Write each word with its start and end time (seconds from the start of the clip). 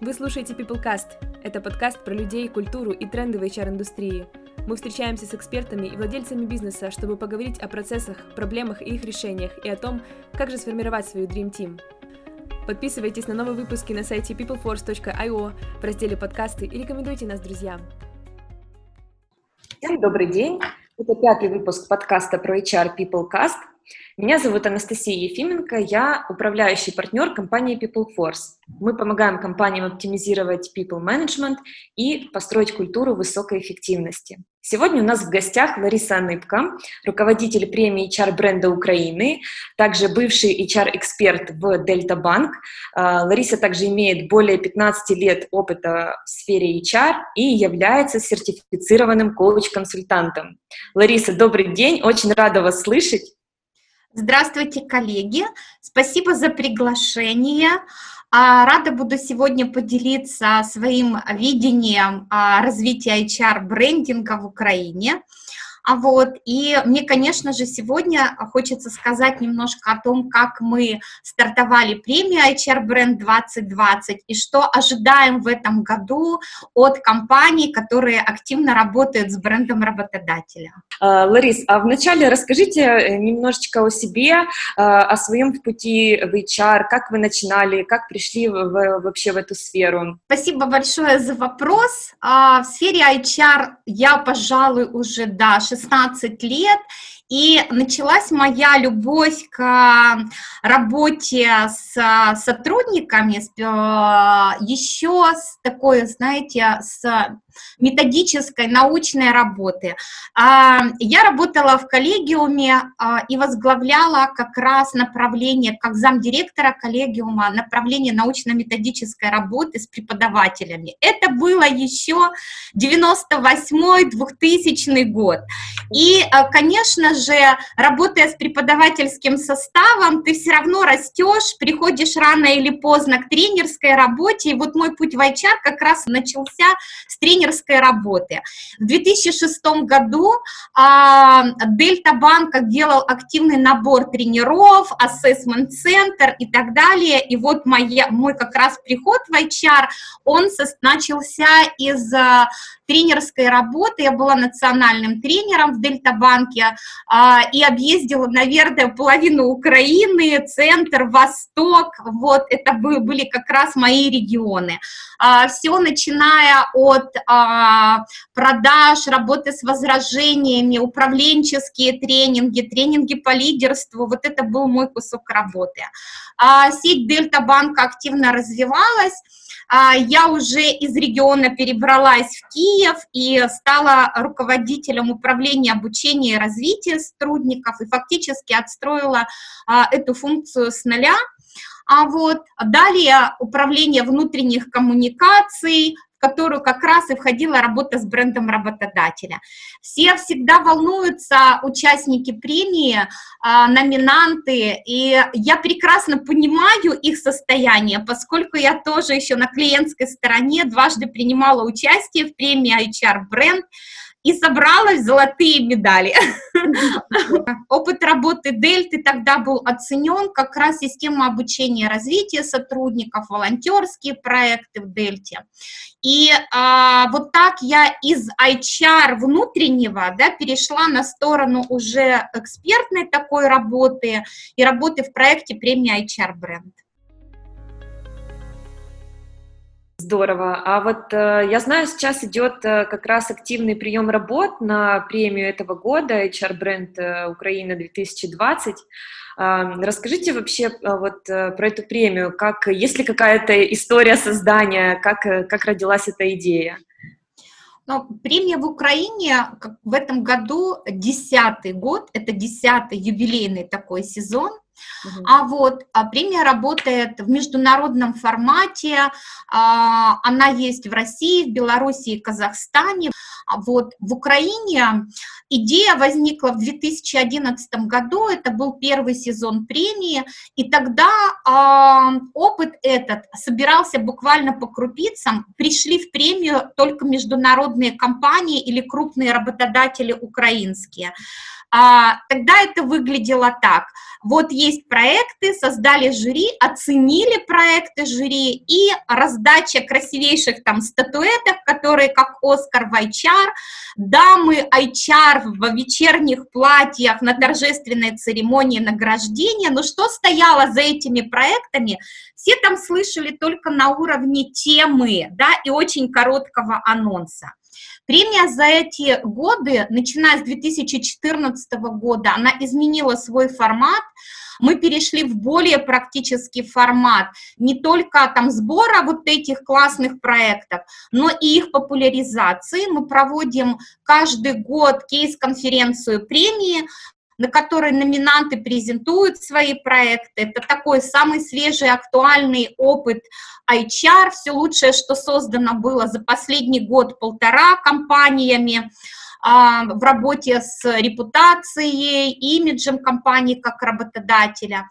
Вы 0.00 0.14
слушаете 0.14 0.54
PeopleCast. 0.54 1.42
Это 1.42 1.60
подкаст 1.60 2.04
про 2.04 2.14
людей, 2.14 2.48
культуру 2.48 2.92
и 2.92 3.04
тренды 3.04 3.36
в 3.36 3.42
HR-индустрии. 3.42 4.28
Мы 4.68 4.76
встречаемся 4.76 5.26
с 5.26 5.34
экспертами 5.34 5.88
и 5.88 5.96
владельцами 5.96 6.44
бизнеса, 6.44 6.92
чтобы 6.92 7.16
поговорить 7.16 7.58
о 7.58 7.66
процессах, 7.66 8.16
проблемах 8.36 8.80
и 8.80 8.94
их 8.94 9.04
решениях, 9.04 9.50
и 9.64 9.68
о 9.68 9.74
том, 9.74 10.00
как 10.34 10.50
же 10.50 10.56
сформировать 10.56 11.04
свою 11.04 11.26
Dream 11.26 11.50
Team. 11.50 11.80
Подписывайтесь 12.64 13.26
на 13.26 13.34
новые 13.34 13.56
выпуски 13.56 13.92
на 13.92 14.04
сайте 14.04 14.34
peopleforce.io 14.34 15.52
в 15.80 15.84
разделе 15.84 16.16
подкасты 16.16 16.66
и 16.66 16.78
рекомендуйте 16.78 17.26
нас 17.26 17.40
друзьям. 17.40 17.80
Всем 19.78 20.00
добрый 20.00 20.28
день. 20.28 20.60
Это 20.96 21.16
пятый 21.16 21.48
выпуск 21.48 21.88
подкаста 21.88 22.38
про 22.38 22.56
HR 22.56 22.96
PeopleCast– 22.96 23.56
меня 24.16 24.40
зовут 24.40 24.66
Анастасия 24.66 25.16
Ефименко, 25.16 25.76
я 25.76 26.26
управляющий 26.28 26.90
партнер 26.90 27.34
компании 27.34 27.78
PeopleForce. 27.78 28.56
Мы 28.80 28.96
помогаем 28.96 29.40
компаниям 29.40 29.86
оптимизировать 29.86 30.72
people 30.76 31.00
management 31.00 31.56
и 31.94 32.28
построить 32.32 32.72
культуру 32.72 33.14
высокой 33.14 33.60
эффективности. 33.60 34.38
Сегодня 34.60 35.02
у 35.02 35.04
нас 35.06 35.22
в 35.22 35.30
гостях 35.30 35.78
Лариса 35.78 36.18
Аныбко, 36.18 36.76
руководитель 37.06 37.68
премии 37.68 38.10
HR 38.10 38.32
бренда 38.32 38.68
Украины, 38.68 39.40
также 39.76 40.08
бывший 40.08 40.66
HR-эксперт 40.66 41.52
в 41.52 41.84
Дельта 41.84 42.16
Банк. 42.16 42.56
А, 42.94 43.24
Лариса 43.24 43.56
также 43.56 43.86
имеет 43.86 44.28
более 44.28 44.58
15 44.58 45.16
лет 45.16 45.46
опыта 45.52 46.16
в 46.26 46.28
сфере 46.28 46.80
HR 46.80 47.14
и 47.36 47.42
является 47.42 48.20
сертифицированным 48.20 49.34
коуч-консультантом. 49.34 50.58
Лариса, 50.94 51.32
добрый 51.32 51.72
день, 51.72 52.02
очень 52.02 52.32
рада 52.32 52.60
вас 52.60 52.82
слышать. 52.82 53.37
Здравствуйте, 54.14 54.80
коллеги! 54.80 55.44
Спасибо 55.82 56.34
за 56.34 56.48
приглашение. 56.48 57.70
А, 58.30 58.64
рада 58.64 58.90
буду 58.90 59.18
сегодня 59.18 59.70
поделиться 59.70 60.62
своим 60.64 61.18
видением 61.34 62.26
а, 62.30 62.62
развития 62.62 63.22
HR-брендинга 63.24 64.38
в 64.40 64.46
Украине. 64.46 65.22
А 65.88 65.94
вот, 65.94 66.34
и 66.44 66.76
мне, 66.84 67.02
конечно 67.02 67.54
же, 67.54 67.64
сегодня 67.64 68.36
хочется 68.52 68.90
сказать 68.90 69.40
немножко 69.40 69.90
о 69.90 69.98
том, 69.98 70.28
как 70.28 70.60
мы 70.60 71.00
стартовали 71.22 71.94
премию 71.94 72.42
HR 72.54 72.86
Brand 72.86 73.14
2020 73.14 74.20
и 74.26 74.34
что 74.34 74.68
ожидаем 74.70 75.40
в 75.40 75.46
этом 75.46 75.82
году 75.84 76.40
от 76.74 76.98
компаний, 76.98 77.72
которые 77.72 78.20
активно 78.20 78.74
работают 78.74 79.32
с 79.32 79.38
брендом 79.38 79.82
работодателя. 79.82 80.74
А, 81.00 81.24
Ларис, 81.24 81.64
а 81.66 81.78
вначале 81.78 82.28
расскажите 82.28 82.82
э, 82.82 83.16
немножечко 83.16 83.82
о 83.82 83.88
себе, 83.88 84.44
а, 84.76 85.04
о 85.04 85.16
своем 85.16 85.58
пути 85.58 86.20
в 86.22 86.34
HR, 86.34 86.82
как 86.90 87.10
вы 87.10 87.16
начинали, 87.16 87.82
как 87.82 88.08
пришли 88.08 88.48
в, 88.48 89.00
вообще 89.00 89.32
в 89.32 89.38
эту 89.38 89.54
сферу. 89.54 90.18
Спасибо 90.26 90.66
большое 90.66 91.18
за 91.18 91.32
вопрос. 91.32 92.12
А, 92.20 92.62
в 92.62 92.66
сфере 92.66 93.00
HR 93.00 93.68
я, 93.86 94.18
пожалуй, 94.18 94.84
уже, 94.92 95.24
да, 95.24 95.60
16 95.60 95.77
лет, 96.42 96.78
и 97.28 97.62
началась 97.70 98.30
моя 98.30 98.78
любовь 98.78 99.48
к 99.50 100.18
работе 100.62 101.68
с 101.68 102.34
сотрудниками 102.36 103.36
э, 103.36 104.64
еще 104.64 105.32
с 105.34 105.58
такой, 105.62 106.06
знаете, 106.06 106.78
с 106.80 107.02
методической, 107.78 108.66
научной 108.66 109.30
работы. 109.30 109.96
А, 110.34 110.80
я 110.98 111.22
работала 111.24 111.78
в 111.78 111.86
коллегиуме 111.88 112.92
а, 112.98 113.24
и 113.28 113.36
возглавляла 113.36 114.30
как 114.34 114.56
раз 114.56 114.94
направление, 114.94 115.76
как 115.78 115.94
замдиректора 115.94 116.74
коллегиума, 116.78 117.50
направление 117.50 118.12
научно-методической 118.12 119.30
работы 119.30 119.78
с 119.78 119.86
преподавателями. 119.86 120.96
Это 121.00 121.30
было 121.30 121.64
еще 121.64 122.30
98-2000 122.76 125.04
год. 125.04 125.38
И, 125.94 126.22
а, 126.30 126.44
конечно 126.44 127.14
же, 127.14 127.34
работая 127.76 128.28
с 128.28 128.34
преподавательским 128.34 129.38
составом, 129.38 130.22
ты 130.22 130.34
все 130.34 130.52
равно 130.52 130.84
растешь, 130.84 131.56
приходишь 131.58 132.16
рано 132.16 132.46
или 132.46 132.70
поздно 132.70 133.22
к 133.22 133.28
тренерской 133.28 133.94
работе. 133.94 134.50
И 134.50 134.54
вот 134.54 134.74
мой 134.74 134.94
путь 134.94 135.14
в 135.14 135.18
HR 135.18 135.56
как 135.62 135.80
раз 135.80 136.06
начался 136.06 136.76
с 137.06 137.18
тренерской 137.18 137.47
тренерской 137.48 137.80
работы. 137.80 138.42
В 138.78 138.86
2006 138.86 139.60
году 139.82 140.32
Дельта 141.66 142.14
Банк 142.14 142.54
делал 142.68 143.04
активный 143.06 143.56
набор 143.56 144.10
тренеров, 144.10 144.92
ассессмент-центр 144.98 146.36
и 146.38 146.46
так 146.46 146.74
далее. 146.74 147.20
И 147.26 147.36
вот 147.36 147.66
моя, 147.66 148.08
мой 148.10 148.34
как 148.36 148.54
раз 148.54 148.78
приход 148.84 149.20
в 149.28 149.34
HR, 149.34 149.88
он 150.24 150.48
начался 150.82 151.46
из 151.78 152.12
а, 152.12 152.48
тренерской 152.86 153.48
работы. 153.48 154.02
Я 154.02 154.12
была 154.12 154.34
национальным 154.34 155.20
тренером 155.20 155.74
в 155.74 155.80
Дельта-банке 155.80 156.76
а, 157.06 157.42
и 157.52 157.62
объездила, 157.62 158.26
наверное, 158.26 158.88
половину 158.88 159.44
Украины, 159.44 160.46
центр, 160.46 161.04
восток. 161.04 161.94
Вот 162.04 162.44
это 162.50 162.72
были 162.72 163.24
как 163.28 163.48
раз 163.50 163.76
мои 163.76 164.10
регионы. 164.10 164.80
А, 165.18 165.48
все 165.48 165.78
начиная 165.78 166.66
от 166.74 167.14
а, 167.26 167.37
продаж, 168.34 169.06
работы 169.06 169.52
с 169.52 169.62
возражениями, 169.62 170.78
управленческие 170.78 171.98
тренинги, 171.98 172.62
тренинги 172.62 173.14
по 173.14 173.30
лидерству. 173.30 174.06
Вот 174.06 174.24
это 174.24 174.44
был 174.44 174.68
мой 174.68 174.88
кусок 174.88 175.28
работы. 175.30 175.82
А, 176.36 176.70
сеть 176.70 177.08
Дельта-банка 177.08 177.82
активно 177.82 178.32
развивалась. 178.32 179.14
А, 179.68 179.94
я 179.94 180.28
уже 180.28 180.70
из 180.70 180.96
региона 180.96 181.54
перебралась 181.54 182.38
в 182.38 182.48
Киев 182.48 182.96
и 183.12 183.44
стала 183.48 184.10
руководителем 184.16 185.10
управления 185.10 185.72
обучения 185.72 186.34
и 186.34 186.38
развития 186.38 186.98
сотрудников 186.98 187.80
и 187.80 187.86
фактически 187.86 188.54
отстроила 188.54 189.26
а, 189.66 189.86
эту 189.90 190.14
функцию 190.14 190.72
с 190.72 190.84
нуля. 190.84 191.16
А 191.86 192.04
вот 192.04 192.42
далее 192.62 193.34
управление 193.40 194.02
внутренних 194.02 194.70
коммуникаций, 194.70 195.96
которую 196.18 196.62
как 196.62 196.82
раз 196.82 197.10
и 197.10 197.16
входила 197.16 197.60
работа 197.60 197.98
с 197.98 198.04
брендом 198.04 198.50
работодателя. 198.50 199.40
Все 199.80 200.16
всегда 200.16 200.60
волнуются, 200.60 201.60
участники 201.62 202.32
премии, 202.32 203.00
а, 203.40 203.68
номинанты, 203.68 204.76
и 204.84 205.22
я 205.32 205.56
прекрасно 205.56 206.18
понимаю 206.18 206.98
их 207.00 207.18
состояние, 207.18 208.00
поскольку 208.00 208.56
я 208.56 208.74
тоже 208.74 209.14
еще 209.14 209.36
на 209.36 209.46
клиентской 209.46 210.06
стороне 210.06 210.64
дважды 210.64 211.06
принимала 211.06 211.64
участие 211.64 212.26
в 212.26 212.36
премии 212.36 212.74
HR 212.88 213.22
Brand, 213.32 213.62
и 214.28 214.38
собралась 214.38 215.04
золотые 215.04 215.64
медали. 215.64 216.14
Опыт 217.70 218.04
работы 218.04 218.52
Дельты 218.52 219.02
тогда 219.02 219.38
был 219.38 219.62
оценен, 219.64 220.30
как 220.34 220.54
раз 220.54 220.80
система 220.80 221.28
обучения 221.28 221.86
и 221.86 221.88
развития 221.88 222.44
сотрудников, 222.44 223.24
волонтерские 223.30 224.14
проекты 224.14 224.82
в 224.82 224.92
Дельте. 224.92 225.46
И 226.02 226.30
а, 226.54 227.10
вот 227.10 227.32
так 227.32 227.62
я 227.62 227.96
из 228.02 228.28
HR 228.38 229.14
внутреннего 229.14 230.14
да, 230.18 230.28
перешла 230.28 230.88
на 230.88 231.04
сторону 231.04 231.64
уже 231.70 232.28
экспертной 232.34 233.06
такой 233.06 233.48
работы 233.48 234.24
и 234.56 234.62
работы 234.62 235.04
в 235.04 235.12
проекте 235.14 235.54
премии 235.54 236.04
HR 236.04 236.34
Brand. 236.34 236.72
Здорово. 240.00 240.62
А 240.64 240.80
вот 240.80 241.12
э, 241.12 241.48
я 241.50 241.58
знаю, 241.58 241.88
сейчас 241.88 242.22
идет 242.22 242.64
э, 242.64 242.84
как 242.84 243.04
раз 243.04 243.32
активный 243.32 243.74
прием 243.74 244.08
работ 244.10 244.60
на 244.60 245.00
премию 245.00 245.48
этого 245.48 245.74
года 245.74 246.24
HR 246.24 246.56
Brand 246.56 247.00
э, 247.00 247.28
Украина 247.28 247.74
2020. 247.74 248.76
Э, 248.76 249.62
расскажите 249.82 250.32
вообще 250.32 250.66
э, 250.66 250.96
вот 250.96 251.28
э, 251.28 251.50
про 251.50 251.66
эту 251.66 251.82
премию, 251.82 252.32
как, 252.32 252.68
есть 252.68 252.96
ли 252.96 253.02
какая-то 253.04 253.52
история 253.72 254.16
создания, 254.16 255.00
как, 255.02 255.26
э, 255.26 255.42
как 255.42 255.64
родилась 255.64 256.06
эта 256.06 256.32
идея? 256.36 256.78
Но 257.88 258.06
премия 258.22 258.56
в 258.58 258.66
Украине 258.66 259.46
в 259.82 259.94
этом 259.94 260.22
году 260.22 260.76
десятый 260.88 261.72
год, 261.72 262.08
это 262.12 262.30
десятый 262.30 262.98
юбилейный 262.98 263.64
такой 263.64 264.04
сезон, 264.04 264.52
А 265.24 265.44
вот 265.44 265.84
а 265.92 266.04
премия 266.04 266.42
работает 266.42 267.20
в 267.20 267.28
международном 267.28 268.14
формате, 268.14 269.10
а, 269.50 270.18
она 270.22 270.48
есть 270.48 270.86
в 270.86 270.92
России, 270.92 271.50
в 271.50 271.52
Беларуси 271.52 272.10
и 272.10 272.20
Казахстане. 272.20 273.10
А 273.46 273.60
вот 273.60 273.94
в 273.98 274.12
Украине 274.12 275.06
идея 275.48 275.96
возникла 275.96 276.50
в 276.50 276.58
2011 276.58 277.86
году, 277.86 278.28
это 278.28 278.50
был 278.50 278.74
первый 278.74 279.14
сезон 279.14 279.66
премии, 279.66 280.24
и 280.54 280.70
тогда 280.70 281.08
а, 281.44 282.12
опыт 282.34 282.74
этот 282.82 283.24
собирался 283.34 283.98
буквально 283.98 284.52
по 284.52 284.66
крупицам, 284.66 285.46
пришли 285.56 285.98
в 285.98 286.10
премию 286.10 286.70
только 286.76 287.06
международные 287.06 287.92
компании 287.92 288.60
или 288.60 288.80
крупные 288.80 289.32
работодатели 289.32 290.12
украинские. 290.12 291.14
А, 291.70 292.20
тогда 292.28 292.60
это 292.62 292.82
выглядело 292.82 293.54
так. 293.60 293.84
Вот 294.22 294.50
есть 294.50 294.88
проекты, 294.88 295.54
создали 295.54 296.10
жюри, 296.10 296.48
оценили 296.60 297.44
проекты 297.46 298.04
жюри 298.04 298.52
и 298.66 298.90
раздача 299.06 299.80
красивейших 299.82 300.64
там 300.64 300.80
статуэток, 300.80 301.62
которые 301.64 302.08
как 302.08 302.36
Оскар 302.42 302.88
в 302.88 302.94
HR, 302.94 303.50
дамы 303.96 304.68
HR 304.74 305.42
в 305.44 305.74
вечерних 305.74 306.50
платьях 306.50 307.22
на 307.22 307.34
торжественной 307.34 308.16
церемонии 308.16 308.80
награждения. 308.80 309.70
Но 309.70 309.82
что 309.82 310.08
стояло 310.08 310.72
за 310.72 310.80
этими 310.80 311.20
проектами? 311.20 312.00
Все 312.34 312.56
там 312.62 312.76
слышали 312.76 313.36
только 313.36 313.70
на 313.70 313.90
уровне 313.90 314.50
темы, 314.50 315.28
да, 315.32 315.50
и 315.64 315.70
очень 315.70 316.10
короткого 316.10 316.82
анонса. 316.84 317.52
Премия 318.08 318.48
за 318.48 318.64
эти 318.64 319.20
годы, 319.22 319.86
начиная 319.90 320.38
с 320.38 320.42
2014 320.42 321.72
года, 321.78 322.32
она 322.34 322.52
изменила 322.58 323.16
свой 323.16 323.48
формат, 323.48 324.02
мы 324.60 324.76
перешли 324.76 325.24
в 325.24 325.36
более 325.36 325.78
практический 325.78 326.62
формат 326.62 327.26
не 327.58 327.80
только 327.80 328.32
там 328.34 328.50
сбора 328.50 329.02
вот 329.04 329.26
этих 329.26 329.62
классных 329.62 330.22
проектов, 330.22 330.80
но 331.12 331.28
и 331.28 331.58
их 331.58 331.70
популяризации. 331.70 332.90
Мы 332.90 333.06
проводим 333.06 333.78
каждый 334.04 334.54
год 334.54 335.04
кейс-конференцию 335.06 336.26
премии, 336.26 336.88
на 337.38 337.48
которой 337.48 337.92
номинанты 337.92 338.56
презентуют 338.56 339.42
свои 339.42 339.74
проекты. 339.74 340.42
Это 340.42 340.60
такой 340.66 341.00
самый 341.00 341.40
свежий, 341.40 341.88
актуальный 341.88 342.74
опыт 342.76 343.22
HR, 343.70 344.30
все 344.30 344.50
лучшее, 344.50 344.92
что 344.92 345.14
создано 345.14 345.74
было 345.74 346.08
за 346.08 346.20
последний 346.20 346.80
год-полтора 346.80 347.76
компаниями 347.76 348.90
а, 349.40 349.84
в 349.84 350.02
работе 350.02 350.60
с 350.60 350.84
репутацией, 350.84 352.32
имиджем 352.32 352.98
компании 352.98 353.54
как 353.54 353.80
работодателя. 353.82 354.88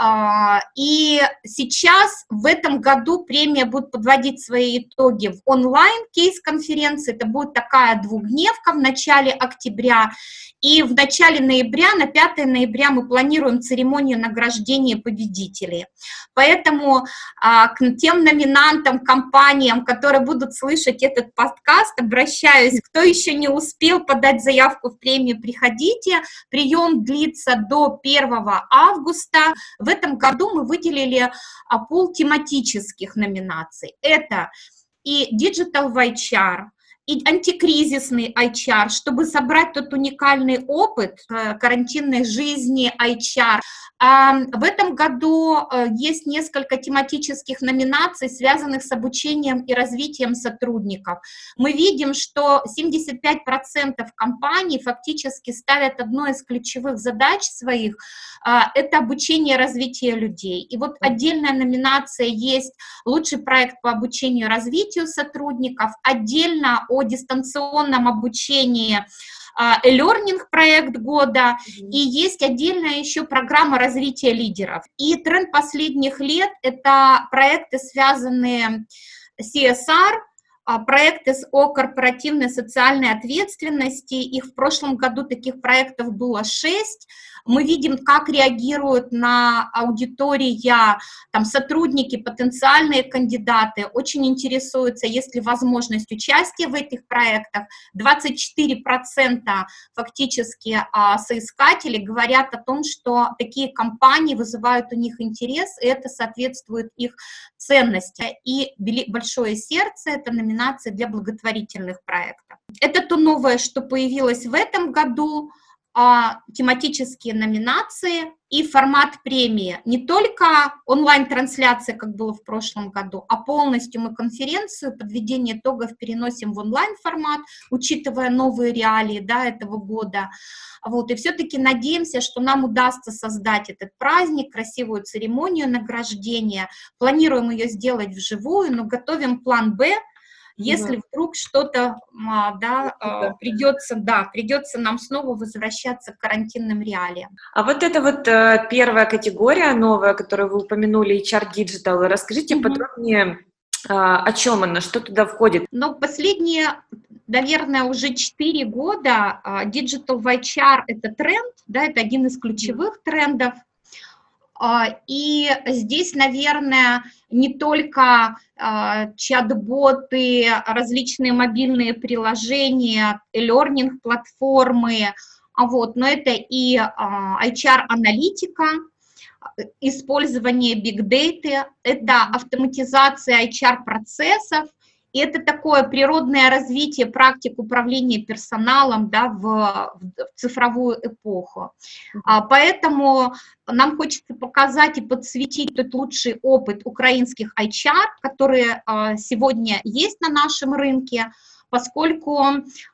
А, 0.00 0.60
и 0.76 1.20
сейчас 1.44 2.24
в 2.28 2.46
этом 2.46 2.80
году 2.80 3.24
премия 3.24 3.64
будет 3.64 3.90
подводить 3.90 4.40
свои 4.40 4.78
итоги 4.78 5.26
в 5.26 5.40
онлайн 5.44 6.04
кейс-конференции. 6.12 7.14
Это 7.14 7.26
будет 7.26 7.52
такая 7.52 8.00
двухдневка 8.00 8.74
в 8.74 8.78
начале 8.78 9.32
октября. 9.32 10.12
И 10.60 10.82
в 10.82 10.94
начале 10.94 11.40
ноября, 11.40 11.94
на 11.94 12.06
5 12.06 12.46
ноября 12.46 12.90
мы 12.90 13.08
планируем 13.08 13.60
церемонию 13.60 14.20
награждения 14.20 14.96
победителей. 14.96 15.86
Поэтому 16.34 17.04
а, 17.40 17.68
к 17.68 17.78
тем 17.96 18.22
номинантам, 18.22 19.00
компаниям, 19.00 19.84
которые 19.84 20.24
будут 20.24 20.54
слышать 20.54 21.02
этот 21.02 21.34
подкаст, 21.34 22.00
обращаюсь. 22.00 22.80
Кто 22.80 23.02
еще 23.02 23.34
не 23.34 23.48
успел 23.48 24.00
подать 24.00 24.42
заявку 24.42 24.90
в 24.90 24.98
премию, 24.98 25.40
приходите. 25.40 26.22
Прием 26.50 27.04
длится 27.04 27.56
до 27.68 27.98
1 28.00 28.32
августа. 28.70 29.38
В 29.88 29.90
этом 29.90 30.18
году 30.18 30.50
мы 30.54 30.66
выделили 30.66 31.32
а, 31.66 31.78
пол 31.78 32.12
тематических 32.12 33.16
номинаций. 33.16 33.94
Это 34.02 34.50
и 35.02 35.34
Digital 35.34 35.90
HR, 35.94 36.66
и 37.08 37.22
антикризисный 37.26 38.34
HR, 38.38 38.90
чтобы 38.90 39.24
собрать 39.24 39.72
тот 39.72 39.92
уникальный 39.94 40.62
опыт 40.66 41.20
э, 41.30 41.54
карантинной 41.54 42.24
жизни 42.24 42.92
HR. 43.00 43.60
В 44.00 44.62
этом 44.62 44.94
году 44.94 45.56
э, 45.56 45.86
есть 45.96 46.26
несколько 46.26 46.76
тематических 46.76 47.60
номинаций, 47.62 48.28
связанных 48.28 48.84
с 48.84 48.92
обучением 48.92 49.62
и 49.62 49.74
развитием 49.74 50.36
сотрудников. 50.36 51.18
Мы 51.56 51.72
видим, 51.72 52.14
что 52.14 52.62
75% 52.78 53.94
компаний 54.14 54.80
фактически 54.80 55.50
ставят 55.50 56.00
одной 56.00 56.30
из 56.30 56.44
ключевых 56.44 56.98
задач 56.98 57.42
своих 57.42 57.96
а,– 58.44 58.70
это 58.74 58.98
обучение 58.98 59.56
и 59.56 59.58
развитие 59.58 60.14
людей. 60.14 60.62
И 60.62 60.76
вот 60.76 60.96
отдельная 61.00 61.52
номинация 61.52 62.26
есть 62.26 62.74
«Лучший 63.04 63.38
проект 63.38 63.80
по 63.82 63.90
обучению 63.90 64.46
и 64.46 64.50
развитию 64.50 65.08
сотрудников», 65.08 65.90
отдельно 66.02 66.86
о 66.98 67.02
дистанционном 67.04 68.08
обучении 68.08 68.98
e-learning 69.84 70.40
проект 70.50 70.96
года, 70.98 71.58
mm-hmm. 71.58 71.90
и 71.90 71.98
есть 71.98 72.42
отдельная 72.42 72.98
еще 72.98 73.24
программа 73.24 73.78
развития 73.78 74.32
лидеров. 74.32 74.84
И 74.96 75.16
тренд 75.16 75.50
последних 75.50 76.20
лет– 76.20 76.50
это 76.62 77.26
проекты, 77.30 77.78
связанные 77.78 78.86
с 79.36 79.56
CSR, 79.56 80.20
а, 80.64 80.78
проекты 80.80 81.34
о 81.50 81.72
корпоративной 81.72 82.50
социальной 82.50 83.10
ответственности. 83.10 84.14
Их 84.14 84.44
в 84.44 84.54
прошлом 84.54 84.96
году 84.96 85.24
таких 85.24 85.62
проектов 85.62 86.12
было 86.12 86.44
шесть. 86.44 87.08
Мы 87.48 87.64
видим, 87.64 87.96
как 87.96 88.28
реагируют 88.28 89.10
на 89.10 89.70
аудитория 89.72 90.98
там, 91.32 91.46
сотрудники, 91.46 92.16
потенциальные 92.16 93.02
кандидаты, 93.04 93.86
очень 93.86 94.26
интересуются, 94.26 95.06
есть 95.06 95.34
ли 95.34 95.40
возможность 95.40 96.12
участия 96.12 96.68
в 96.68 96.74
этих 96.74 97.06
проектах. 97.06 97.64
24% 97.98 99.40
фактически 99.94 100.78
а, 100.92 101.18
соискатели 101.18 101.96
говорят 101.96 102.54
о 102.54 102.62
том, 102.62 102.84
что 102.84 103.28
такие 103.38 103.72
компании 103.72 104.34
вызывают 104.34 104.92
у 104.92 104.96
них 104.96 105.18
интерес, 105.18 105.70
и 105.80 105.86
это 105.86 106.10
соответствует 106.10 106.90
их 106.96 107.16
ценности. 107.56 108.36
И 108.44 108.74
«Большое 109.08 109.56
сердце»— 109.56 110.10
это 110.12 110.32
номинация 110.32 110.92
для 110.92 111.08
благотворительных 111.08 112.04
проектов. 112.04 112.58
Это 112.80 113.00
то 113.00 113.16
новое, 113.16 113.56
что 113.56 113.80
появилось 113.80 114.44
в 114.44 114.52
этом 114.52 114.92
году— 114.92 115.50
тематические 116.54 117.34
номинации 117.34 118.32
и 118.50 118.66
формат 118.66 119.22
премии. 119.24 119.80
Не 119.84 120.06
только 120.06 120.74
онлайн-трансляция, 120.86 121.96
как 121.96 122.14
было 122.14 122.32
в 122.32 122.44
прошлом 122.44 122.90
году, 122.90 123.24
а 123.28 123.36
полностью 123.38 124.00
мы 124.00 124.14
конференцию, 124.14 124.96
подведение 124.96 125.58
итогов 125.58 125.96
переносим 125.98 126.52
в 126.52 126.58
онлайн-формат, 126.58 127.40
учитывая 127.70 128.30
новые 128.30 128.72
реалии 128.72 129.20
да, 129.20 129.46
этого 129.46 129.76
года. 129.76 130.30
Вот, 130.84 131.10
и 131.10 131.14
все-таки 131.16 131.58
надеемся, 131.58 132.20
что 132.20 132.40
нам 132.40 132.64
удастся 132.64 133.10
создать 133.10 133.68
этот 133.68 133.90
праздник, 133.98 134.52
красивую 134.52 135.02
церемонию 135.02 135.68
награждения. 135.68 136.70
Планируем 136.98 137.50
ее 137.50 137.68
сделать 137.68 138.14
вживую, 138.14 138.74
но 138.74 138.84
готовим 138.84 139.40
план 139.40 139.76
«Б», 139.76 139.94
если 140.58 140.96
да. 140.96 141.02
вдруг 141.10 141.36
что-то 141.36 141.96
а, 142.28 142.56
да, 142.56 142.94
а, 143.00 143.34
придется, 143.34 143.94
да, 143.96 144.28
придется 144.32 144.78
нам 144.78 144.98
снова 144.98 145.36
возвращаться 145.36 146.12
к 146.12 146.18
карантинным 146.18 146.82
реалиям. 146.82 147.30
А 147.54 147.62
вот 147.62 147.82
это 147.82 148.02
вот 148.02 148.26
э, 148.26 148.66
первая 148.70 149.06
категория 149.06 149.72
новая, 149.72 150.14
которую 150.14 150.50
вы 150.50 150.58
упомянули, 150.58 151.22
HR 151.22 151.48
Digital, 151.54 152.06
расскажите 152.08 152.56
угу. 152.56 152.64
подробнее, 152.64 153.38
а, 153.88 154.22
о 154.22 154.32
чем 154.32 154.64
она, 154.64 154.80
что 154.80 155.00
туда 155.00 155.24
входит? 155.24 155.66
Ну, 155.70 155.94
последние 155.94 156.82
наверное, 157.28 157.84
уже 157.84 158.14
4 158.14 158.64
года 158.64 159.40
Digital 159.66 160.20
HR– 160.20 160.84
это 160.86 161.14
тренд, 161.14 161.54
да, 161.66 161.84
это 161.84 162.00
один 162.00 162.26
из 162.26 162.38
ключевых 162.38 163.02
трендов. 163.04 163.52
А, 164.60 164.98
и 165.06 165.48
здесь, 165.66 166.14
наверное, 166.14 167.04
не 167.30 167.54
только 167.54 168.36
а, 168.56 169.12
чат-боты, 169.16 170.46
различные 170.66 171.32
мобильные 171.32 171.94
приложения, 171.94 173.20
learning 173.34 173.98
платформы, 174.02 175.14
а 175.54 175.66
вот, 175.66 175.96
но 175.96 176.06
это 176.06 176.30
и 176.30 176.76
HR-аналитика, 176.76 178.64
использование 179.80 180.76
data, 180.76 181.66
это 181.82 182.22
автоматизация 182.32 183.48
HR-процессов, 183.48 184.68
это 185.18 185.42
такое 185.42 185.82
природное 185.82 186.50
развитие 186.50 187.06
практик 187.06 187.54
управления 187.58 188.22
персоналом 188.22 189.10
да, 189.10 189.28
в, 189.28 189.42
в 189.42 190.34
цифровую 190.34 190.98
эпоху. 191.02 191.72
А, 192.24 192.42
поэтому 192.42 193.34
нам 193.66 193.96
хочется 193.96 194.34
показать 194.34 194.98
и 194.98 195.02
подсветить 195.02 195.74
тот 195.76 195.92
лучший 195.94 196.38
опыт 196.42 196.82
украинских 196.84 197.52
HR, 197.58 198.06
которые 198.20 198.82
а, 198.86 199.16
сегодня 199.16 199.80
есть 199.84 200.20
на 200.20 200.28
нашем 200.28 200.74
рынке, 200.74 201.32
поскольку 201.70 202.38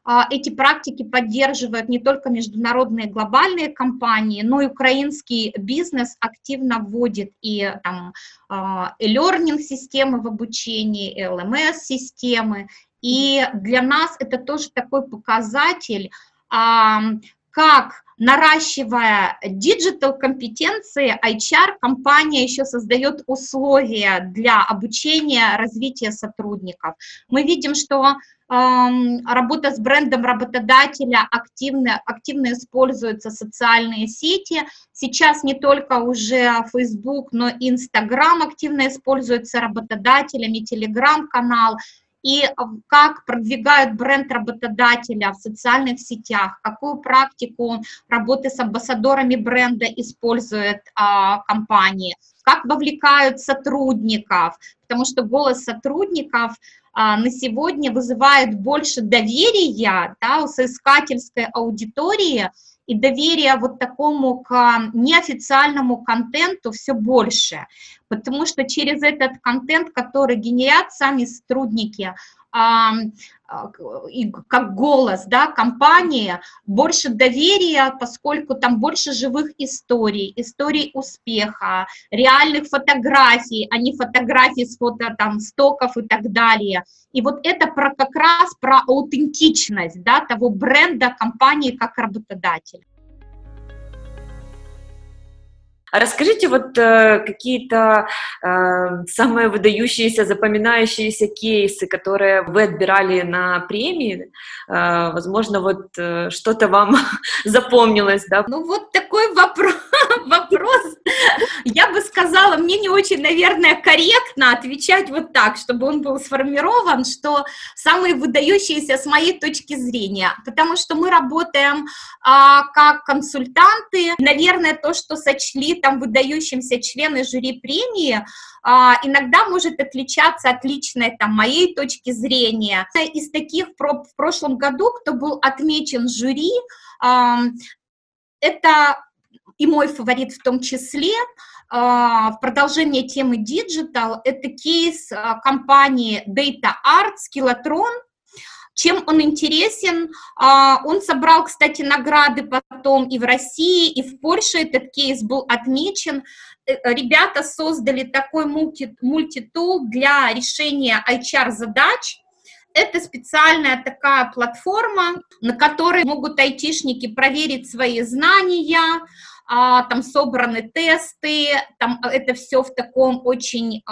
а, 0.04 0.26
эти 0.30 0.50
практики 0.50 1.02
поддерживают 1.02 1.88
не 1.88 1.98
только 1.98 2.30
международные 2.30 3.08
глобальные 3.08 3.68
компании, 3.68 4.42
но 4.42 4.60
и 4.60 4.66
украинский 4.66 5.52
бизнес 5.56 6.16
активно 6.20 6.80
вводит 6.80 7.32
и 7.40 7.72
там 7.82 8.12
а, 8.48 8.94
e-learning 8.98 9.58
системы 9.58 10.20
в 10.20 10.26
обучении, 10.26 11.26
LMS 11.26 11.78
системы, 11.84 12.68
и 13.00 13.46
для 13.52 13.82
нас 13.82 14.16
это 14.18 14.38
тоже 14.38 14.70
такой 14.70 15.06
показатель, 15.06 16.10
а, 16.48 17.00
как 17.54 18.02
наращивая 18.18 19.38
digital 19.44 20.18
компетенции, 20.18 21.16
HR 21.24 21.78
компания 21.80 22.42
еще 22.42 22.64
создает 22.64 23.22
условия 23.26 24.28
для 24.34 24.62
обучения, 24.62 25.56
развития 25.56 26.10
сотрудников. 26.10 26.94
Мы 27.28 27.44
видим, 27.44 27.74
что 27.76 28.16
работа 28.48 29.70
с 29.70 29.78
брендом 29.78 30.24
работодателя 30.24 31.26
активно, 31.30 32.00
активно 32.04 32.52
используются 32.52 33.30
социальные 33.30 34.06
сети. 34.06 34.62
Сейчас 34.92 35.42
не 35.44 35.54
только 35.54 36.00
уже 36.00 36.52
Facebook, 36.72 37.28
но 37.32 37.48
и 37.48 37.70
Instagram 37.70 38.42
активно 38.42 38.88
используется 38.88 39.60
работодателями, 39.60 40.64
Telegram-канал 40.64 41.78
и 42.24 42.42
э, 42.42 42.52
как 42.88 43.24
продвигают 43.26 43.94
бренд 43.94 44.32
работодателя 44.32 45.32
в 45.32 45.36
социальных 45.36 46.00
сетях, 46.00 46.58
какую 46.62 46.96
практику 46.96 47.82
работы 48.08 48.48
с 48.48 48.58
амбассадорами 48.58 49.36
бренда 49.36 49.84
используют 49.84 50.80
а, 50.94 51.42
компании, 51.42 52.16
как 52.42 52.64
вовлекают 52.64 53.40
сотрудников, 53.40 54.58
потому 54.88 55.04
что 55.04 55.22
голос 55.22 55.64
сотрудников 55.64 56.54
а, 56.94 57.18
на 57.18 57.30
сегодня 57.30 57.92
вызывает 57.92 58.58
больше 58.58 59.02
доверия 59.02 60.16
да, 60.20 60.42
у 60.42 60.48
соискательской 60.48 61.46
аудитории, 61.52 62.50
и 62.86 62.94
доверие 62.94 63.56
вот 63.56 63.78
такому 63.78 64.40
к 64.40 64.90
неофициальному 64.92 66.02
контенту 66.02 66.72
все 66.72 66.92
больше, 66.94 67.66
потому 68.08 68.46
что 68.46 68.64
через 68.64 69.02
этот 69.02 69.38
контент, 69.40 69.90
который 69.90 70.36
генерят 70.36 70.92
сами 70.92 71.24
сотрудники, 71.24 72.14
и 74.10 74.32
как 74.48 74.74
голос 74.74 75.24
да, 75.26 75.46
компании, 75.48 76.38
больше 76.66 77.08
доверия, 77.08 77.92
поскольку 77.98 78.54
там 78.54 78.78
больше 78.78 79.12
живых 79.12 79.50
историй, 79.58 80.32
историй 80.36 80.90
успеха, 80.94 81.86
реальных 82.10 82.68
фотографий, 82.68 83.66
а 83.70 83.78
не 83.78 83.96
фотографий 83.96 84.66
с 84.66 84.78
фото 84.78 85.14
там 85.18 85.40
стоков 85.40 85.96
и 85.96 86.02
так 86.02 86.30
далее. 86.32 86.84
И 87.12 87.20
вот 87.22 87.40
это 87.44 87.66
про, 87.66 87.94
как 87.94 88.14
раз 88.14 88.54
про 88.60 88.80
аутентичность 88.86 90.02
да, 90.02 90.20
того 90.20 90.50
бренда 90.50 91.14
компании 91.18 91.72
как 91.72 91.98
работодателя. 91.98 92.84
А 95.94 96.00
расскажите 96.00 96.48
вот 96.48 96.76
э, 96.76 97.20
какие-то 97.24 98.08
э, 98.42 99.04
самые 99.06 99.48
выдающиеся, 99.48 100.24
запоминающиеся 100.24 101.28
кейсы, 101.28 101.86
которые 101.86 102.42
вы 102.42 102.64
отбирали 102.64 103.22
на 103.22 103.60
премии. 103.60 104.32
Э, 104.66 105.12
возможно, 105.12 105.60
вот 105.60 105.96
э, 105.96 106.30
что-то 106.30 106.66
вам 106.66 106.96
запомнилось, 107.44 108.26
да? 108.28 108.44
Ну 108.48 108.66
вот 108.66 108.90
такой 108.90 109.32
вопрос, 109.34 109.76
вопрос, 110.26 110.96
я 111.64 111.90
бы 111.90 112.00
сказала, 112.00 112.56
мне 112.56 112.78
не 112.78 112.88
очень, 112.88 113.20
наверное, 113.20 113.80
корректно 113.80 114.52
отвечать 114.52 115.10
вот 115.10 115.32
так, 115.32 115.56
чтобы 115.56 115.86
он 115.86 116.02
был 116.02 116.18
сформирован, 116.18 117.04
что 117.04 117.44
самые 117.74 118.14
выдающиеся 118.14 118.96
с 118.96 119.06
моей 119.06 119.38
точки 119.38 119.76
зрения, 119.76 120.32
потому 120.44 120.76
что 120.76 120.94
мы 120.94 121.10
работаем 121.10 121.86
а, 122.20 122.64
как 122.72 123.04
консультанты, 123.04 124.14
наверное, 124.18 124.74
то, 124.74 124.94
что 124.94 125.16
сочли 125.16 125.74
там 125.74 126.00
выдающимся 126.00 126.80
члены 126.80 127.24
жюри 127.24 127.60
премии, 127.60 128.24
а, 128.62 128.98
иногда 129.02 129.48
может 129.48 129.80
отличаться 129.80 130.50
от 130.50 130.64
личной 130.64 131.16
там 131.18 131.32
моей 131.32 131.74
точки 131.74 132.12
зрения. 132.12 132.88
Из 133.12 133.30
таких 133.30 133.68
в 133.78 134.16
прошлом 134.16 134.56
году, 134.56 134.90
кто 134.90 135.12
был 135.14 135.38
отмечен 135.42 136.08
жюри, 136.08 136.50
это 138.40 139.03
и 139.58 139.66
мой 139.66 139.88
фаворит 139.88 140.32
в 140.32 140.42
том 140.42 140.60
числе, 140.60 141.12
а, 141.70 142.32
в 142.32 142.40
продолжение 142.40 143.04
темы 143.04 143.36
Digital, 143.36 144.20
это 144.24 144.48
кейс 144.48 145.10
а, 145.12 145.38
компании 145.40 146.22
Data 146.28 146.74
Art, 146.84 147.14
Skillatron, 147.18 147.92
чем 148.74 149.04
он 149.06 149.22
интересен? 149.22 150.10
А, 150.36 150.80
он 150.84 151.00
собрал, 151.00 151.44
кстати, 151.44 151.82
награды 151.82 152.42
потом 152.42 153.08
и 153.08 153.18
в 153.18 153.22
России, 153.22 153.90
и 153.90 154.02
в 154.02 154.20
Польше 154.20 154.58
этот 154.58 154.90
кейс 154.90 155.22
был 155.22 155.46
отмечен. 155.48 156.24
Э, 156.66 156.74
ребята 156.92 157.44
создали 157.44 158.02
такой 158.02 158.46
мульти, 158.46 158.96
мультитул 159.00 159.88
для 159.88 160.32
решения 160.32 161.04
HR-задач. 161.08 162.18
Это 162.74 162.98
специальная 162.98 163.80
такая 163.84 164.32
платформа, 164.32 165.22
на 165.40 165.54
которой 165.54 166.02
могут 166.02 166.40
айтишники 166.40 167.06
проверить 167.06 167.70
свои 167.70 168.02
знания, 168.02 169.00
а, 169.46 169.82
там 169.84 170.02
собраны 170.02 170.62
тесты, 170.62 171.48
там 171.78 172.00
это 172.02 172.34
все 172.34 172.62
в 172.62 172.74
таком 172.74 173.20
очень 173.24 173.82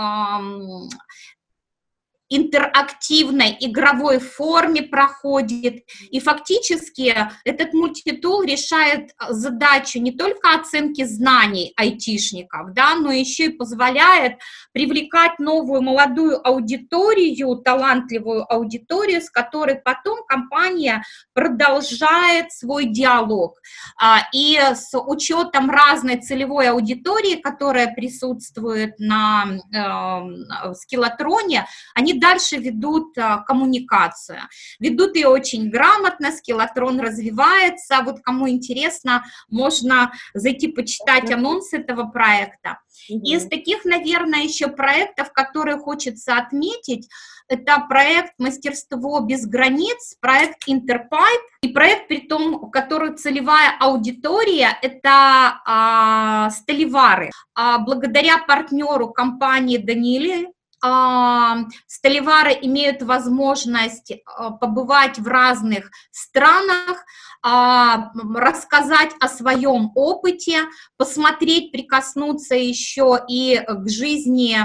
интерактивной 2.37 3.57
игровой 3.61 4.19
форме 4.19 4.83
проходит. 4.83 5.85
И 6.11 6.19
фактически 6.21 7.15
этот 7.45 7.75
мультитул 7.75 8.43
решает 8.43 9.11
задачу 9.29 9.99
не 9.99 10.13
только 10.13 10.55
оценки 10.55 11.05
знаний 11.05 11.73
айтишников, 11.77 12.73
да, 12.73 12.95
но 12.95 13.13
еще 13.13 13.47
и 13.47 13.57
позволяет 13.57 14.39
привлекать 14.73 15.39
новую 15.39 15.83
молодую 15.83 16.47
аудиторию, 16.47 17.57
талантливую 17.57 18.51
аудиторию, 18.51 19.21
с 19.21 19.31
которой 19.31 19.77
потом 19.77 20.25
компания 20.27 21.03
продолжает 21.35 22.53
свой 22.53 22.87
диалог. 22.87 23.59
А, 24.01 24.21
и 24.33 24.59
с 24.59 24.99
учетом 24.99 25.71
разной 25.71 26.17
целевой 26.17 26.71
аудитории, 26.71 27.37
которая 27.37 27.93
присутствует 27.95 28.99
на 28.99 29.45
э, 29.75 30.75
скиллотроне, 30.75 31.67
они 31.95 32.15
дальше 32.23 32.57
ведут 32.57 33.19
а, 33.19 33.39
коммуникацию. 33.39 34.39
Ведут 34.79 35.17
ее 35.17 35.29
очень 35.29 35.69
грамотно, 35.71 36.31
скиллотрон 36.31 37.01
развивается. 37.01 38.03
Вот 38.05 38.21
кому 38.23 38.49
интересно, 38.49 39.25
можно 39.51 40.13
зайти 40.33 40.69
почитать 40.69 41.31
анонс 41.31 41.73
этого 41.73 42.05
проекта. 42.05 42.79
Из 43.09 43.49
таких, 43.49 43.85
наверное, 43.85 44.45
еще 44.45 44.69
проектов, 44.69 45.33
которые 45.33 45.79
хочется 45.79 46.37
отметить, 46.37 47.09
это 47.49 47.81
проект 47.89 48.33
«Мастерство 48.39 49.21
без 49.21 49.47
границ», 49.47 50.17
проект 50.21 50.63
«Интерпайп», 50.67 51.41
и 51.63 51.69
проект, 51.69 52.09
при 52.09 52.19
том, 52.19 52.55
у 52.55 52.71
которого 52.71 53.15
целевая 53.15 53.77
аудитория– 53.79 54.79
это 54.83 55.61
а, 55.65 56.51
столевары. 56.51 57.31
А, 57.55 57.79
благодаря 57.79 58.39
партнеру 58.39 59.11
компании 59.11 59.77
Данили, 59.77 60.49
столевары 60.83 62.59
имеют 62.63 63.03
возможность 63.03 64.13
а, 64.27 64.51
побывать 64.51 65.19
в 65.19 65.27
разных 65.27 65.91
странах, 66.11 67.05
а, 67.45 68.11
рассказать 68.35 69.11
о 69.21 69.29
своем 69.29 69.93
опыте, 69.95 70.63
посмотреть, 70.97 71.73
прикоснуться 71.73 72.55
еще 72.55 73.19
и 73.29 73.61
к 73.67 73.89
жизни 73.89 74.59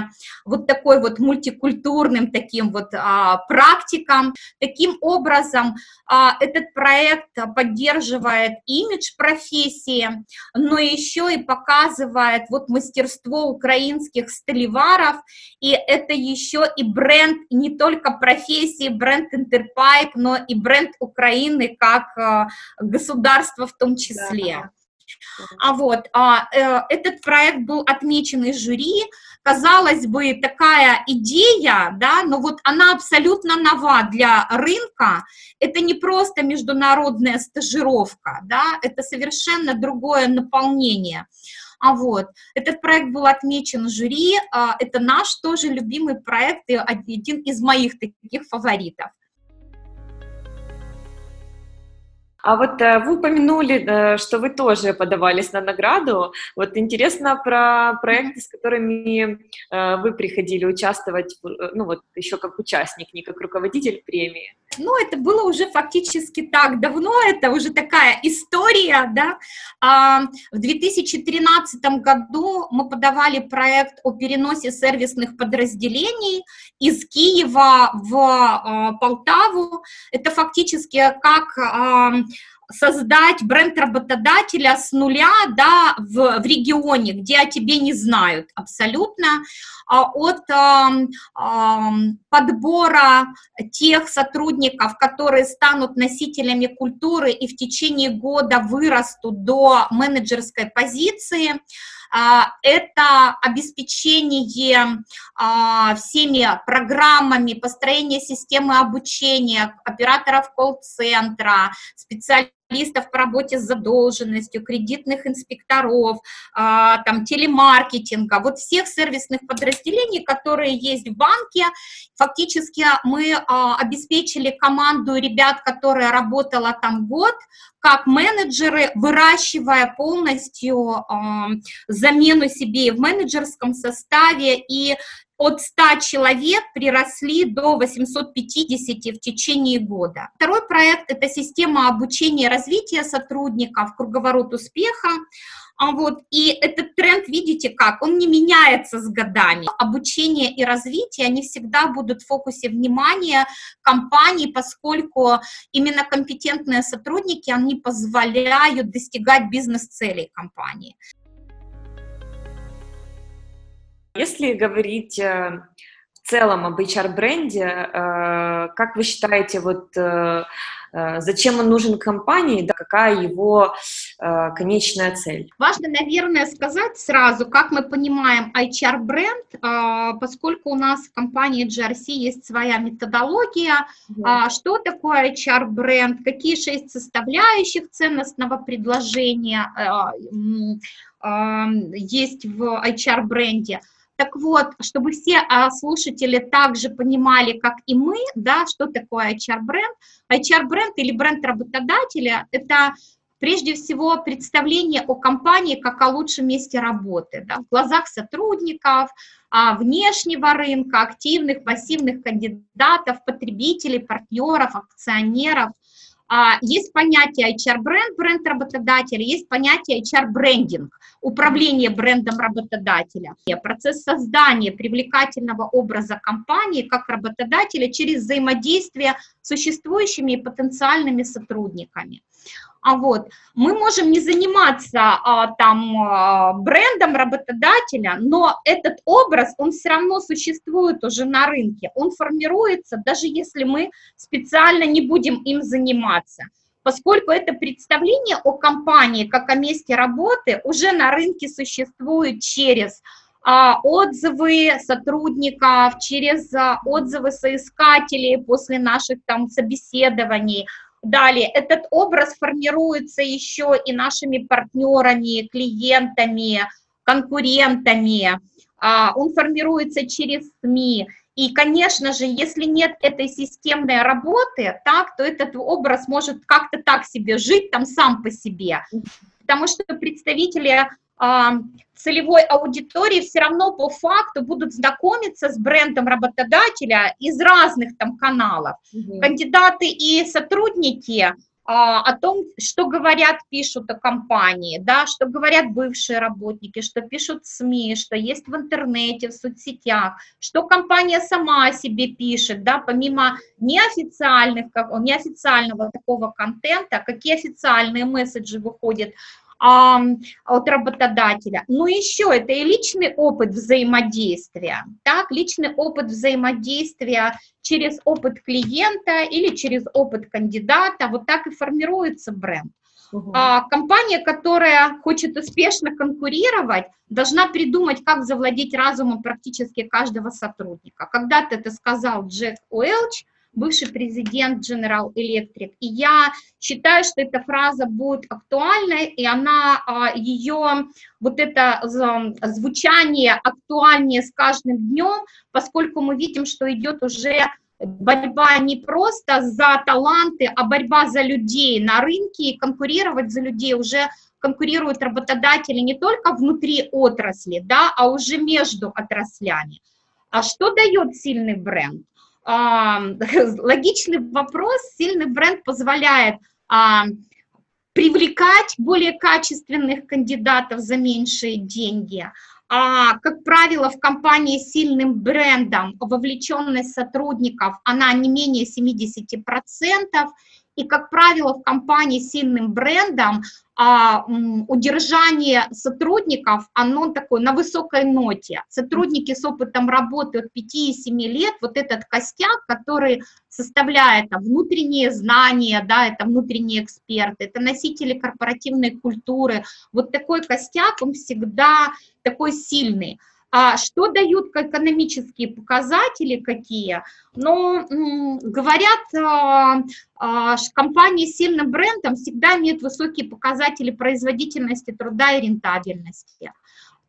вот 0.44 0.66
такой 0.66 1.00
вот 1.00 1.18
мультикультурным 1.18 2.30
таким 2.30 2.72
вот 2.72 2.88
а, 2.94 3.38
практикам. 3.48 4.34
Таким 4.60 4.98
образом, 5.00 5.76
этот 6.40 6.72
проект 6.72 7.30
поддерживает 7.54 8.54
имидж 8.66 9.12
профессии, 9.16 10.08
но 10.54 10.78
еще 10.78 11.32
и 11.34 11.42
показывает 11.42 12.44
вот 12.48 12.68
мастерство 12.68 13.44
украинских 13.44 14.30
столеваров, 14.30 15.16
и 15.60 15.72
это 15.72 16.07
это 16.08 16.18
еще 16.18 16.64
и 16.76 16.82
бренд 16.82 17.42
не 17.50 17.76
только 17.76 18.12
профессии, 18.12 18.88
бренд 18.88 19.32
Интерпайп, 19.34 20.14
но 20.14 20.36
и 20.36 20.54
бренд 20.54 20.92
Украины 21.00 21.76
как 21.78 22.16
э, 22.16 22.46
государства 22.80 23.66
в 23.66 23.76
том 23.76 23.96
числе. 23.96 24.54
Да. 24.62 24.70
А 25.60 25.72
вот 25.72 26.08
а, 26.12 26.48
э, 26.52 26.80
этот 26.88 27.20
проект 27.20 27.60
был 27.60 27.82
отмечен 27.86 28.44
из 28.44 28.58
жюри. 28.58 29.04
Казалось 29.42 30.06
бы, 30.06 30.34
такая 30.34 31.02
идея, 31.06 31.94
да, 31.98 32.22
но 32.24 32.38
вот 32.38 32.58
она 32.64 32.92
абсолютно 32.92 33.56
нова 33.56 34.02
для 34.10 34.46
рынка. 34.50 35.24
Это 35.60 35.80
не 35.80 35.94
просто 35.94 36.42
международная 36.42 37.38
стажировка, 37.38 38.40
да, 38.44 38.78
это 38.82 39.02
совершенно 39.02 39.74
другое 39.74 40.28
наполнение. 40.28 41.26
А 41.80 41.94
вот, 41.94 42.26
этот 42.54 42.80
проект 42.80 43.12
был 43.12 43.26
отмечен 43.26 43.88
жюри, 43.88 44.34
а, 44.52 44.76
это 44.78 45.00
наш 45.00 45.34
тоже 45.36 45.68
любимый 45.68 46.20
проект 46.20 46.62
и 46.68 46.74
один 46.74 47.42
из 47.42 47.60
моих 47.60 47.98
таких 47.98 48.42
фаворитов. 48.48 49.10
А 52.42 52.56
вот 52.56 52.80
э, 52.80 53.00
вы 53.00 53.18
упомянули, 53.18 53.84
э, 53.84 54.16
что 54.16 54.38
вы 54.38 54.50
тоже 54.50 54.94
подавались 54.94 55.52
на 55.52 55.60
награду. 55.60 56.32
Вот 56.54 56.76
интересно 56.76 57.40
про 57.44 57.98
проекты, 58.00 58.40
с 58.40 58.48
которыми 58.48 59.38
э, 59.70 59.96
вы 59.96 60.12
приходили 60.12 60.64
участвовать, 60.64 61.36
ну 61.42 61.84
вот 61.84 62.00
еще 62.14 62.36
как 62.36 62.58
участник, 62.58 63.12
не 63.12 63.22
как 63.22 63.40
руководитель 63.40 64.02
премии. 64.06 64.54
Ну, 64.78 64.92
это 65.00 65.16
было 65.16 65.42
уже 65.42 65.70
фактически 65.70 66.42
так 66.42 66.80
давно, 66.80 67.12
это 67.26 67.50
уже 67.50 67.70
такая 67.70 68.18
история, 68.22 69.10
да. 69.14 69.38
А, 69.80 70.22
в 70.52 70.58
2013 70.58 71.80
году 72.00 72.66
мы 72.70 72.88
подавали 72.88 73.40
проект 73.40 74.00
о 74.04 74.12
переносе 74.12 74.72
сервисных 74.72 75.36
подразделений 75.36 76.44
из 76.78 77.06
Киева 77.08 77.90
в 77.94 78.14
а, 78.16 78.92
Полтаву. 78.94 79.82
Это 80.12 80.30
фактически 80.30 81.14
как 81.22 81.58
а, 81.58 82.12
создать 82.70 83.42
бренд 83.42 83.78
работодателя 83.78 84.76
с 84.76 84.92
нуля, 84.92 85.30
да, 85.56 85.94
в, 85.98 86.40
в 86.40 86.44
регионе, 86.44 87.12
где 87.12 87.38
о 87.38 87.46
тебе 87.46 87.78
не 87.78 87.94
знают 87.94 88.50
абсолютно, 88.54 89.42
а, 89.86 90.10
от 90.12 90.50
а, 90.50 90.90
а, 91.34 91.92
подбора 92.28 93.28
тех 93.72 94.08
сотрудников, 94.08 94.98
которые 94.98 95.44
станут 95.44 95.96
носителями 95.96 96.66
культуры 96.66 97.32
и 97.32 97.46
в 97.46 97.56
течение 97.56 98.10
года 98.10 98.60
вырастут 98.60 99.44
до 99.44 99.86
менеджерской 99.90 100.66
позиции, 100.66 101.60
а, 102.10 102.52
это 102.62 103.36
обеспечение 103.42 105.02
а, 105.34 105.94
всеми 105.94 106.48
программами, 106.66 107.52
построение 107.54 108.20
системы 108.20 108.78
обучения 108.78 109.78
операторов 109.84 110.52
колл-центра, 110.54 111.72
специалистов, 111.96 112.57
специалистов 112.68 113.10
по 113.10 113.18
работе 113.18 113.58
с 113.58 113.62
задолженностью, 113.62 114.62
кредитных 114.62 115.26
инспекторов, 115.26 116.18
а, 116.54 117.02
там, 117.02 117.24
телемаркетинга, 117.24 118.40
вот 118.40 118.58
всех 118.58 118.86
сервисных 118.86 119.40
подразделений, 119.46 120.22
которые 120.22 120.76
есть 120.76 121.08
в 121.08 121.16
банке. 121.16 121.64
Фактически 122.16 122.84
мы 123.04 123.34
а, 123.34 123.76
обеспечили 123.76 124.50
команду 124.50 125.14
ребят, 125.16 125.62
которая 125.64 126.10
работала 126.10 126.76
там 126.80 127.06
год, 127.06 127.34
как 127.80 128.06
менеджеры, 128.06 128.90
выращивая 128.96 129.94
полностью 129.96 130.96
э, 130.96 131.14
замену 131.86 132.48
себе 132.48 132.92
в 132.92 132.98
менеджерском 132.98 133.72
составе 133.72 134.58
и 134.58 134.96
от 135.38 135.60
100 135.60 136.00
человек 136.00 136.64
приросли 136.74 137.44
до 137.44 137.76
850 137.76 139.16
в 139.16 139.20
течение 139.20 139.78
года. 139.78 140.30
Второй 140.34 140.66
проект– 140.66 141.04
это 141.10 141.28
система 141.28 141.88
обучения 141.88 142.46
и 142.46 142.48
развития 142.48 143.04
сотрудников, 143.04 143.94
круговорот 143.96 144.52
успеха. 144.52 145.08
А 145.80 145.92
вот, 145.92 146.18
и 146.30 146.48
этот 146.48 146.96
тренд, 146.96 147.28
видите 147.28 147.70
как, 147.70 148.02
он 148.02 148.18
не 148.18 148.26
меняется 148.26 149.00
с 149.00 149.08
годами. 149.08 149.68
Обучение 149.78 150.52
и 150.52 150.64
развитие, 150.64 151.28
они 151.28 151.42
всегда 151.42 151.86
будут 151.86 152.22
в 152.22 152.26
фокусе 152.26 152.68
внимания 152.68 153.46
компаний, 153.82 154.48
поскольку 154.48 155.34
именно 155.70 156.02
компетентные 156.04 156.82
сотрудники, 156.82 157.50
они 157.50 157.76
позволяют 157.76 158.90
достигать 158.90 159.50
бизнес-целей 159.50 160.30
компании. 160.34 160.96
Если 164.18 164.52
говорить 164.54 165.16
э, 165.20 165.62
в 166.12 166.28
целом 166.28 166.66
об 166.66 166.80
HR-бренде, 166.80 167.62
э, 167.62 168.68
как 168.74 168.96
вы 168.96 169.04
считаете, 169.04 169.60
вот 169.60 169.96
э, 169.96 170.42
зачем 171.18 171.60
он 171.60 171.68
нужен 171.68 171.98
компании, 171.98 172.62
да, 172.62 172.72
какая 172.72 173.20
его 173.20 173.74
конечная 174.18 175.14
цель? 175.14 175.50
Важно, 175.58 175.90
наверное, 175.90 176.46
сказать 176.46 176.96
сразу, 176.96 177.46
как 177.46 177.70
мы 177.70 177.82
понимаем 177.82 178.50
HR-бренд, 178.56 180.18
поскольку 180.18 180.70
у 180.70 180.76
нас 180.76 181.06
в 181.06 181.12
компании 181.12 181.66
GRC 181.66 182.04
есть 182.06 182.46
своя 182.46 182.78
методология, 182.78 183.86
mm 184.10 184.48
что 184.48 184.78
такое 184.78 185.30
HR-бренд, 185.34 186.24
какие 186.24 186.56
шесть 186.56 186.90
составляющих 186.90 187.90
ценностного 187.90 188.56
предложения 188.56 189.70
есть 191.92 192.46
в 192.46 192.82
HR-бренде– 192.82 193.80
так 194.18 194.34
вот, 194.34 194.72
чтобы 194.80 195.12
все 195.12 195.38
а, 195.48 195.70
слушатели 195.70 196.38
также 196.38 196.90
понимали, 196.90 197.56
как 197.56 197.76
и 197.86 197.94
мы, 197.94 198.18
да, 198.34 198.66
что 198.66 198.86
такое 198.86 199.34
HR-бренд. 199.34 199.94
HR-бренд 200.28 200.94
или 200.96 201.12
бренд 201.12 201.46
работодателя– 201.46 202.48
это 202.50 202.94
прежде 203.38 203.74
всего 203.74 204.20
представление 204.20 205.02
о 205.02 205.14
компании 205.14 205.76
как 205.76 206.02
о 206.02 206.08
лучшем 206.08 206.48
месте 206.48 206.80
работы, 206.80 207.44
да, 207.46 207.58
в 207.58 207.68
глазах 207.70 208.08
сотрудников, 208.08 209.10
а, 209.50 209.76
внешнего 209.76 210.52
рынка, 210.52 211.02
активных, 211.02 211.62
пассивных 211.62 212.24
кандидатов, 212.24 213.24
потребителей, 213.24 214.00
партнеров, 214.00 214.74
акционеров– 214.74 215.70
есть 216.60 216.92
понятие 216.92 217.54
HR-бренд, 217.54 218.16
бренд 218.16 218.46
работодателя, 218.46 219.22
есть 219.22 219.48
понятие 219.48 220.02
HR-брендинг, 220.02 220.90
управление 221.20 221.90
брендом 221.90 222.38
работодателя. 222.38 223.34
Процесс 223.62 224.02
создания 224.02 224.72
привлекательного 224.72 225.64
образа 225.64 226.20
компании 226.22 226.82
как 226.82 227.08
работодателя 227.08 227.90
через 227.90 228.22
взаимодействие 228.22 229.16
с 229.42 229.48
существующими 229.48 230.32
и 230.32 230.42
потенциальными 230.42 231.22
сотрудниками. 231.22 232.22
А 232.88 232.96
вот 232.96 233.28
мы 233.54 233.74
можем 233.74 234.10
не 234.10 234.18
заниматься 234.18 234.98
а, 234.98 235.48
там 235.58 235.94
а, 236.00 236.54
брендом 236.54 237.14
работодателя, 237.16 238.16
но 238.18 238.60
этот 238.64 239.00
образ, 239.04 239.52
он 239.58 239.72
все 239.72 239.90
равно 239.90 240.20
существует 240.20 241.04
уже 241.04 241.26
на 241.26 241.48
рынке, 241.48 241.90
он 241.94 242.12
формируется, 242.12 242.96
даже 243.04 243.26
если 243.26 243.64
мы 243.64 243.90
специально 244.16 244.84
не 244.84 245.02
будем 245.02 245.42
им 245.42 245.62
заниматься. 245.62 246.44
Поскольку 246.82 247.30
это 247.30 247.52
представление 247.52 248.38
о 248.42 248.52
компании 248.52 249.26
как 249.26 249.50
о 249.50 249.54
месте 249.54 249.94
работы 249.94 250.62
уже 250.64 250.92
на 250.92 251.10
рынке 251.10 251.46
существует 251.46 252.40
через 252.40 253.02
а, 253.44 253.80
отзывы 253.82 254.78
сотрудников, 254.82 255.98
через 256.00 256.54
а, 256.54 256.80
отзывы 256.86 257.32
соискателей 257.32 258.42
после 258.42 258.78
наших 258.78 259.18
там 259.26 259.48
собеседований, 259.48 260.66
Далее, 261.08 261.48
этот 261.48 261.86
образ 261.90 262.34
формируется 262.36 263.22
еще 263.22 263.80
и 263.82 263.94
нашими 263.94 264.44
партнерами, 264.44 265.48
клиентами, 265.48 266.68
конкурентами, 267.02 268.38
а, 268.76 269.14
он 269.16 269.32
формируется 269.32 270.06
через 270.06 270.50
СМИ. 270.60 271.08
И, 271.34 271.54
конечно 271.54 272.12
же, 272.12 272.26
если 272.26 272.64
нет 272.64 272.96
этой 273.00 273.28
системной 273.28 274.02
работы, 274.02 274.78
так, 274.84 275.16
то 275.16 275.22
этот 275.22 275.56
образ 275.56 276.08
может 276.08 276.44
как-то 276.44 276.82
так 276.82 277.06
себе 277.06 277.38
жить 277.38 277.70
там 277.70 277.86
сам 277.86 278.22
по 278.22 278.30
себе. 278.30 278.84
Потому 279.40 279.66
что 279.66 279.84
представители 279.94 280.88
целевой 281.94 282.42
аудитории 282.42 283.20
все 283.20 283.40
равно 283.40 283.72
по 283.72 283.88
факту 283.88 284.42
будут 284.42 284.72
знакомиться 284.72 285.48
с 285.50 285.58
брендом 285.58 286.06
работодателя 286.06 287.14
из 287.18 287.40
разных 287.40 287.96
там 287.98 288.16
каналов. 288.16 288.76
Угу. 288.92 289.20
Кандидаты 289.20 289.88
и 289.88 290.24
сотрудники 290.24 291.34
а, 291.70 292.00
о 292.00 292.16
том, 292.16 292.46
что 292.58 292.86
говорят, 292.86 293.40
пишут 293.50 293.90
о 293.90 293.94
компании, 293.94 294.78
да, 294.78 295.06
что 295.06 295.26
говорят 295.26 295.70
бывшие 295.72 296.18
работники, 296.18 296.80
что 296.80 297.02
пишут 297.02 297.44
СМИ, 297.44 297.94
что 297.94 298.16
есть 298.16 298.46
в 298.46 298.56
интернете, 298.56 299.28
в 299.28 299.34
соцсетях, 299.34 300.14
что 300.38 300.66
компания 300.66 301.20
сама 301.20 301.66
о 301.66 301.72
себе 301.72 302.06
пишет, 302.06 302.64
да, 302.64 302.78
помимо 302.78 303.36
неофициальных, 303.60 304.66
неофициального 305.00 305.90
такого 305.92 306.30
контента, 306.30 307.02
какие 307.04 307.34
официальные 307.34 308.06
месседжи 308.06 308.58
выходят 308.58 309.10
а, 309.58 310.00
от 310.44 310.68
работодателя. 310.68 311.64
Но 311.68 311.86
еще 311.86 312.30
это 312.32 312.52
и 312.52 312.64
личный 312.64 313.14
опыт 313.14 313.50
взаимодействия, 313.50 314.84
так, 315.02 315.30
личный 315.30 315.74
опыт 315.74 316.06
взаимодействия 316.06 317.38
через 317.62 317.98
опыт 318.04 318.40
клиента 318.42 319.24
или 319.24 319.54
через 319.54 319.84
опыт 319.92 320.30
кандидата, 320.30 321.08
вот 321.08 321.26
так 321.26 321.46
и 321.46 321.50
формируется 321.50 322.32
бренд. 322.32 322.72
Угу. 323.10 323.32
А, 323.34 323.62
компания, 323.68 324.18
которая 324.18 324.98
хочет 325.02 325.36
успешно 325.36 325.96
конкурировать, 325.96 326.86
должна 327.08 327.48
придумать, 327.48 328.04
как 328.04 328.24
завладеть 328.24 328.74
разумом 328.74 329.22
практически 329.22 329.82
каждого 329.82 330.30
сотрудника. 330.30 331.06
Когда-то 331.10 331.54
это 331.54 331.70
сказал 331.70 332.26
Джек 332.26 332.56
Уэлч, 332.70 333.24
бывший 333.58 333.88
президент 333.88 334.68
General 334.68 335.12
Electric. 335.14 335.72
И 335.80 335.86
я 335.86 336.32
считаю, 336.60 337.04
что 337.04 337.20
эта 337.20 337.40
фраза 337.42 337.86
будет 337.86 338.24
актуальной, 338.30 339.06
и 339.06 339.26
она, 339.26 339.82
а, 339.86 340.12
ее 340.14 340.86
вот 341.20 341.40
это 341.40 341.80
звучание 341.82 343.34
актуальнее 343.34 344.22
с 344.22 344.32
каждым 344.32 344.78
днем, 344.78 345.24
поскольку 345.52 346.00
мы 346.00 346.16
видим, 346.16 346.46
что 346.46 346.72
идет 346.72 347.02
уже 347.02 347.46
борьба 347.80 348.58
не 348.58 348.76
просто 348.76 349.42
за 349.42 349.82
таланты, 349.86 350.46
а 350.46 350.64
борьба 350.64 351.08
за 351.08 351.22
людей 351.22 351.80
на 351.80 352.00
рынке, 352.00 352.50
и 352.50 352.58
конкурировать 352.58 353.30
за 353.30 353.40
людей 353.40 353.74
уже 353.74 354.08
конкурируют 354.40 355.02
работодатели 355.02 355.80
не 355.80 355.94
только 355.94 356.32
внутри 356.32 356.88
отрасли, 356.92 357.60
да, 357.64 357.92
а 357.96 358.08
уже 358.08 358.38
между 358.38 358.90
отраслями. 358.94 359.80
А 360.30 360.42
что 360.42 360.74
дает 360.74 361.16
сильный 361.16 361.56
бренд? 361.56 362.04
логичный 363.58 364.18
вопрос, 364.30 364.80
сильный 364.96 365.26
бренд 365.26 365.64
позволяет 365.64 366.36
привлекать 367.92 368.74
более 368.78 369.18
качественных 369.18 370.06
кандидатов 370.06 370.80
за 370.80 370.96
меньшие 370.96 371.56
деньги. 371.56 372.30
А, 372.70 373.18
как 373.18 373.42
правило, 373.44 373.90
в 373.90 373.98
компании 373.98 374.58
с 374.58 374.70
сильным 374.70 375.14
брендом 375.14 375.96
вовлеченность 375.98 376.92
сотрудников, 376.92 377.76
она 377.84 378.12
не 378.12 378.28
менее 378.28 378.64
70%, 378.64 379.42
и, 380.78 380.84
как 380.84 381.10
правило, 381.10 381.54
в 381.54 381.62
компании 381.62 382.20
с 382.20 382.30
сильным 382.30 382.72
брендом 382.72 383.42
а, 383.74 384.24
удержание 384.68 385.64
сотрудников, 385.72 386.68
оно 386.72 387.12
такое 387.12 387.40
на 387.40 387.52
высокой 387.52 388.04
ноте. 388.04 388.62
Сотрудники 388.68 389.34
с 389.34 389.44
опытом 389.44 389.88
работы 389.88 390.38
от 390.38 390.46
5-7 390.56 391.10
лет, 391.26 391.54
вот 391.60 391.76
этот 391.76 392.04
костяк, 392.04 392.64
который 392.68 393.24
составляет 393.48 394.30
там, 394.30 394.44
внутренние 394.44 395.10
знания, 395.10 395.84
да, 395.86 396.06
это 396.06 396.26
внутренние 396.26 396.84
эксперты, 396.84 397.46
это 397.46 397.60
носители 397.60 398.16
корпоративной 398.16 398.92
культуры, 398.92 399.64
вот 399.92 400.12
такой 400.12 400.42
костяк, 400.42 401.02
он 401.02 401.14
всегда 401.14 401.92
такой 402.22 402.52
сильный. 402.52 403.18
А 403.50 403.78
что 403.78 404.08
дают 404.08 404.54
экономические 404.54 405.48
показатели 405.48 406.36
какие? 406.36 407.02
Ну, 407.34 408.38
говорят, 408.42 409.14
а, 409.16 409.82
а, 410.16 410.56
компании 410.74 411.26
с 411.26 411.36
сильным 411.36 411.70
брендом 411.70 412.16
всегда 412.16 412.58
имеют 412.58 412.82
высокие 412.82 413.26
показатели 413.28 413.90
производительности 413.90 414.90
труда 414.90 415.32
и 415.32 415.40
рентабельности. 415.40 416.52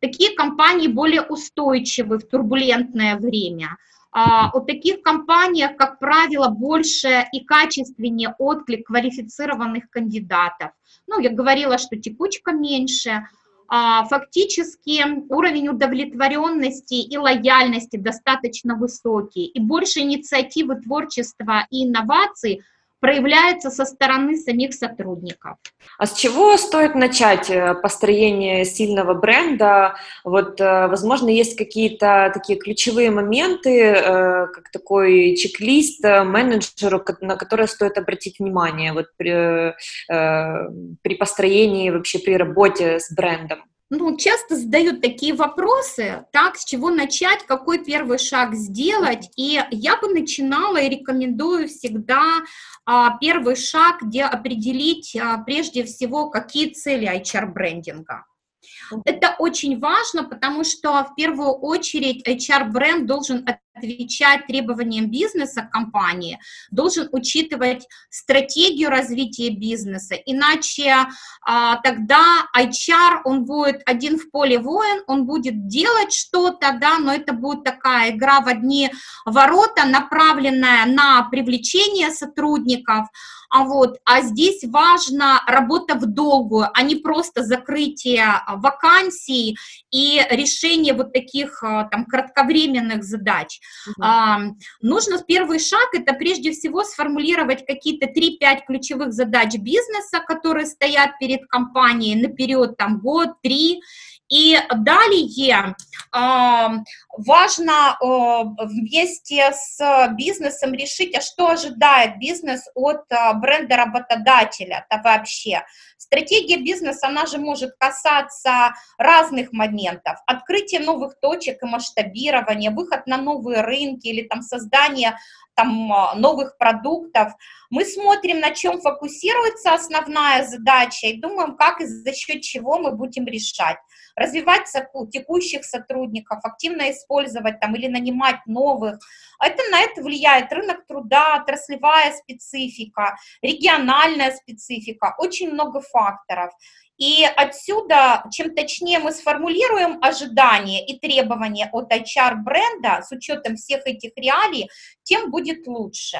Такие 0.00 0.34
компании 0.34 0.88
более 0.88 1.20
устойчивы 1.20 2.18
в 2.18 2.26
турбулентное 2.26 3.16
время. 3.16 3.76
А, 4.12 4.50
у 4.56 4.60
таких 4.64 5.02
компаниях, 5.02 5.76
как 5.76 5.98
правило, 5.98 6.48
больше 6.48 7.26
и 7.32 7.44
качественнее 7.44 8.34
отклик 8.38 8.86
квалифицированных 8.86 9.90
кандидатов. 9.90 10.70
Ну, 11.06 11.20
я 11.20 11.30
говорила, 11.30 11.76
что 11.76 11.96
текучка 11.96 12.52
меньше, 12.52 13.26
фактически 13.70 15.04
уровень 15.32 15.68
удовлетворенности 15.68 16.94
и 16.94 17.16
лояльности 17.16 17.96
достаточно 17.96 18.74
высокий, 18.74 19.46
и 19.46 19.60
больше 19.60 20.00
инициативы 20.00 20.80
творчества 20.80 21.66
и 21.70 21.86
инноваций 21.86 22.62
проявляется 23.00 23.70
со 23.70 23.84
стороны 23.84 24.36
самих 24.36 24.74
сотрудников. 24.74 25.56
А 25.98 26.06
с 26.06 26.14
чего 26.14 26.56
стоит 26.56 26.94
начать 26.94 27.50
э, 27.50 27.74
построение 27.74 28.64
сильного 28.64 29.14
бренда? 29.14 29.94
Вот, 30.24 30.60
э, 30.60 30.86
возможно, 30.86 31.28
есть 31.28 31.56
какие-то 31.56 32.30
такие 32.32 32.58
ключевые 32.58 33.10
моменты, 33.10 33.80
э, 33.80 34.46
как 34.46 34.70
такой 34.70 35.34
чек-лист 35.36 36.04
менеджеру, 36.04 37.02
на 37.20 37.36
который 37.36 37.68
стоит 37.68 37.96
обратить 37.98 38.38
внимание 38.38 38.92
вот 38.92 39.06
при, 39.16 39.74
при 40.06 41.14
построении, 41.14 41.90
вообще 41.90 42.18
при 42.18 42.36
работе 42.36 43.00
с 43.00 43.12
брендом? 43.12 43.69
Ну, 43.90 44.16
часто 44.16 44.56
задают 44.56 45.00
такие 45.00 45.34
вопросы, 45.34 46.24
так, 46.32 46.56
с 46.56 46.64
чего 46.64 46.90
начать, 46.90 47.44
какой 47.44 47.84
первый 47.84 48.18
шаг 48.18 48.54
сделать, 48.54 49.28
и 49.36 49.60
я 49.72 49.96
бы 49.96 50.08
начинала 50.08 50.76
и 50.76 50.88
рекомендую 50.88 51.68
всегда 51.68 52.22
а, 52.86 53.18
первый 53.18 53.56
шаг, 53.56 54.02
где 54.02 54.22
определить 54.22 55.16
а, 55.16 55.38
прежде 55.38 55.82
всего, 55.82 56.30
какие 56.30 56.70
цели 56.70 57.10
HR-брендинга. 57.20 58.24
Это 59.04 59.34
очень 59.38 59.78
важно, 59.80 60.24
потому 60.24 60.64
что 60.64 61.04
в 61.04 61.14
первую 61.16 61.50
очередь 61.50 62.26
HR-бренд 62.26 63.06
должен 63.06 63.44
отвечать 63.80 64.46
требованиям 64.46 65.10
бизнеса 65.10 65.68
компании, 65.72 66.38
должен 66.70 67.08
учитывать 67.12 67.86
стратегию 68.10 68.90
развития 68.90 69.50
бизнеса, 69.50 70.14
иначе 70.14 70.94
а, 71.42 71.76
тогда 71.76 72.46
HR, 72.56 73.22
он 73.24 73.44
будет 73.44 73.82
один 73.86 74.18
в 74.18 74.30
поле 74.30 74.58
воин, 74.58 75.02
он 75.06 75.26
будет 75.26 75.66
делать 75.66 76.12
что-то, 76.12 76.78
да, 76.80 76.98
но 76.98 77.12
это 77.12 77.32
будет 77.32 77.64
такая 77.64 78.10
игра 78.10 78.40
в 78.40 78.48
одни 78.48 78.90
ворота, 79.24 79.86
направленная 79.86 80.86
на 80.86 81.22
привлечение 81.30 82.10
сотрудников, 82.10 83.08
а, 83.50 83.64
вот, 83.64 83.98
а 84.04 84.22
здесь 84.22 84.62
важна 84.64 85.42
работа 85.46 85.96
в 85.96 86.06
долгую, 86.06 86.68
а 86.72 86.82
не 86.82 86.96
просто 86.96 87.42
закрытие 87.42 88.24
а, 88.24 88.56
вакансий 88.56 89.56
и 89.90 90.22
решение 90.30 90.94
вот 90.94 91.12
таких 91.12 91.62
а, 91.62 91.84
там 91.84 92.06
кратковременных 92.06 93.02
задач. 93.02 93.60
Угу. 93.88 94.04
А, 94.04 94.40
нужно 94.80 95.22
первый 95.26 95.58
шаг, 95.58 95.88
это 95.92 96.12
прежде 96.14 96.52
всего 96.52 96.84
сформулировать 96.84 97.66
какие-то 97.66 98.06
3-5 98.06 98.60
ключевых 98.66 99.12
задач 99.12 99.54
бизнеса, 99.56 100.20
которые 100.26 100.66
стоят 100.66 101.18
перед 101.18 101.46
компанией 101.46 102.14
наперед, 102.14 102.76
там, 102.76 103.00
год, 103.00 103.30
три, 103.42 103.82
и 104.30 104.58
далее 104.74 105.74
важно 107.18 107.96
вместе 108.00 109.52
с 109.52 110.08
бизнесом 110.16 110.72
решить, 110.72 111.16
а 111.16 111.20
что 111.20 111.50
ожидает 111.50 112.18
бизнес 112.18 112.68
от 112.74 113.10
а, 113.12 113.34
бренда 113.34 113.76
работодателя 113.76 114.86
-то 114.90 115.02
вообще. 115.02 115.62
Стратегия 116.00 116.56
бизнеса, 116.56 117.08
она 117.08 117.26
же 117.26 117.36
может 117.36 117.74
касаться 117.78 118.74
разных 118.96 119.52
моментов. 119.52 120.16
Открытие 120.26 120.80
новых 120.80 121.20
точек 121.20 121.62
и 121.62 121.66
масштабирование, 121.66 122.70
выход 122.70 123.06
на 123.06 123.18
новые 123.18 123.60
рынки 123.60 124.08
или 124.08 124.26
там 124.26 124.40
создание 124.40 125.18
там, 125.60 125.92
а, 125.92 126.14
новых 126.14 126.56
продуктов. 126.56 127.34
Мы 127.68 127.84
смотрим, 127.84 128.40
на 128.40 128.52
чем 128.52 128.80
фокусируется 128.80 129.74
основная 129.74 130.46
задача 130.46 131.08
и 131.08 131.20
думаем, 131.20 131.56
как 131.56 131.80
и 131.80 131.86
за 131.86 132.12
счет 132.14 132.40
чего 132.42 132.78
мы 132.78 132.92
будем 132.92 133.26
решать. 133.26 133.76
Развивать 134.16 134.68
текущих 135.12 135.64
сотрудников, 135.64 136.40
активно 136.42 136.90
использовать 136.90 137.60
там 137.60 137.76
или 137.76 137.86
нанимать 137.86 138.40
новых. 138.46 138.98
Это, 139.42 139.62
на 139.70 139.80
это 139.80 140.02
влияет 140.02 140.52
рынок 140.52 140.86
труда, 140.86 141.36
отраслевая 141.36 142.12
специфика, 142.12 143.16
региональная 143.40 144.32
специфика, 144.32 145.14
очень 145.18 145.50
много 145.52 145.80
факторов. 145.92 146.52
И 146.96 147.24
отсюда, 147.24 148.24
чем 148.30 148.54
точнее 148.54 148.98
мы 148.98 149.12
сформулируем 149.12 149.98
ожидания 150.02 150.84
и 150.86 150.98
требования 150.98 151.70
от 151.72 151.90
HR-бренда 151.92 153.02
с 153.02 153.10
учетом 153.10 153.56
всех 153.56 153.86
этих 153.86 154.12
реалий, 154.16 154.68
тем 155.02 155.30
будет 155.30 155.66
лучше. 155.66 156.18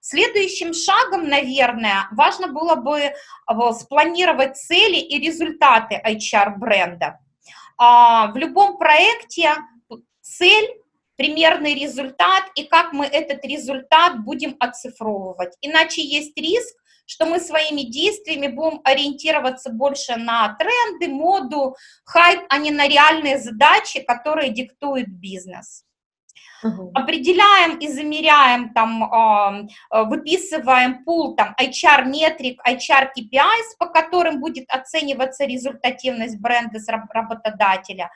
Следующим 0.00 0.74
шагом, 0.74 1.28
наверное, 1.28 2.08
важно 2.12 2.48
было 2.48 2.74
бы 2.74 2.98
э, 2.98 3.12
спланировать 3.72 4.56
цели 4.56 4.96
и 4.96 5.18
результаты 5.18 6.00
HR-бренда. 6.04 7.18
А, 7.78 8.30
в 8.32 8.36
любом 8.36 8.78
проекте 8.78 9.54
цель, 10.20 10.68
примерный 11.16 11.74
результат 11.74 12.44
и 12.54 12.64
как 12.64 12.92
мы 12.92 13.06
этот 13.06 13.44
результат 13.44 14.24
будем 14.24 14.56
оцифровывать. 14.58 15.56
Иначе 15.60 16.02
есть 16.02 16.36
риск, 16.36 16.76
что 17.06 17.26
мы 17.26 17.40
своими 17.40 17.82
действиями 17.82 18.48
будем 18.48 18.80
ориентироваться 18.84 19.70
больше 19.70 20.16
на 20.16 20.56
тренды, 20.56 21.08
моду, 21.08 21.76
хайп, 22.04 22.40
а 22.48 22.58
не 22.58 22.70
на 22.70 22.88
реальные 22.88 23.38
задачи, 23.38 24.00
которые 24.00 24.50
диктует 24.50 25.08
бизнес. 25.08 25.84
Uh-huh. 26.64 26.90
Определяем 26.94 27.76
и 27.76 27.88
замеряем, 27.88 28.72
там, 28.72 29.04
э, 29.04 30.04
выписываем 30.04 31.04
пул 31.04 31.36
там, 31.36 31.54
HR 31.60 32.06
метрик, 32.06 32.58
HR 32.66 33.10
KPIs, 33.14 33.76
по 33.78 33.86
которым 33.86 34.40
будет 34.40 34.64
оцениваться 34.70 35.44
результативность 35.44 36.40
бренда 36.40 36.78
с 36.78 36.88
работодателя. 36.88 38.10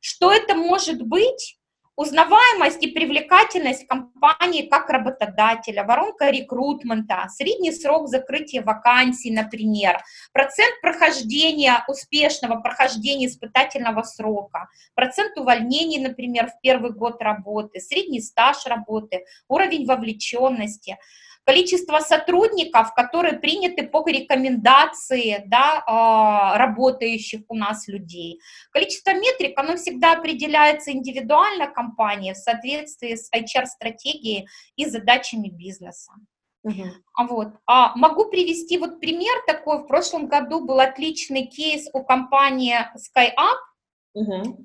Что 0.00 0.32
это 0.32 0.54
может 0.54 1.02
быть? 1.02 1.59
Узнаваемость 2.00 2.82
и 2.82 2.92
привлекательность 2.92 3.86
компании 3.86 4.66
как 4.66 4.88
работодателя, 4.88 5.84
воронка 5.84 6.30
рекрутмента, 6.30 7.26
средний 7.28 7.72
срок 7.72 8.08
закрытия 8.08 8.62
вакансий, 8.62 9.30
например, 9.30 10.00
процент 10.32 10.80
прохождения, 10.80 11.84
успешного 11.88 12.58
прохождения 12.62 13.26
испытательного 13.26 14.02
срока, 14.02 14.70
процент 14.94 15.36
увольнений, 15.36 15.98
например, 15.98 16.46
в 16.46 16.58
первый 16.62 16.92
год 16.92 17.20
работы, 17.20 17.80
средний 17.80 18.22
стаж 18.22 18.64
работы, 18.64 19.26
уровень 19.48 19.84
вовлеченности– 19.84 20.96
количество 21.44 21.98
сотрудников, 22.00 22.94
которые 22.94 23.38
приняты 23.38 23.86
по 23.86 24.06
рекомендации 24.06 25.42
да, 25.46 25.82
а, 25.86 26.58
работающих 26.58 27.42
у 27.48 27.54
нас 27.54 27.88
людей. 27.88 28.40
Количество 28.72 29.12
метрик, 29.12 29.58
оно 29.58 29.76
всегда 29.76 30.12
определяется 30.12 30.92
индивидуально 30.92 31.66
компанией 31.66 32.34
в 32.34 32.36
соответствии 32.36 33.14
с 33.14 33.30
HR-стратегией 33.32 34.46
и 34.76 34.86
задачами 34.86 35.48
бизнеса. 35.48 36.12
Uh-huh. 36.66 36.90
Вот. 37.28 37.54
А 37.66 37.96
могу 37.96 38.26
привести 38.26 38.76
вот 38.78 39.00
пример 39.00 39.34
такой. 39.46 39.78
В 39.78 39.86
прошлом 39.86 40.26
году 40.26 40.64
был 40.64 40.80
отличный 40.80 41.46
кейс 41.46 41.88
у 41.92 42.04
компании 42.04 42.76
SkyUp. 42.94 43.56
Uh-huh. 44.16 44.56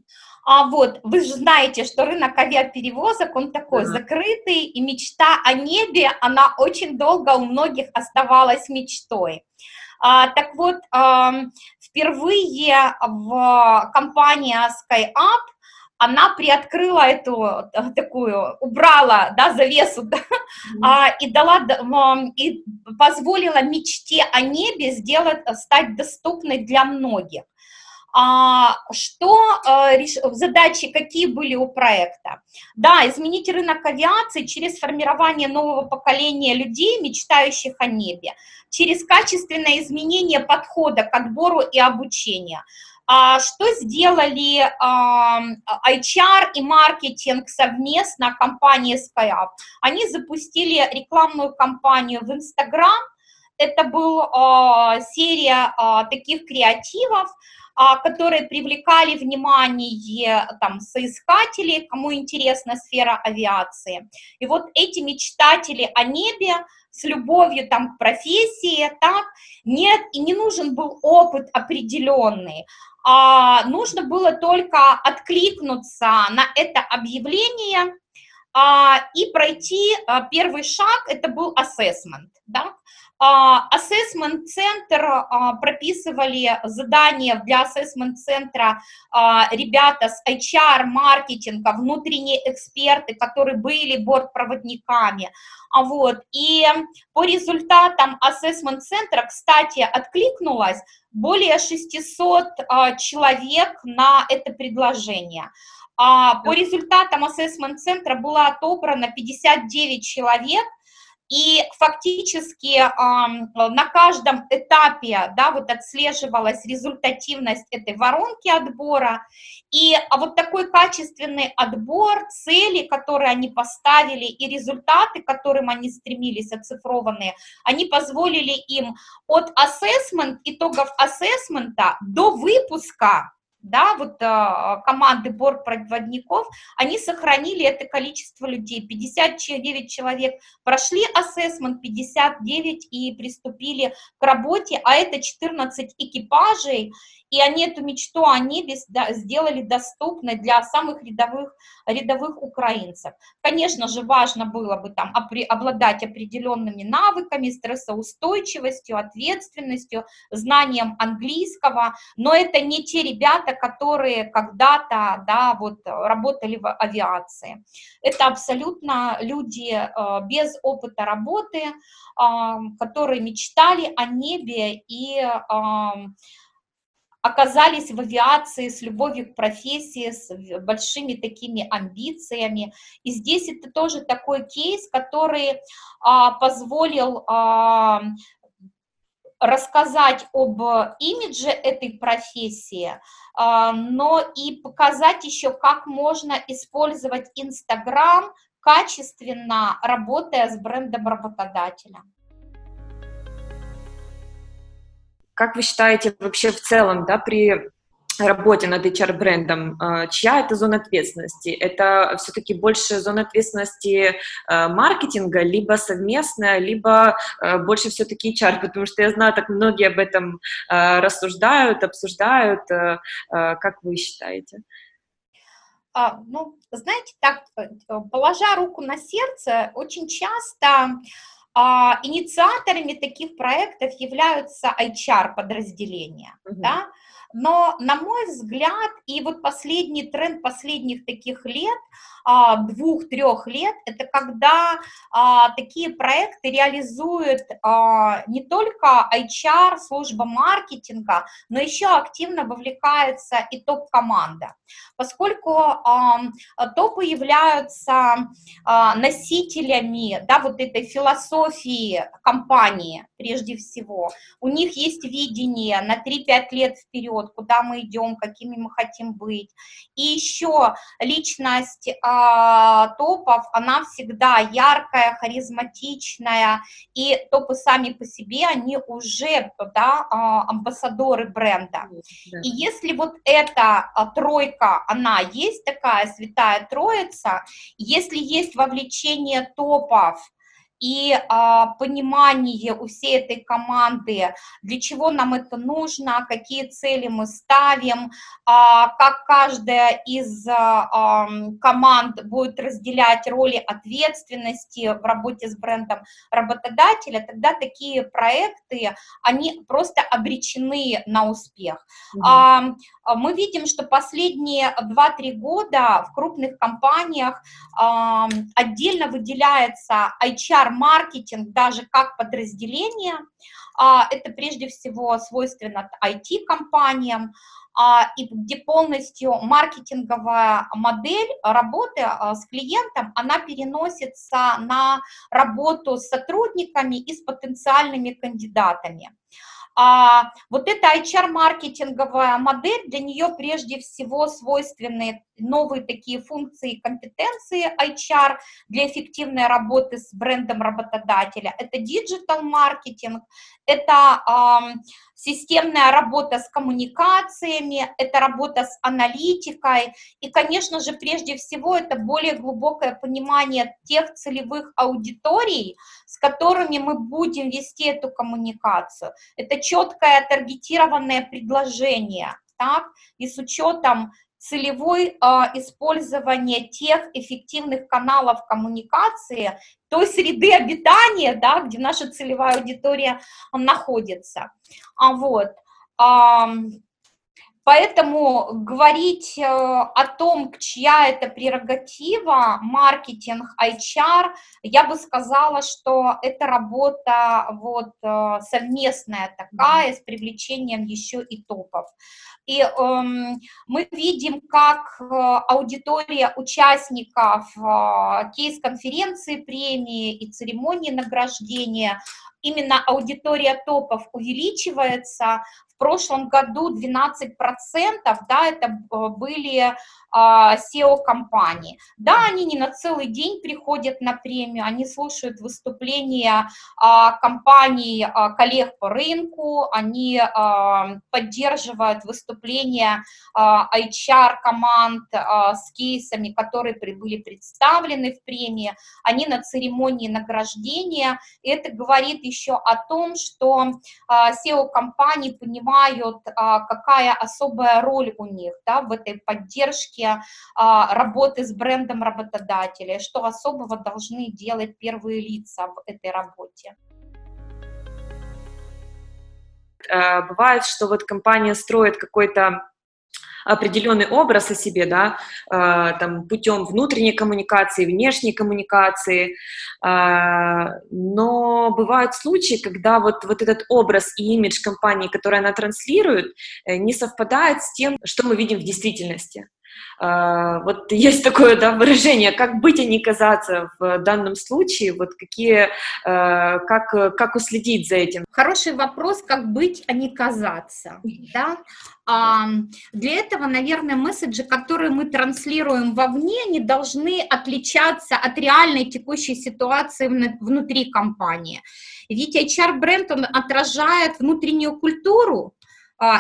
А 0.46 0.68
вот 0.68 1.00
вы 1.04 1.22
же 1.22 1.34
знаете, 1.34 1.86
что 1.86 2.06
рынок 2.06 2.38
авиаперевозок, 2.38 3.36
он 3.36 3.52
такой 3.52 3.84
uh-huh. 3.84 3.88
закрытый, 3.88 4.66
и 4.66 4.82
мечта 4.82 5.42
о 5.44 5.54
небе, 5.54 6.12
она 6.22 6.54
очень 6.58 6.98
долго 6.98 7.32
у 7.36 7.46
многих 7.46 7.88
оставалась 7.94 8.70
мечтой. 8.70 9.44
А, 10.00 10.28
так 10.30 10.56
вот, 10.56 10.78
а, 10.92 11.34
впервые 11.82 12.96
в 13.02 13.92
компании 13.94 14.56
SkyUp 14.56 15.42
она 15.98 16.36
приоткрыла 16.36 17.08
эту 17.08 17.42
э, 17.42 17.92
такую, 17.96 18.58
убрала, 18.60 19.34
да, 19.38 19.54
завесу, 19.54 20.04
да, 20.04 20.18
mm-hmm. 20.18 21.12
и 21.22 21.32
дала, 21.32 21.66
и 22.36 22.64
позволила 23.00 23.62
мечте 23.62 24.26
о 24.34 24.42
небе 24.42 24.92
сделать, 24.92 25.44
стать 25.58 25.96
доступной 25.96 26.60
для 26.60 26.84
многих. 26.84 27.44
А, 28.18 28.78
что 28.94 29.38
э, 29.68 30.06
задачи, 30.32 30.88
какие 30.88 31.26
были 31.26 31.56
у 31.56 31.68
проекта? 31.68 32.42
Да, 32.78 33.06
изменить 33.10 33.50
рынок 33.50 33.86
авиации 33.86 34.46
через 34.46 34.80
формирование 34.80 35.50
нового 35.50 35.86
поколения 35.86 36.54
людей, 36.54 37.02
мечтающих 37.02 37.76
о 37.78 37.88
небе, 37.88 38.34
через 38.70 39.06
качественное 39.06 39.82
изменение 39.82 40.40
подхода 40.40 41.04
к 41.04 41.14
отбору 41.14 41.60
и 41.60 41.78
обучению. 41.78 42.62
А 43.06 43.40
что 43.42 43.70
сделали 43.74 44.62
а, 44.80 45.42
HR 45.86 46.52
и 46.54 46.62
маркетинг 46.62 47.50
совместно 47.50 48.34
компании 48.34 48.96
SkyUp? 48.96 49.50
Они 49.82 50.08
запустили 50.08 50.82
рекламную 50.94 51.54
кампанию 51.54 52.22
в 52.24 52.32
Instagram. 52.32 52.90
Это 53.58 53.86
была 53.86 55.00
серия 55.02 55.74
таких 56.10 56.46
креативов, 56.46 57.30
а, 57.78 57.98
которые 57.98 58.44
привлекали 58.44 59.18
внимание 59.18 60.48
там 60.62 60.80
соискателей, 60.80 61.86
кому 61.88 62.14
интересна 62.14 62.78
сфера 62.78 63.20
авиации. 63.22 64.10
И 64.40 64.48
вот 64.48 64.68
эти 64.76 65.00
мечтатели 65.00 65.92
о 65.94 66.06
небе 66.06 66.54
с 66.92 67.04
любовью 67.04 67.68
там 67.68 67.96
к 67.96 67.98
профессии, 67.98 68.90
так, 69.02 69.26
нет, 69.66 70.00
и 70.14 70.20
не 70.20 70.34
нужен 70.34 70.74
был 70.74 71.00
опыт 71.02 71.50
определенный, 71.52 72.66
а 73.06 73.66
нужно 73.66 74.04
было 74.04 74.32
только 74.32 74.94
откликнуться 75.04 76.28
на 76.30 76.46
это 76.56 76.80
объявление 76.80 77.88
а, 77.88 77.92
и 79.14 79.32
пройти 79.32 79.96
а, 80.08 80.22
первый 80.22 80.64
шаг, 80.64 81.04
это 81.08 81.28
был 81.28 81.54
assessment, 81.56 82.30
да, 82.48 82.74
Ассессмент-центр 83.18 85.06
а, 85.06 85.54
прописывали 85.54 86.60
задания 86.66 87.42
для 87.46 87.62
ассессмент-центра 87.62 88.82
а, 89.10 89.48
ребята 89.52 90.10
с 90.10 90.22
HR-маркетинга, 90.28 91.78
внутренние 91.78 92.40
эксперты, 92.46 93.16
которые 93.16 93.56
были 93.56 94.04
бортпроводниками. 94.04 95.32
А 95.72 95.84
вот. 95.84 96.24
И 96.34 96.66
по 97.14 97.24
результатам 97.24 98.18
ассессмент-центра, 98.20 99.26
кстати, 99.28 99.80
откликнулось 99.80 100.82
более 101.12 101.58
600 101.58 102.48
человек 102.98 103.80
на 103.86 104.26
это 104.28 104.52
предложение. 104.52 105.52
По 105.98 106.52
результатам 106.52 107.24
ассессмент-центра 107.24 108.16
было 108.16 108.48
отобрано 108.48 109.12
59 109.16 110.04
человек, 110.04 110.66
и 111.30 111.64
фактически 111.78 112.78
э, 112.78 112.88
на 112.88 113.86
каждом 113.90 114.46
этапе, 114.50 115.34
да, 115.36 115.52
вот 115.52 115.72
отслеживалась 115.72 116.66
результативность 116.66 117.66
этой 117.72 117.96
воронки 117.96 118.48
отбора, 118.48 119.26
и 119.72 119.96
а 120.10 120.18
вот 120.18 120.36
такой 120.36 120.70
качественный 120.70 121.52
отбор, 121.58 122.28
цели, 122.30 122.88
которые 122.88 123.32
они 123.32 123.50
поставили, 123.50 124.26
и 124.26 124.48
результаты, 124.48 125.24
к 125.24 125.26
которым 125.26 125.70
они 125.70 125.90
стремились, 125.90 126.52
оцифрованные, 126.52 127.34
они 127.64 127.86
позволили 127.86 128.54
им 128.68 128.96
от 129.28 129.52
ассессмент, 129.56 130.42
итогов 130.44 130.90
ассессмента 130.98 131.98
до 132.02 132.32
выпуска 132.32 133.32
да, 133.66 133.96
вот 133.98 134.22
э, 134.22 134.82
команды 134.86 135.32
бортпроводников, 135.32 136.48
они 136.78 137.00
сохранили 137.00 137.66
это 137.66 137.86
количество 137.86 138.46
людей. 138.46 138.86
59 138.88 139.90
человек 139.90 140.36
прошли 140.64 141.02
ассессмент, 141.14 141.82
59 141.82 142.88
и 142.92 143.16
приступили 143.16 143.94
к 144.20 144.24
работе, 144.24 144.80
а 144.84 144.96
это 144.96 145.22
14 145.22 145.96
экипажей, 145.98 146.94
и 147.32 147.42
они 147.42 147.66
эту 147.66 147.84
мечту 147.84 148.26
о 148.26 148.38
небе 148.40 148.76
сделали 148.76 149.62
доступной 149.62 150.36
для 150.36 150.62
самых 150.64 151.04
рядовых, 151.04 151.56
рядовых 151.88 152.42
украинцев. 152.42 153.14
Конечно 153.42 153.88
же, 153.88 154.04
важно 154.04 154.46
было 154.46 154.78
бы 154.78 154.92
там 154.92 155.12
обладать 155.50 156.04
определенными 156.04 156.84
навыками, 156.84 157.50
стрессоустойчивостью, 157.50 158.98
ответственностью, 158.98 160.06
знанием 160.30 160.96
английского, 161.00 161.96
но 162.16 162.34
это 162.34 162.62
не 162.62 162.84
те 162.84 163.02
ребята, 163.02 163.55
которые 163.56 164.26
когда-то 164.26 165.24
да, 165.26 165.56
вот, 165.60 165.82
работали 165.86 166.58
в 166.58 166.72
авиации. 166.72 167.64
Это 168.02 168.26
абсолютно 168.28 169.18
люди 169.22 169.74
э, 169.74 170.22
без 170.28 170.58
опыта 170.64 171.06
работы, 171.06 171.62
которые 172.80 173.20
мечтали 173.20 173.92
о 173.98 174.06
небе 174.06 174.76
и 174.88 175.22
оказались 177.26 177.90
в 177.90 178.00
авиации 178.00 178.70
с 178.70 178.84
любовью 178.84 179.32
к 179.32 179.36
профессии, 179.36 180.12
с 180.12 180.30
большими 180.60 181.16
такими 181.16 181.68
амбициями. 181.72 182.72
И 183.02 183.12
здесь 183.12 183.50
это 183.50 183.72
тоже 183.72 184.02
такой 184.02 184.48
кейс, 184.48 184.88
который 184.92 185.60
а, 186.02 186.34
позволил 186.34 187.24
а, 187.26 188.04
рассказать 189.40 190.28
об 190.34 190.62
имидже 191.00 191.50
этой 191.50 191.98
профессии, 192.00 193.00
а, 193.34 193.72
но 193.74 194.22
и 194.36 194.58
показать 194.58 195.24
еще, 195.24 195.52
как 195.52 195.86
можно 195.86 196.34
использовать 196.48 197.30
Инстаграм 197.36 198.34
качественно, 198.60 199.78
работая 199.84 200.50
с 200.50 200.58
брендом 200.58 201.08
работодателя. 201.08 202.02
Как 205.36 205.56
вы 205.56 205.62
считаете 205.62 206.16
вообще 206.20 206.52
в 206.52 206.62
целом, 206.62 207.06
да, 207.06 207.18
при 207.18 207.70
работе 208.20 208.68
над 208.68 208.86
HR-брендом, 208.86 209.80
э, 209.82 210.08
чья 210.10 210.40
это 210.40 210.56
зона 210.56 210.78
ответственности? 210.78 211.50
Это 211.50 212.16
все-таки 212.18 212.54
больше 212.54 213.00
зона 213.00 213.22
ответственности 213.22 214.16
э, 214.50 214.68
маркетинга, 214.68 215.42
либо 215.42 215.74
совместная, 215.74 216.60
либо 216.60 217.18
э, 217.42 217.58
больше 217.60 217.90
все-таки 217.90 218.34
HR, 218.34 218.62
потому 218.62 218.86
что 218.86 219.02
я 219.02 219.12
знаю, 219.12 219.34
так 219.34 219.50
многие 219.50 219.88
об 219.88 220.00
этом 220.00 220.40
рассуждают, 220.68 221.84
обсуждают. 221.84 222.62
Как 223.30 223.76
вы 223.84 223.96
считаете? 223.96 224.60
А, 225.94 226.20
ну, 226.28 226.58
знаете, 226.72 227.14
так, 227.20 227.44
положа 228.12 228.56
руку 228.56 228.82
на 228.82 228.98
сердце, 228.98 229.72
очень 229.76 230.08
часто 230.08 231.00
а, 231.58 232.00
инициаторами 232.04 232.94
таких 232.94 233.38
проектов 233.38 233.94
являются 233.98 234.76
HR-подразделения, 234.78 236.38
uh-huh. 236.46 236.56
да, 236.56 236.88
но, 237.36 237.76
на 237.80 237.96
мой 237.96 238.28
взгляд, 238.28 238.92
и 239.06 239.22
вот 239.22 239.42
последний 239.42 240.08
тренд 240.08 240.42
последних 240.42 241.06
таких 241.06 241.46
лет– 241.46 241.80
а, 242.28 242.58
двух-трех 242.58 243.46
лет, 243.46 243.76
это 243.86 244.08
когда 244.12 244.80
а, 245.12 245.52
такие 245.52 245.92
проекты 245.92 246.50
реализует 246.50 247.48
а, 247.62 248.24
не 248.26 248.44
только 248.44 249.08
HR, 249.14 249.78
служба 249.78 250.26
маркетинга, 250.26 251.28
но 251.50 251.60
еще 251.60 251.86
активно 251.86 252.46
вовлекается 252.46 253.48
и 253.52 253.62
топ-команда, 253.62 254.56
поскольку 254.98 255.62
топы 256.76 257.06
являются 257.06 258.30
носителями 258.66 260.26
да, 260.28 260.40
вот 260.40 260.60
этой 260.60 260.86
философии 260.86 262.04
компании 262.24 263.06
прежде 263.18 263.58
всего. 263.58 264.10
У 264.40 264.48
них 264.48 264.76
есть 264.76 265.04
видение 265.04 265.82
на 265.82 265.96
3-5 265.96 266.48
лет 266.52 266.78
вперед, 266.78 267.32
куда 267.36 267.64
мы 267.64 267.82
идем, 267.82 268.16
какими 268.16 268.56
мы 268.58 268.72
хотим 268.72 269.14
быть. 269.14 269.54
И 269.96 270.02
еще 270.02 270.76
личность 271.00 271.90
а, 272.02 272.90
топов, 272.96 273.46
она 273.54 273.84
всегда 273.86 274.40
яркая, 274.40 275.18
харизматичная, 275.20 276.62
и 276.94 277.18
топы 277.32 277.56
сами 277.56 277.94
по 277.94 278.06
себе, 278.06 278.46
они 278.48 278.78
уже 278.88 279.52
да, 279.74 280.08
а, 280.10 280.50
амбассадоры 280.50 281.30
бренда. 281.30 281.88
Да. 282.32 282.40
И 282.42 282.50
если 282.50 282.94
вот 282.94 283.14
эта 283.24 283.92
а, 283.94 284.08
тройка, 284.08 284.84
она 284.88 285.20
есть 285.20 285.64
такая 285.66 286.08
святая 286.08 286.68
троица, 286.70 287.44
если 287.78 288.18
есть 288.18 288.56
вовлечение 288.56 289.52
топов, 289.56 290.20
и 290.86 291.18
а, 291.30 291.68
понимание 291.80 292.74
у 292.74 292.86
всей 292.86 293.18
этой 293.18 293.38
команды, 293.44 294.36
для 294.62 294.80
чего 294.80 295.10
нам 295.10 295.34
это 295.34 295.58
нужно, 295.58 296.26
какие 296.30 296.68
цели 296.68 297.08
мы 297.08 297.26
ставим, 297.26 298.12
а, 298.46 298.90
как 298.90 299.26
каждая 299.26 300.04
из 300.06 300.48
а, 300.48 301.28
команд 301.60 302.24
будет 302.26 302.60
разделять 302.60 303.28
роли 303.28 303.56
ответственности 303.56 304.96
в 304.96 305.04
работе 305.04 305.50
с 305.50 305.58
брендом 305.58 306.02
работодателя, 306.30 307.26
тогда 307.26 307.54
такие 307.54 308.04
проекты, 308.04 308.96
они 309.24 309.64
просто 309.68 310.02
обречены 310.02 311.02
на 311.08 311.28
успех. 311.28 311.84
Mm-hmm. 312.16 312.76
Мы 313.16 313.34
видим, 313.34 313.66
что 313.66 313.84
последние 313.84 314.76
2-3 314.80 315.34
года 315.34 316.06
в 316.08 316.14
крупных 316.14 316.60
компаниях 316.60 317.42
отдельно 318.56 319.08
выделяется 319.08 320.14
HR-маркетинг 320.76 321.54
даже 321.54 321.86
как 321.86 322.18
подразделение. 322.18 323.16
А, 323.78 324.08
это 324.10 324.32
прежде 324.32 324.68
всего 324.68 325.18
свойственно 325.18 325.90
IT-компаниям, 326.04 327.34
а, 327.78 328.12
и 328.16 328.28
где 328.30 328.58
полностью 328.58 329.34
маркетинговая 329.42 330.68
модель 330.74 331.30
работы 331.44 332.02
а, 332.02 332.34
с 332.34 332.46
клиентом, 332.48 333.12
она 333.16 333.40
переносится 333.40 334.58
на 334.60 335.02
работу 335.30 335.98
с 335.98 336.08
сотрудниками 336.08 336.96
и 336.96 337.14
с 337.14 337.22
потенциальными 337.22 338.12
кандидатами. 338.12 339.12
А 339.78 340.32
вот 340.50 340.70
эта 340.70 340.96
HR-маркетинговая 340.98 342.38
модель, 342.38 342.88
для 342.88 343.00
нее 343.00 343.28
прежде 343.38 343.80
всего 343.80 344.28
свойственны 344.28 345.26
новые 345.38 345.82
такие 345.82 346.22
функции 346.22 346.74
и 346.74 346.82
компетенции 346.82 347.66
HR 347.80 348.38
для 348.70 348.88
эффективной 348.88 349.48
работы 349.48 349.98
с 349.98 350.14
брендом 350.14 350.62
работодателя. 350.62 351.54
Это 351.58 351.80
digital-маркетинг, 351.80 353.24
это 353.66 354.24
э, 354.28 354.92
системная 355.16 355.92
работа 355.92 356.40
с 356.40 356.50
коммуникациями, 356.50 357.90
это 357.98 358.20
работа 358.20 358.66
с 358.66 358.78
аналитикой 358.82 359.94
и, 360.20 360.30
конечно 360.30 360.80
же, 360.80 360.94
прежде 360.94 361.36
всего, 361.36 361.76
это 361.76 361.98
более 361.98 362.34
глубокое 362.34 362.96
понимание 362.96 363.76
тех 363.84 364.14
целевых 364.14 364.72
аудиторий, 364.76 365.78
с 366.06 366.18
которыми 366.18 366.78
мы 366.78 367.00
будем 367.00 367.50
вести 367.50 367.86
эту 367.86 368.10
коммуникацию. 368.10 369.12
Это 369.36 369.60
четкое 369.60 370.26
таргетированное 370.30 371.28
предложение, 371.30 372.36
так, 372.58 372.86
и 373.18 373.28
с 373.28 373.38
учетом 373.38 374.12
целевой 374.48 375.08
э, 375.08 375.16
использование 375.56 376.68
тех 376.68 377.10
эффективных 377.14 377.88
каналов 377.88 378.46
коммуникации, 378.46 379.60
той 379.90 380.06
среды 380.06 380.54
обитания, 380.54 381.36
да, 381.36 381.62
где 381.62 381.80
наша 381.80 382.12
целевая 382.12 382.60
аудитория 382.60 383.20
находится. 383.54 384.52
А 384.96 385.14
вот, 385.14 385.56
Поэтому 387.66 388.50
говорить 388.54 389.40
э, 389.40 389.44
о 389.44 390.08
том, 390.20 390.54
чья 390.60 391.08
это 391.08 391.28
прерогатива, 391.28 392.60
маркетинг, 392.62 393.56
HR, 393.60 394.34
я 394.62 394.84
бы 394.84 394.96
сказала, 394.96 395.64
что 395.64 396.20
это 396.22 396.46
работа 396.46 397.48
вот 397.54 397.94
э, 398.04 398.40
совместная 398.42 399.36
такая, 399.36 399.94
с 399.94 400.00
привлечением 400.00 400.86
еще 400.86 401.24
и 401.24 401.42
топов. 401.42 401.88
И 402.46 402.62
эм, 402.62 403.40
мы 403.68 403.88
видим, 403.92 404.42
как 404.42 404.98
э, 405.00 405.06
аудитория 405.06 406.32
участников 406.36 407.46
э, 407.58 408.32
кейс-конференции, 408.36 409.38
премии 409.38 410.16
и 410.16 410.32
церемонии 410.32 410.92
награждения 410.92 412.00
именно 412.46 412.84
аудитория 412.86 413.60
топов 413.66 414.08
увеличивается, 414.14 415.44
прошлом 415.86 416.30
году 416.30 416.76
12%, 416.76 417.36
да, 418.28 418.48
это 418.48 418.70
э, 418.70 419.08
были 419.10 419.76
а, 420.18 420.56
SEO-компании. 420.56 421.78
Да, 421.98 422.26
они 422.30 422.46
не 422.46 422.58
на 422.58 422.72
целый 422.72 423.08
день 423.08 423.42
приходят 423.42 424.00
на 424.00 424.14
премию, 424.14 424.64
они 424.64 424.86
слушают 424.86 425.42
выступления 425.42 426.48
а, 426.78 427.18
компаний, 427.18 428.08
а, 428.08 428.30
коллег 428.30 428.80
по 428.80 428.90
рынку, 428.90 429.68
они 429.72 430.22
поддерживают 431.12 432.06
выступления 432.06 433.04
HR-команд 433.38 435.04
с 435.14 435.72
кейсами, 435.74 436.30
которые 436.30 436.76
были 436.76 437.18
представлены 437.18 438.14
в 438.14 438.24
премии, 438.24 438.76
они 439.04 439.26
на 439.26 439.42
церемонии 439.42 440.08
награждения. 440.08 441.20
Это 441.44 441.72
говорит 441.72 442.24
еще 442.24 442.54
о 442.54 442.76
том, 442.88 443.16
что 443.16 443.72
SEO-компании 444.10 445.32
понимают, 445.32 445.75
понимают, 445.76 446.18
а, 446.36 446.62
какая 446.62 447.14
особая 447.14 447.82
роль 447.82 448.14
у 448.18 448.26
них 448.26 448.54
да, 448.66 448.82
в 448.82 448.92
этой 448.92 449.22
поддержке 449.26 450.22
а, 450.56 450.94
работы 450.94 451.44
с 451.44 451.54
брендом 451.54 452.04
работодателя, 452.04 453.00
что 453.00 453.24
особого 453.26 453.78
должны 453.78 454.32
делать 454.32 454.78
первые 454.78 455.22
лица 455.22 455.68
в 455.68 455.82
этой 455.86 456.12
работе. 456.12 456.76
Э, 459.88 460.22
бывает, 460.22 460.66
что 460.66 460.88
вот 460.88 461.04
компания 461.04 461.54
строит 461.56 461.98
какой-то 461.98 462.62
определенный 463.46 464.08
образ 464.08 464.52
о 464.52 464.56
себе, 464.56 464.86
да, 464.86 465.18
э, 465.52 465.98
там, 466.00 466.28
путем 466.28 466.66
внутренней 466.66 467.14
коммуникации, 467.14 467.86
внешней 467.86 468.34
коммуникации, 468.34 469.36
э, 469.86 470.70
но 470.92 471.72
бывают 471.72 472.16
случаи, 472.16 472.62
когда 472.62 473.00
вот, 473.00 473.24
вот 473.24 473.42
этот 473.42 473.64
образ 473.70 474.12
и 474.18 474.34
имидж 474.34 474.62
компании, 474.62 475.08
который 475.08 475.40
она 475.40 475.54
транслирует, 475.54 476.34
э, 476.66 476.78
не 476.78 476.94
совпадает 476.94 477.62
с 477.62 477.74
тем, 477.74 477.98
что 478.04 478.26
мы 478.26 478.36
видим 478.36 478.60
в 478.60 478.64
действительности. 478.64 479.48
А, 480.00 480.60
вот 480.60 480.92
есть 480.92 481.24
такое 481.24 481.56
да, 481.56 481.72
выражение, 481.72 482.32
как 482.32 482.60
быть, 482.62 482.80
а 482.80 482.86
не 482.86 483.00
казаться 483.00 483.72
в 483.80 484.00
данном 484.00 484.36
случае, 484.36 484.94
вот 484.94 485.14
какие, 485.16 485.70
а, 486.06 486.60
как, 486.60 487.16
как 487.16 487.36
уследить 487.36 487.88
за 487.88 487.96
этим? 487.96 488.26
Хороший 488.32 488.74
вопрос, 488.74 489.24
как 489.24 489.52
быть, 489.52 489.84
а 489.88 489.94
не 489.94 490.14
казаться, 490.14 491.02
да? 491.34 491.58
Для 492.94 493.16
этого, 493.16 493.48
наверное, 493.48 493.96
месседжи, 493.96 494.44
которые 494.44 494.92
мы 494.92 495.06
транслируем 495.06 495.96
вовне, 495.96 496.46
не 496.50 496.60
должны 496.60 497.22
отличаться 497.22 498.16
от 498.16 498.38
реальной 498.38 498.86
текущей 498.86 499.34
ситуации 499.34 500.08
внутри 500.40 500.92
компании. 500.92 501.64
Ведь 502.08 502.36
HR-бренд, 502.36 503.10
он 503.10 503.26
отражает 503.26 504.20
внутреннюю 504.20 504.80
культуру, 504.80 505.55
а, 505.55 505.55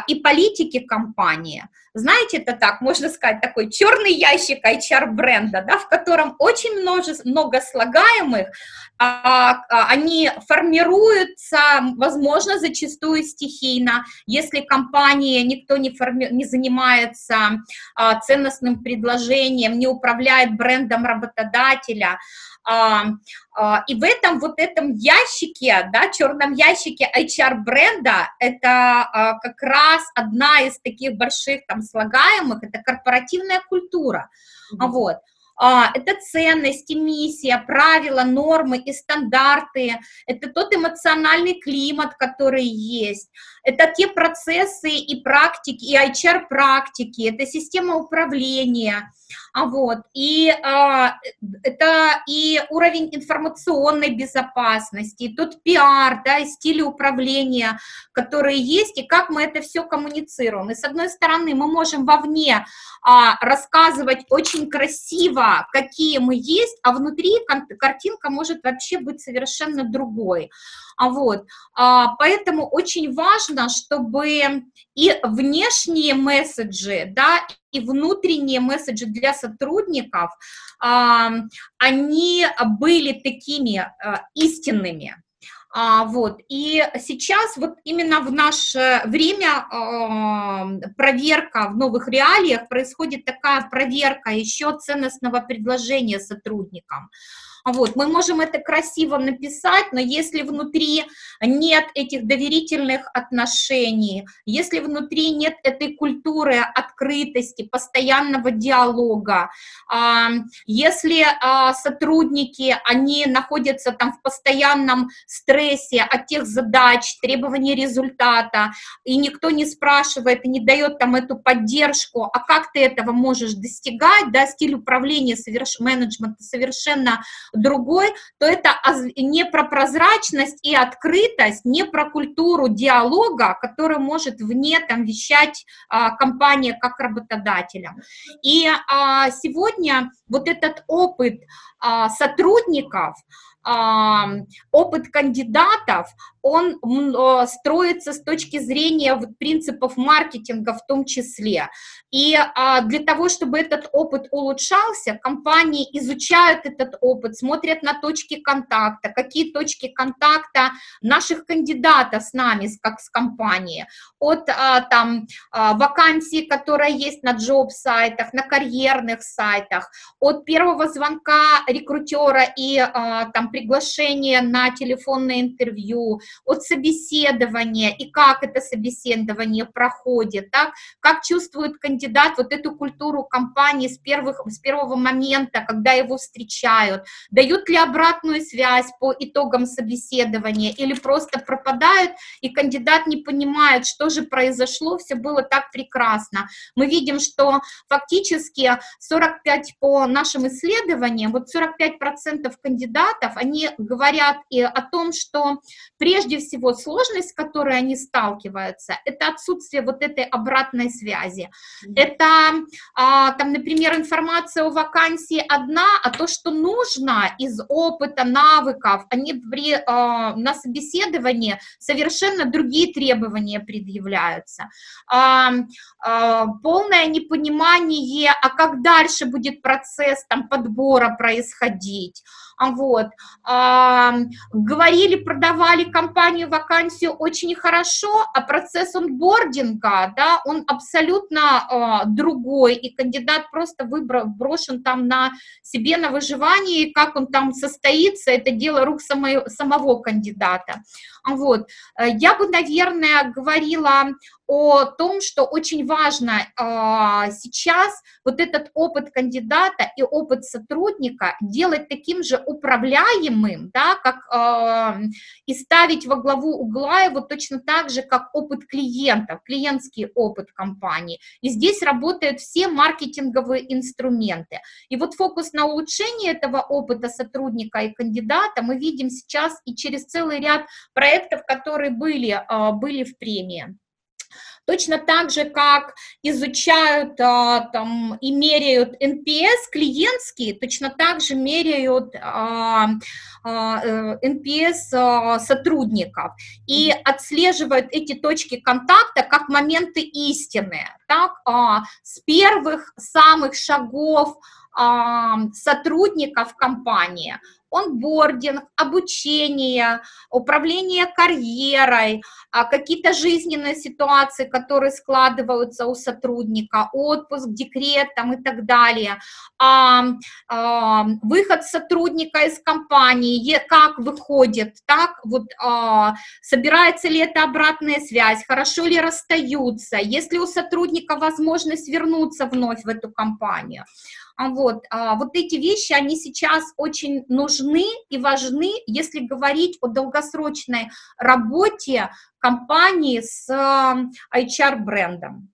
и 0.08 0.16
политики 0.16 0.80
компании. 0.80 1.68
Знаете, 1.98 2.40
это 2.40 2.52
так, 2.54 2.82
можно 2.82 3.10
сказать, 3.10 3.40
такой 3.40 3.72
черный 3.72 4.12
ящик 4.12 4.66
HR-бренда, 4.66 5.64
да, 5.66 5.78
в 5.78 5.88
котором 5.88 6.36
очень 6.40 6.82
множество, 6.82 7.30
много 7.30 7.62
слагаемых, 7.62 8.50
а, 8.98 9.64
а, 9.70 9.88
они 9.88 10.30
формируются, 10.46 11.58
возможно, 11.96 12.60
зачастую 12.60 13.24
стихийно, 13.24 14.06
если 14.26 14.60
компания, 14.60 15.42
никто 15.44 15.78
не, 15.78 15.96
форми, 15.96 16.28
не 16.32 16.44
занимается 16.44 17.64
а, 17.96 18.20
ценностным 18.20 18.84
предложением, 18.84 19.80
не 19.80 19.88
управляет 19.88 20.58
брендом 20.58 21.06
работодателя, 21.06 22.12
а, 22.12 22.18
а, 22.18 22.55
и 22.68 23.96
в 23.96 24.04
этом 24.04 24.40
вот 24.40 24.56
этом 24.58 24.94
ящике, 24.96 25.90
да, 25.94 26.10
черном 26.10 26.54
ящике 26.54 27.10
HR-бренда, 27.16 28.32
это 28.40 29.02
а, 29.02 29.40
как 29.40 29.62
раз 29.62 30.02
одна 30.16 30.62
из 30.62 30.80
таких 30.80 31.16
больших 31.16 31.66
там 31.68 31.82
слагаемых, 31.82 32.64
это 32.64 32.80
корпоративная 32.80 33.62
культура, 33.70 34.30
mm-hmm. 34.74 34.88
вот. 34.88 35.18
Это 35.58 36.20
ценности, 36.20 36.96
миссия, 36.96 37.64
правила, 37.66 38.24
нормы 38.24 38.78
и 38.78 38.92
стандарты, 38.92 39.98
это 40.28 40.50
тот 40.50 40.76
эмоциональный 40.76 41.62
климат, 41.62 42.16
который 42.16 42.66
есть, 42.66 43.30
это 43.64 43.90
те 43.96 44.10
процессы 44.10 44.90
и 44.90 45.22
практики, 45.22 45.86
и 45.86 45.96
HR-практики, 45.96 47.30
это 47.34 47.46
система 47.46 47.96
управления, 47.96 49.14
а 49.56 49.68
вот, 49.68 50.00
и 50.14 50.50
а, 50.50 51.16
это 51.64 52.22
и 52.28 52.62
уровень 52.70 53.10
информационной 53.16 54.10
безопасности, 54.10 55.24
и 55.24 55.34
тот 55.34 55.64
пиар, 55.64 56.22
да, 56.26 56.40
и 56.40 56.46
стили 56.46 56.82
управления, 56.82 57.80
которые 58.12 58.60
есть, 58.60 58.98
и 58.98 59.08
как 59.08 59.30
мы 59.30 59.44
это 59.44 59.62
все 59.62 59.84
коммуницируем. 59.84 60.72
И 60.72 60.76
с 60.76 60.84
одной 60.84 61.08
стороны, 61.08 61.56
мы 61.56 61.68
можем 61.68 62.06
вовне 62.06 62.66
а, 63.02 63.38
рассказывать 63.40 64.26
очень 64.30 64.70
красиво, 64.70 65.66
какие 65.72 66.18
мы 66.18 66.36
есть, 66.36 66.78
а 66.84 66.92
внутри 66.92 67.32
картинка 67.80 68.30
может 68.30 68.62
вообще 68.62 69.00
быть 69.00 69.22
совершенно 69.22 69.86
другой. 69.86 70.52
А 70.98 71.08
вот, 71.08 71.46
а, 71.74 72.16
поэтому 72.18 72.68
очень 72.68 73.14
важно, 73.14 73.70
чтобы 73.70 74.66
и 74.96 75.14
внешние 75.24 76.14
месседжи, 76.14 77.06
да, 77.16 77.48
и 77.76 77.80
внутренние 77.80 78.60
месседжи 78.60 79.06
для 79.06 79.34
сотрудников, 79.34 80.32
они 80.80 82.46
были 82.80 83.14
такими 83.14 83.78
а, 83.78 84.26
истинными. 84.34 85.16
А, 85.78 86.06
вот. 86.06 86.40
И 86.48 86.82
сейчас 87.00 87.58
вот 87.58 87.76
именно 87.84 88.22
в 88.22 88.32
наше 88.32 89.02
время 89.06 89.66
э, 89.70 90.90
проверка 90.96 91.68
в 91.70 91.76
новых 91.76 92.08
реалиях 92.08 92.70
происходит 92.70 93.26
такая 93.26 93.70
проверка 93.70 94.30
еще 94.32 94.78
ценностного 94.78 95.42
предложения 95.42 96.22
сотрудникам. 96.22 97.10
Вот, 97.66 97.96
мы 97.96 98.08
можем 98.08 98.42
это 98.42 98.60
красиво 98.60 99.18
написать, 99.18 99.86
но 99.92 100.00
если 100.00 100.44
внутри 100.44 101.04
нет 101.42 101.86
этих 101.96 102.28
доверительных 102.28 103.10
отношений, 103.14 104.28
если 104.46 104.80
внутри 104.80 105.32
нет 105.32 105.56
этой 105.64 105.96
культуры 105.96 106.58
открытости, 106.58 107.64
постоянного 107.64 108.52
диалога, 108.52 109.50
если 110.68 111.26
а, 111.42 111.74
сотрудники, 111.74 112.76
они 112.86 113.26
находятся 113.26 113.92
там 113.92 114.14
в 114.14 114.22
постоянном 114.22 115.10
стрессе 115.26 116.02
от 116.02 116.28
тех 116.28 116.46
задач, 116.46 117.20
требований 117.20 117.74
результата, 117.74 118.74
и 119.04 119.18
никто 119.18 119.50
не 119.50 119.66
спрашивает 119.66 120.46
не 120.46 120.60
дает 120.60 121.00
там 121.00 121.16
эту 121.16 121.36
поддержку, 121.36 122.24
а 122.24 122.40
как 122.40 122.72
ты 122.72 122.82
этого 122.82 123.12
можешь 123.12 123.54
достигать, 123.54 124.32
да, 124.32 124.46
стиль 124.46 124.76
управления, 124.76 125.36
соверш... 125.36 125.80
менеджмента 125.80 126.44
совершенно 126.44 127.24
другой, 127.56 128.10
то 128.40 128.46
это 128.46 128.70
не 129.16 129.46
про 129.46 129.64
прозрачность 129.64 130.60
и 130.64 130.76
открытость, 130.76 131.66
не 131.66 131.84
про 131.86 132.10
культуру 132.10 132.68
диалога, 132.68 133.58
который 133.60 133.98
может 133.98 134.40
вне 134.40 134.80
там 134.80 135.04
вещать 135.06 135.66
а, 135.90 136.16
компания 136.16 136.78
как 136.80 137.00
работодателя. 137.00 137.96
И 138.44 138.68
а, 138.88 139.32
сегодня 139.32 140.12
вот 140.28 140.48
этот 140.48 140.84
опыт 140.88 141.42
а, 141.80 142.10
сотрудников, 142.10 143.16
опыт 144.72 145.08
кандидатов, 145.08 146.08
он 146.46 146.80
строится 147.48 148.14
с 148.14 148.22
точки 148.22 148.60
зрения 148.60 149.20
принципов 149.40 149.98
маркетинга 149.98 150.74
в 150.74 150.86
том 150.86 151.04
числе. 151.04 151.70
И 152.12 152.36
а, 152.36 152.82
для 152.82 153.00
того, 153.00 153.30
чтобы 153.30 153.60
этот 153.60 153.90
опыт 153.92 154.28
улучшался, 154.30 155.20
компании 155.22 155.88
изучают 156.00 156.66
этот 156.66 156.98
опыт, 157.02 157.36
смотрят 157.36 157.82
на 157.82 158.00
точки 158.00 158.36
контакта, 158.36 159.10
какие 159.10 159.52
точки 159.52 159.88
контакта 159.88 160.72
наших 161.02 161.48
кандидатов 161.48 162.24
с 162.24 162.34
нами, 162.34 162.70
как 162.80 163.00
с 163.00 163.10
компанией, 163.10 163.86
от 164.20 164.48
а, 164.50 164.82
там 164.82 165.26
а, 165.52 165.74
вакансии, 165.74 166.46
которая 166.46 166.92
есть 166.92 167.24
на 167.24 167.32
джоб-сайтах, 167.32 168.34
на 168.34 168.44
карьерных 168.44 169.24
сайтах, 169.24 169.90
от 170.20 170.46
первого 170.46 170.88
звонка 170.88 171.64
рекрутера 171.68 172.44
и 172.56 172.78
там 173.34 173.50
приглашения 173.52 174.42
на 174.42 174.70
телефонное 174.72 175.42
интервью, 175.42 176.20
от 176.44 176.64
собеседования 176.64 177.96
и 177.96 178.10
как 178.10 178.44
это 178.44 178.62
собеседование 178.62 179.66
проходит, 179.66 180.52
так, 180.52 180.74
как 181.00 181.24
чувствует 181.24 181.78
кандидат 181.78 182.38
вот 182.38 182.52
эту 182.52 182.76
культуру 182.76 183.24
компании 183.24 183.88
с, 183.88 183.98
первых, 183.98 184.42
с 184.48 184.60
первого 184.60 184.96
момента, 184.96 185.62
когда 185.62 185.92
его 185.92 186.18
встречают, 186.18 187.04
дают 187.32 187.70
ли 187.70 187.78
обратную 187.78 188.42
связь 188.42 188.88
по 189.00 189.14
итогам 189.18 189.66
собеседования 189.66 190.72
или 190.72 190.94
просто 190.94 191.40
пропадают, 191.40 192.12
и 192.42 192.50
кандидат 192.50 193.08
не 193.08 193.18
понимает, 193.18 193.86
что 193.86 194.10
же 194.10 194.24
произошло, 194.24 194.98
все 194.98 195.16
было 195.16 195.44
так 195.44 195.72
прекрасно. 195.72 196.48
Мы 196.76 196.88
видим, 196.88 197.20
что 197.20 197.62
фактически 197.88 198.72
45 199.00 199.76
по 199.80 200.06
нашим 200.06 200.48
исследованиям, 200.48 201.32
вот 201.32 201.48
45% 201.54 202.54
кандидатов, 202.62 203.34
они 203.36 203.70
говорят 203.78 204.38
и 204.50 204.62
о 204.62 204.82
том, 204.82 205.12
что 205.14 205.62
прежде 205.98 206.25
всего 206.34 206.74
сложность, 206.74 207.30
с 207.30 207.34
которой 207.34 207.78
они 207.78 207.96
сталкиваются, 207.96 209.00
это 209.06 209.28
отсутствие 209.28 209.82
вот 209.82 210.02
этой 210.02 210.24
обратной 210.24 210.90
связи. 210.90 211.50
Это, 211.96 212.26
а, 212.96 213.32
там, 213.34 213.54
например, 213.54 213.96
информация 213.96 214.64
о 214.64 214.72
вакансии 214.72 215.44
одна, 215.48 215.86
а 216.04 216.10
то, 216.10 216.28
что 216.28 216.52
нужно 216.52 217.36
из 217.38 217.60
опыта, 217.70 218.24
навыков, 218.24 219.06
они 219.10 219.34
при, 219.34 219.74
а, 219.74 220.36
на 220.36 220.54
собеседовании 220.54 221.60
совершенно 221.80 222.46
другие 222.46 222.94
требования 222.94 223.60
предъявляются. 223.60 224.70
А, 225.08 225.52
полное 226.64 227.06
непонимание, 227.08 228.32
а 228.42 228.50
как 228.50 228.82
дальше 228.82 229.26
будет 229.26 229.62
процесс 229.62 230.26
там, 230.28 230.48
подбора 230.48 231.16
происходить. 231.18 232.24
А 232.58 232.72
вот, 232.72 233.08
а, 233.44 234.16
говорили, 234.54 235.16
продавали 235.16 235.84
компанию, 235.84 236.50
вакансию 236.50 237.12
очень 237.12 237.54
хорошо, 237.56 238.26
а 238.34 238.42
процесс 238.42 238.96
онбординга, 238.96 240.14
да, 240.16 240.42
он 240.46 240.64
абсолютно 240.68 241.42
а, 241.42 242.06
другой, 242.06 242.76
и 242.76 242.96
кандидат 242.96 243.52
просто 243.52 243.84
выбрал, 243.84 244.28
брошен 244.28 244.84
там 244.84 245.08
на 245.08 245.32
себе 245.62 245.98
на 245.98 246.10
выживание, 246.10 246.84
и 246.84 246.94
как 246.94 247.16
он 247.16 247.28
там 247.28 247.54
состоится, 247.54 248.32
это 248.32 248.52
дело 248.52 248.86
рук 248.86 249.02
самой, 249.02 249.50
самого 249.50 250.00
кандидата. 250.02 250.82
Вот, 251.28 251.68
я 252.00 252.36
бы, 252.36 252.48
наверное, 252.48 253.32
говорила 253.32 254.12
о 254.48 254.86
том, 254.86 255.22
что 255.22 255.44
очень 255.44 255.86
важно 255.86 256.42
э, 256.42 257.32
сейчас 257.32 258.02
вот 258.24 258.40
этот 258.40 258.70
опыт 258.74 259.12
кандидата 259.12 259.92
и 259.98 260.04
опыт 260.04 260.46
сотрудника 260.46 261.36
делать 261.42 261.90
таким 261.90 262.24
же 262.24 262.42
управляемым, 262.46 263.72
да, 263.74 263.96
как 263.96 264.18
э, 264.32 265.06
и 265.46 265.54
ставить 265.54 266.06
во 266.06 266.18
главу 266.18 266.54
угла 266.54 267.02
его 267.02 267.22
точно 267.22 267.60
так 267.60 267.90
же, 267.90 268.02
как 268.02 268.30
опыт 268.34 268.66
клиентов, 268.68 269.42
клиентский 269.44 270.08
опыт 270.14 270.52
компании. 270.54 271.20
И 271.42 271.50
здесь 271.50 271.82
работают 271.82 272.40
все 272.40 272.68
маркетинговые 272.68 273.74
инструменты. 273.74 274.60
И 274.90 274.98
вот 274.98 275.16
фокус 275.16 275.54
на 275.54 275.66
улучшение 275.66 276.34
этого 276.34 276.62
опыта 276.62 277.10
сотрудника 277.10 277.80
и 277.80 277.94
кандидата 277.94 278.62
мы 278.62 278.78
видим 278.78 279.10
сейчас 279.10 279.60
и 279.66 279.76
через 279.76 280.06
целый 280.06 280.40
ряд 280.40 280.66
проектов, 280.94 281.42
которые 281.48 281.92
были, 281.92 282.30
э, 282.30 282.72
были 282.74 283.04
в 283.04 283.18
премии. 283.18 283.76
Точно 284.66 284.98
так 284.98 285.30
же, 285.30 285.46
как 285.46 285.94
изучают 286.24 287.20
а, 287.20 287.70
там, 287.72 288.18
и 288.20 288.32
меряют 288.32 289.02
NPS 289.02 289.70
клиентские, 289.72 290.54
точно 290.54 290.90
так 290.90 291.22
же 291.22 291.36
меряют 291.36 292.16
а, 292.22 292.90
а, 293.44 294.16
NPS 294.24 294.94
э, 294.94 294.98
а, 294.98 295.40
сотрудников 295.40 296.34
и 296.68 296.92
отслеживают 297.04 297.88
эти 297.92 298.14
точки 298.14 298.60
контакта 298.60 299.22
как 299.22 299.50
моменты 299.50 300.02
истины. 300.02 300.82
Так, 301.08 301.34
а, 301.46 301.84
с 302.02 302.20
первых 302.22 302.94
самых 302.98 303.56
шагов 303.56 304.36
а, 304.76 305.38
сотрудников 305.54 306.56
компании 306.56 307.40
онбординг, 307.76 308.64
обучение, 308.76 310.02
управление 310.30 311.06
карьерой, 311.06 312.22
а, 312.52 312.64
какие-то 312.66 313.14
жизненные 313.14 313.76
ситуации, 313.76 314.46
которые 314.46 314.92
складываются 314.92 315.86
у 315.86 315.96
сотрудника, 315.96 316.90
отпуск, 316.94 317.48
декрет 317.50 318.16
там, 318.16 318.34
и 318.34 318.42
так 318.42 318.66
далее, 318.66 319.18
а, 319.60 320.06
а, 320.48 321.06
выход 321.22 321.64
сотрудника 321.64 322.40
из 322.40 322.60
компании, 322.60 323.60
как 323.68 324.00
выходит, 324.00 324.78
так, 324.86 325.20
вот, 325.24 325.46
собирается 326.42 327.08
ли 327.08 327.20
это 327.20 327.44
обратная 327.44 328.00
связь, 328.00 328.46
хорошо 328.46 328.86
ли 328.86 329.00
расстаются, 329.00 329.98
есть 329.98 330.32
ли 330.32 330.40
у 330.40 330.48
сотрудника 330.48 331.16
возможность 331.18 331.88
вернуться 331.88 332.46
вновь 332.46 332.84
в 332.84 332.88
эту 332.88 333.12
компанию. 333.12 333.86
А 334.38 334.50
вот, 334.50 334.84
а, 334.90 335.16
вот 335.16 335.30
эти 335.34 335.56
вещи, 335.56 335.94
они 335.94 336.18
сейчас 336.18 336.64
очень 336.78 337.24
нужны 337.30 337.86
и 338.10 338.18
важны, 338.18 338.72
если 338.86 339.20
говорить 339.20 339.78
о 339.82 339.88
долгосрочной 339.88 340.90
работе 341.18 342.10
компании 342.40 343.22
с 343.22 343.50
HR-брендом. 344.34 345.50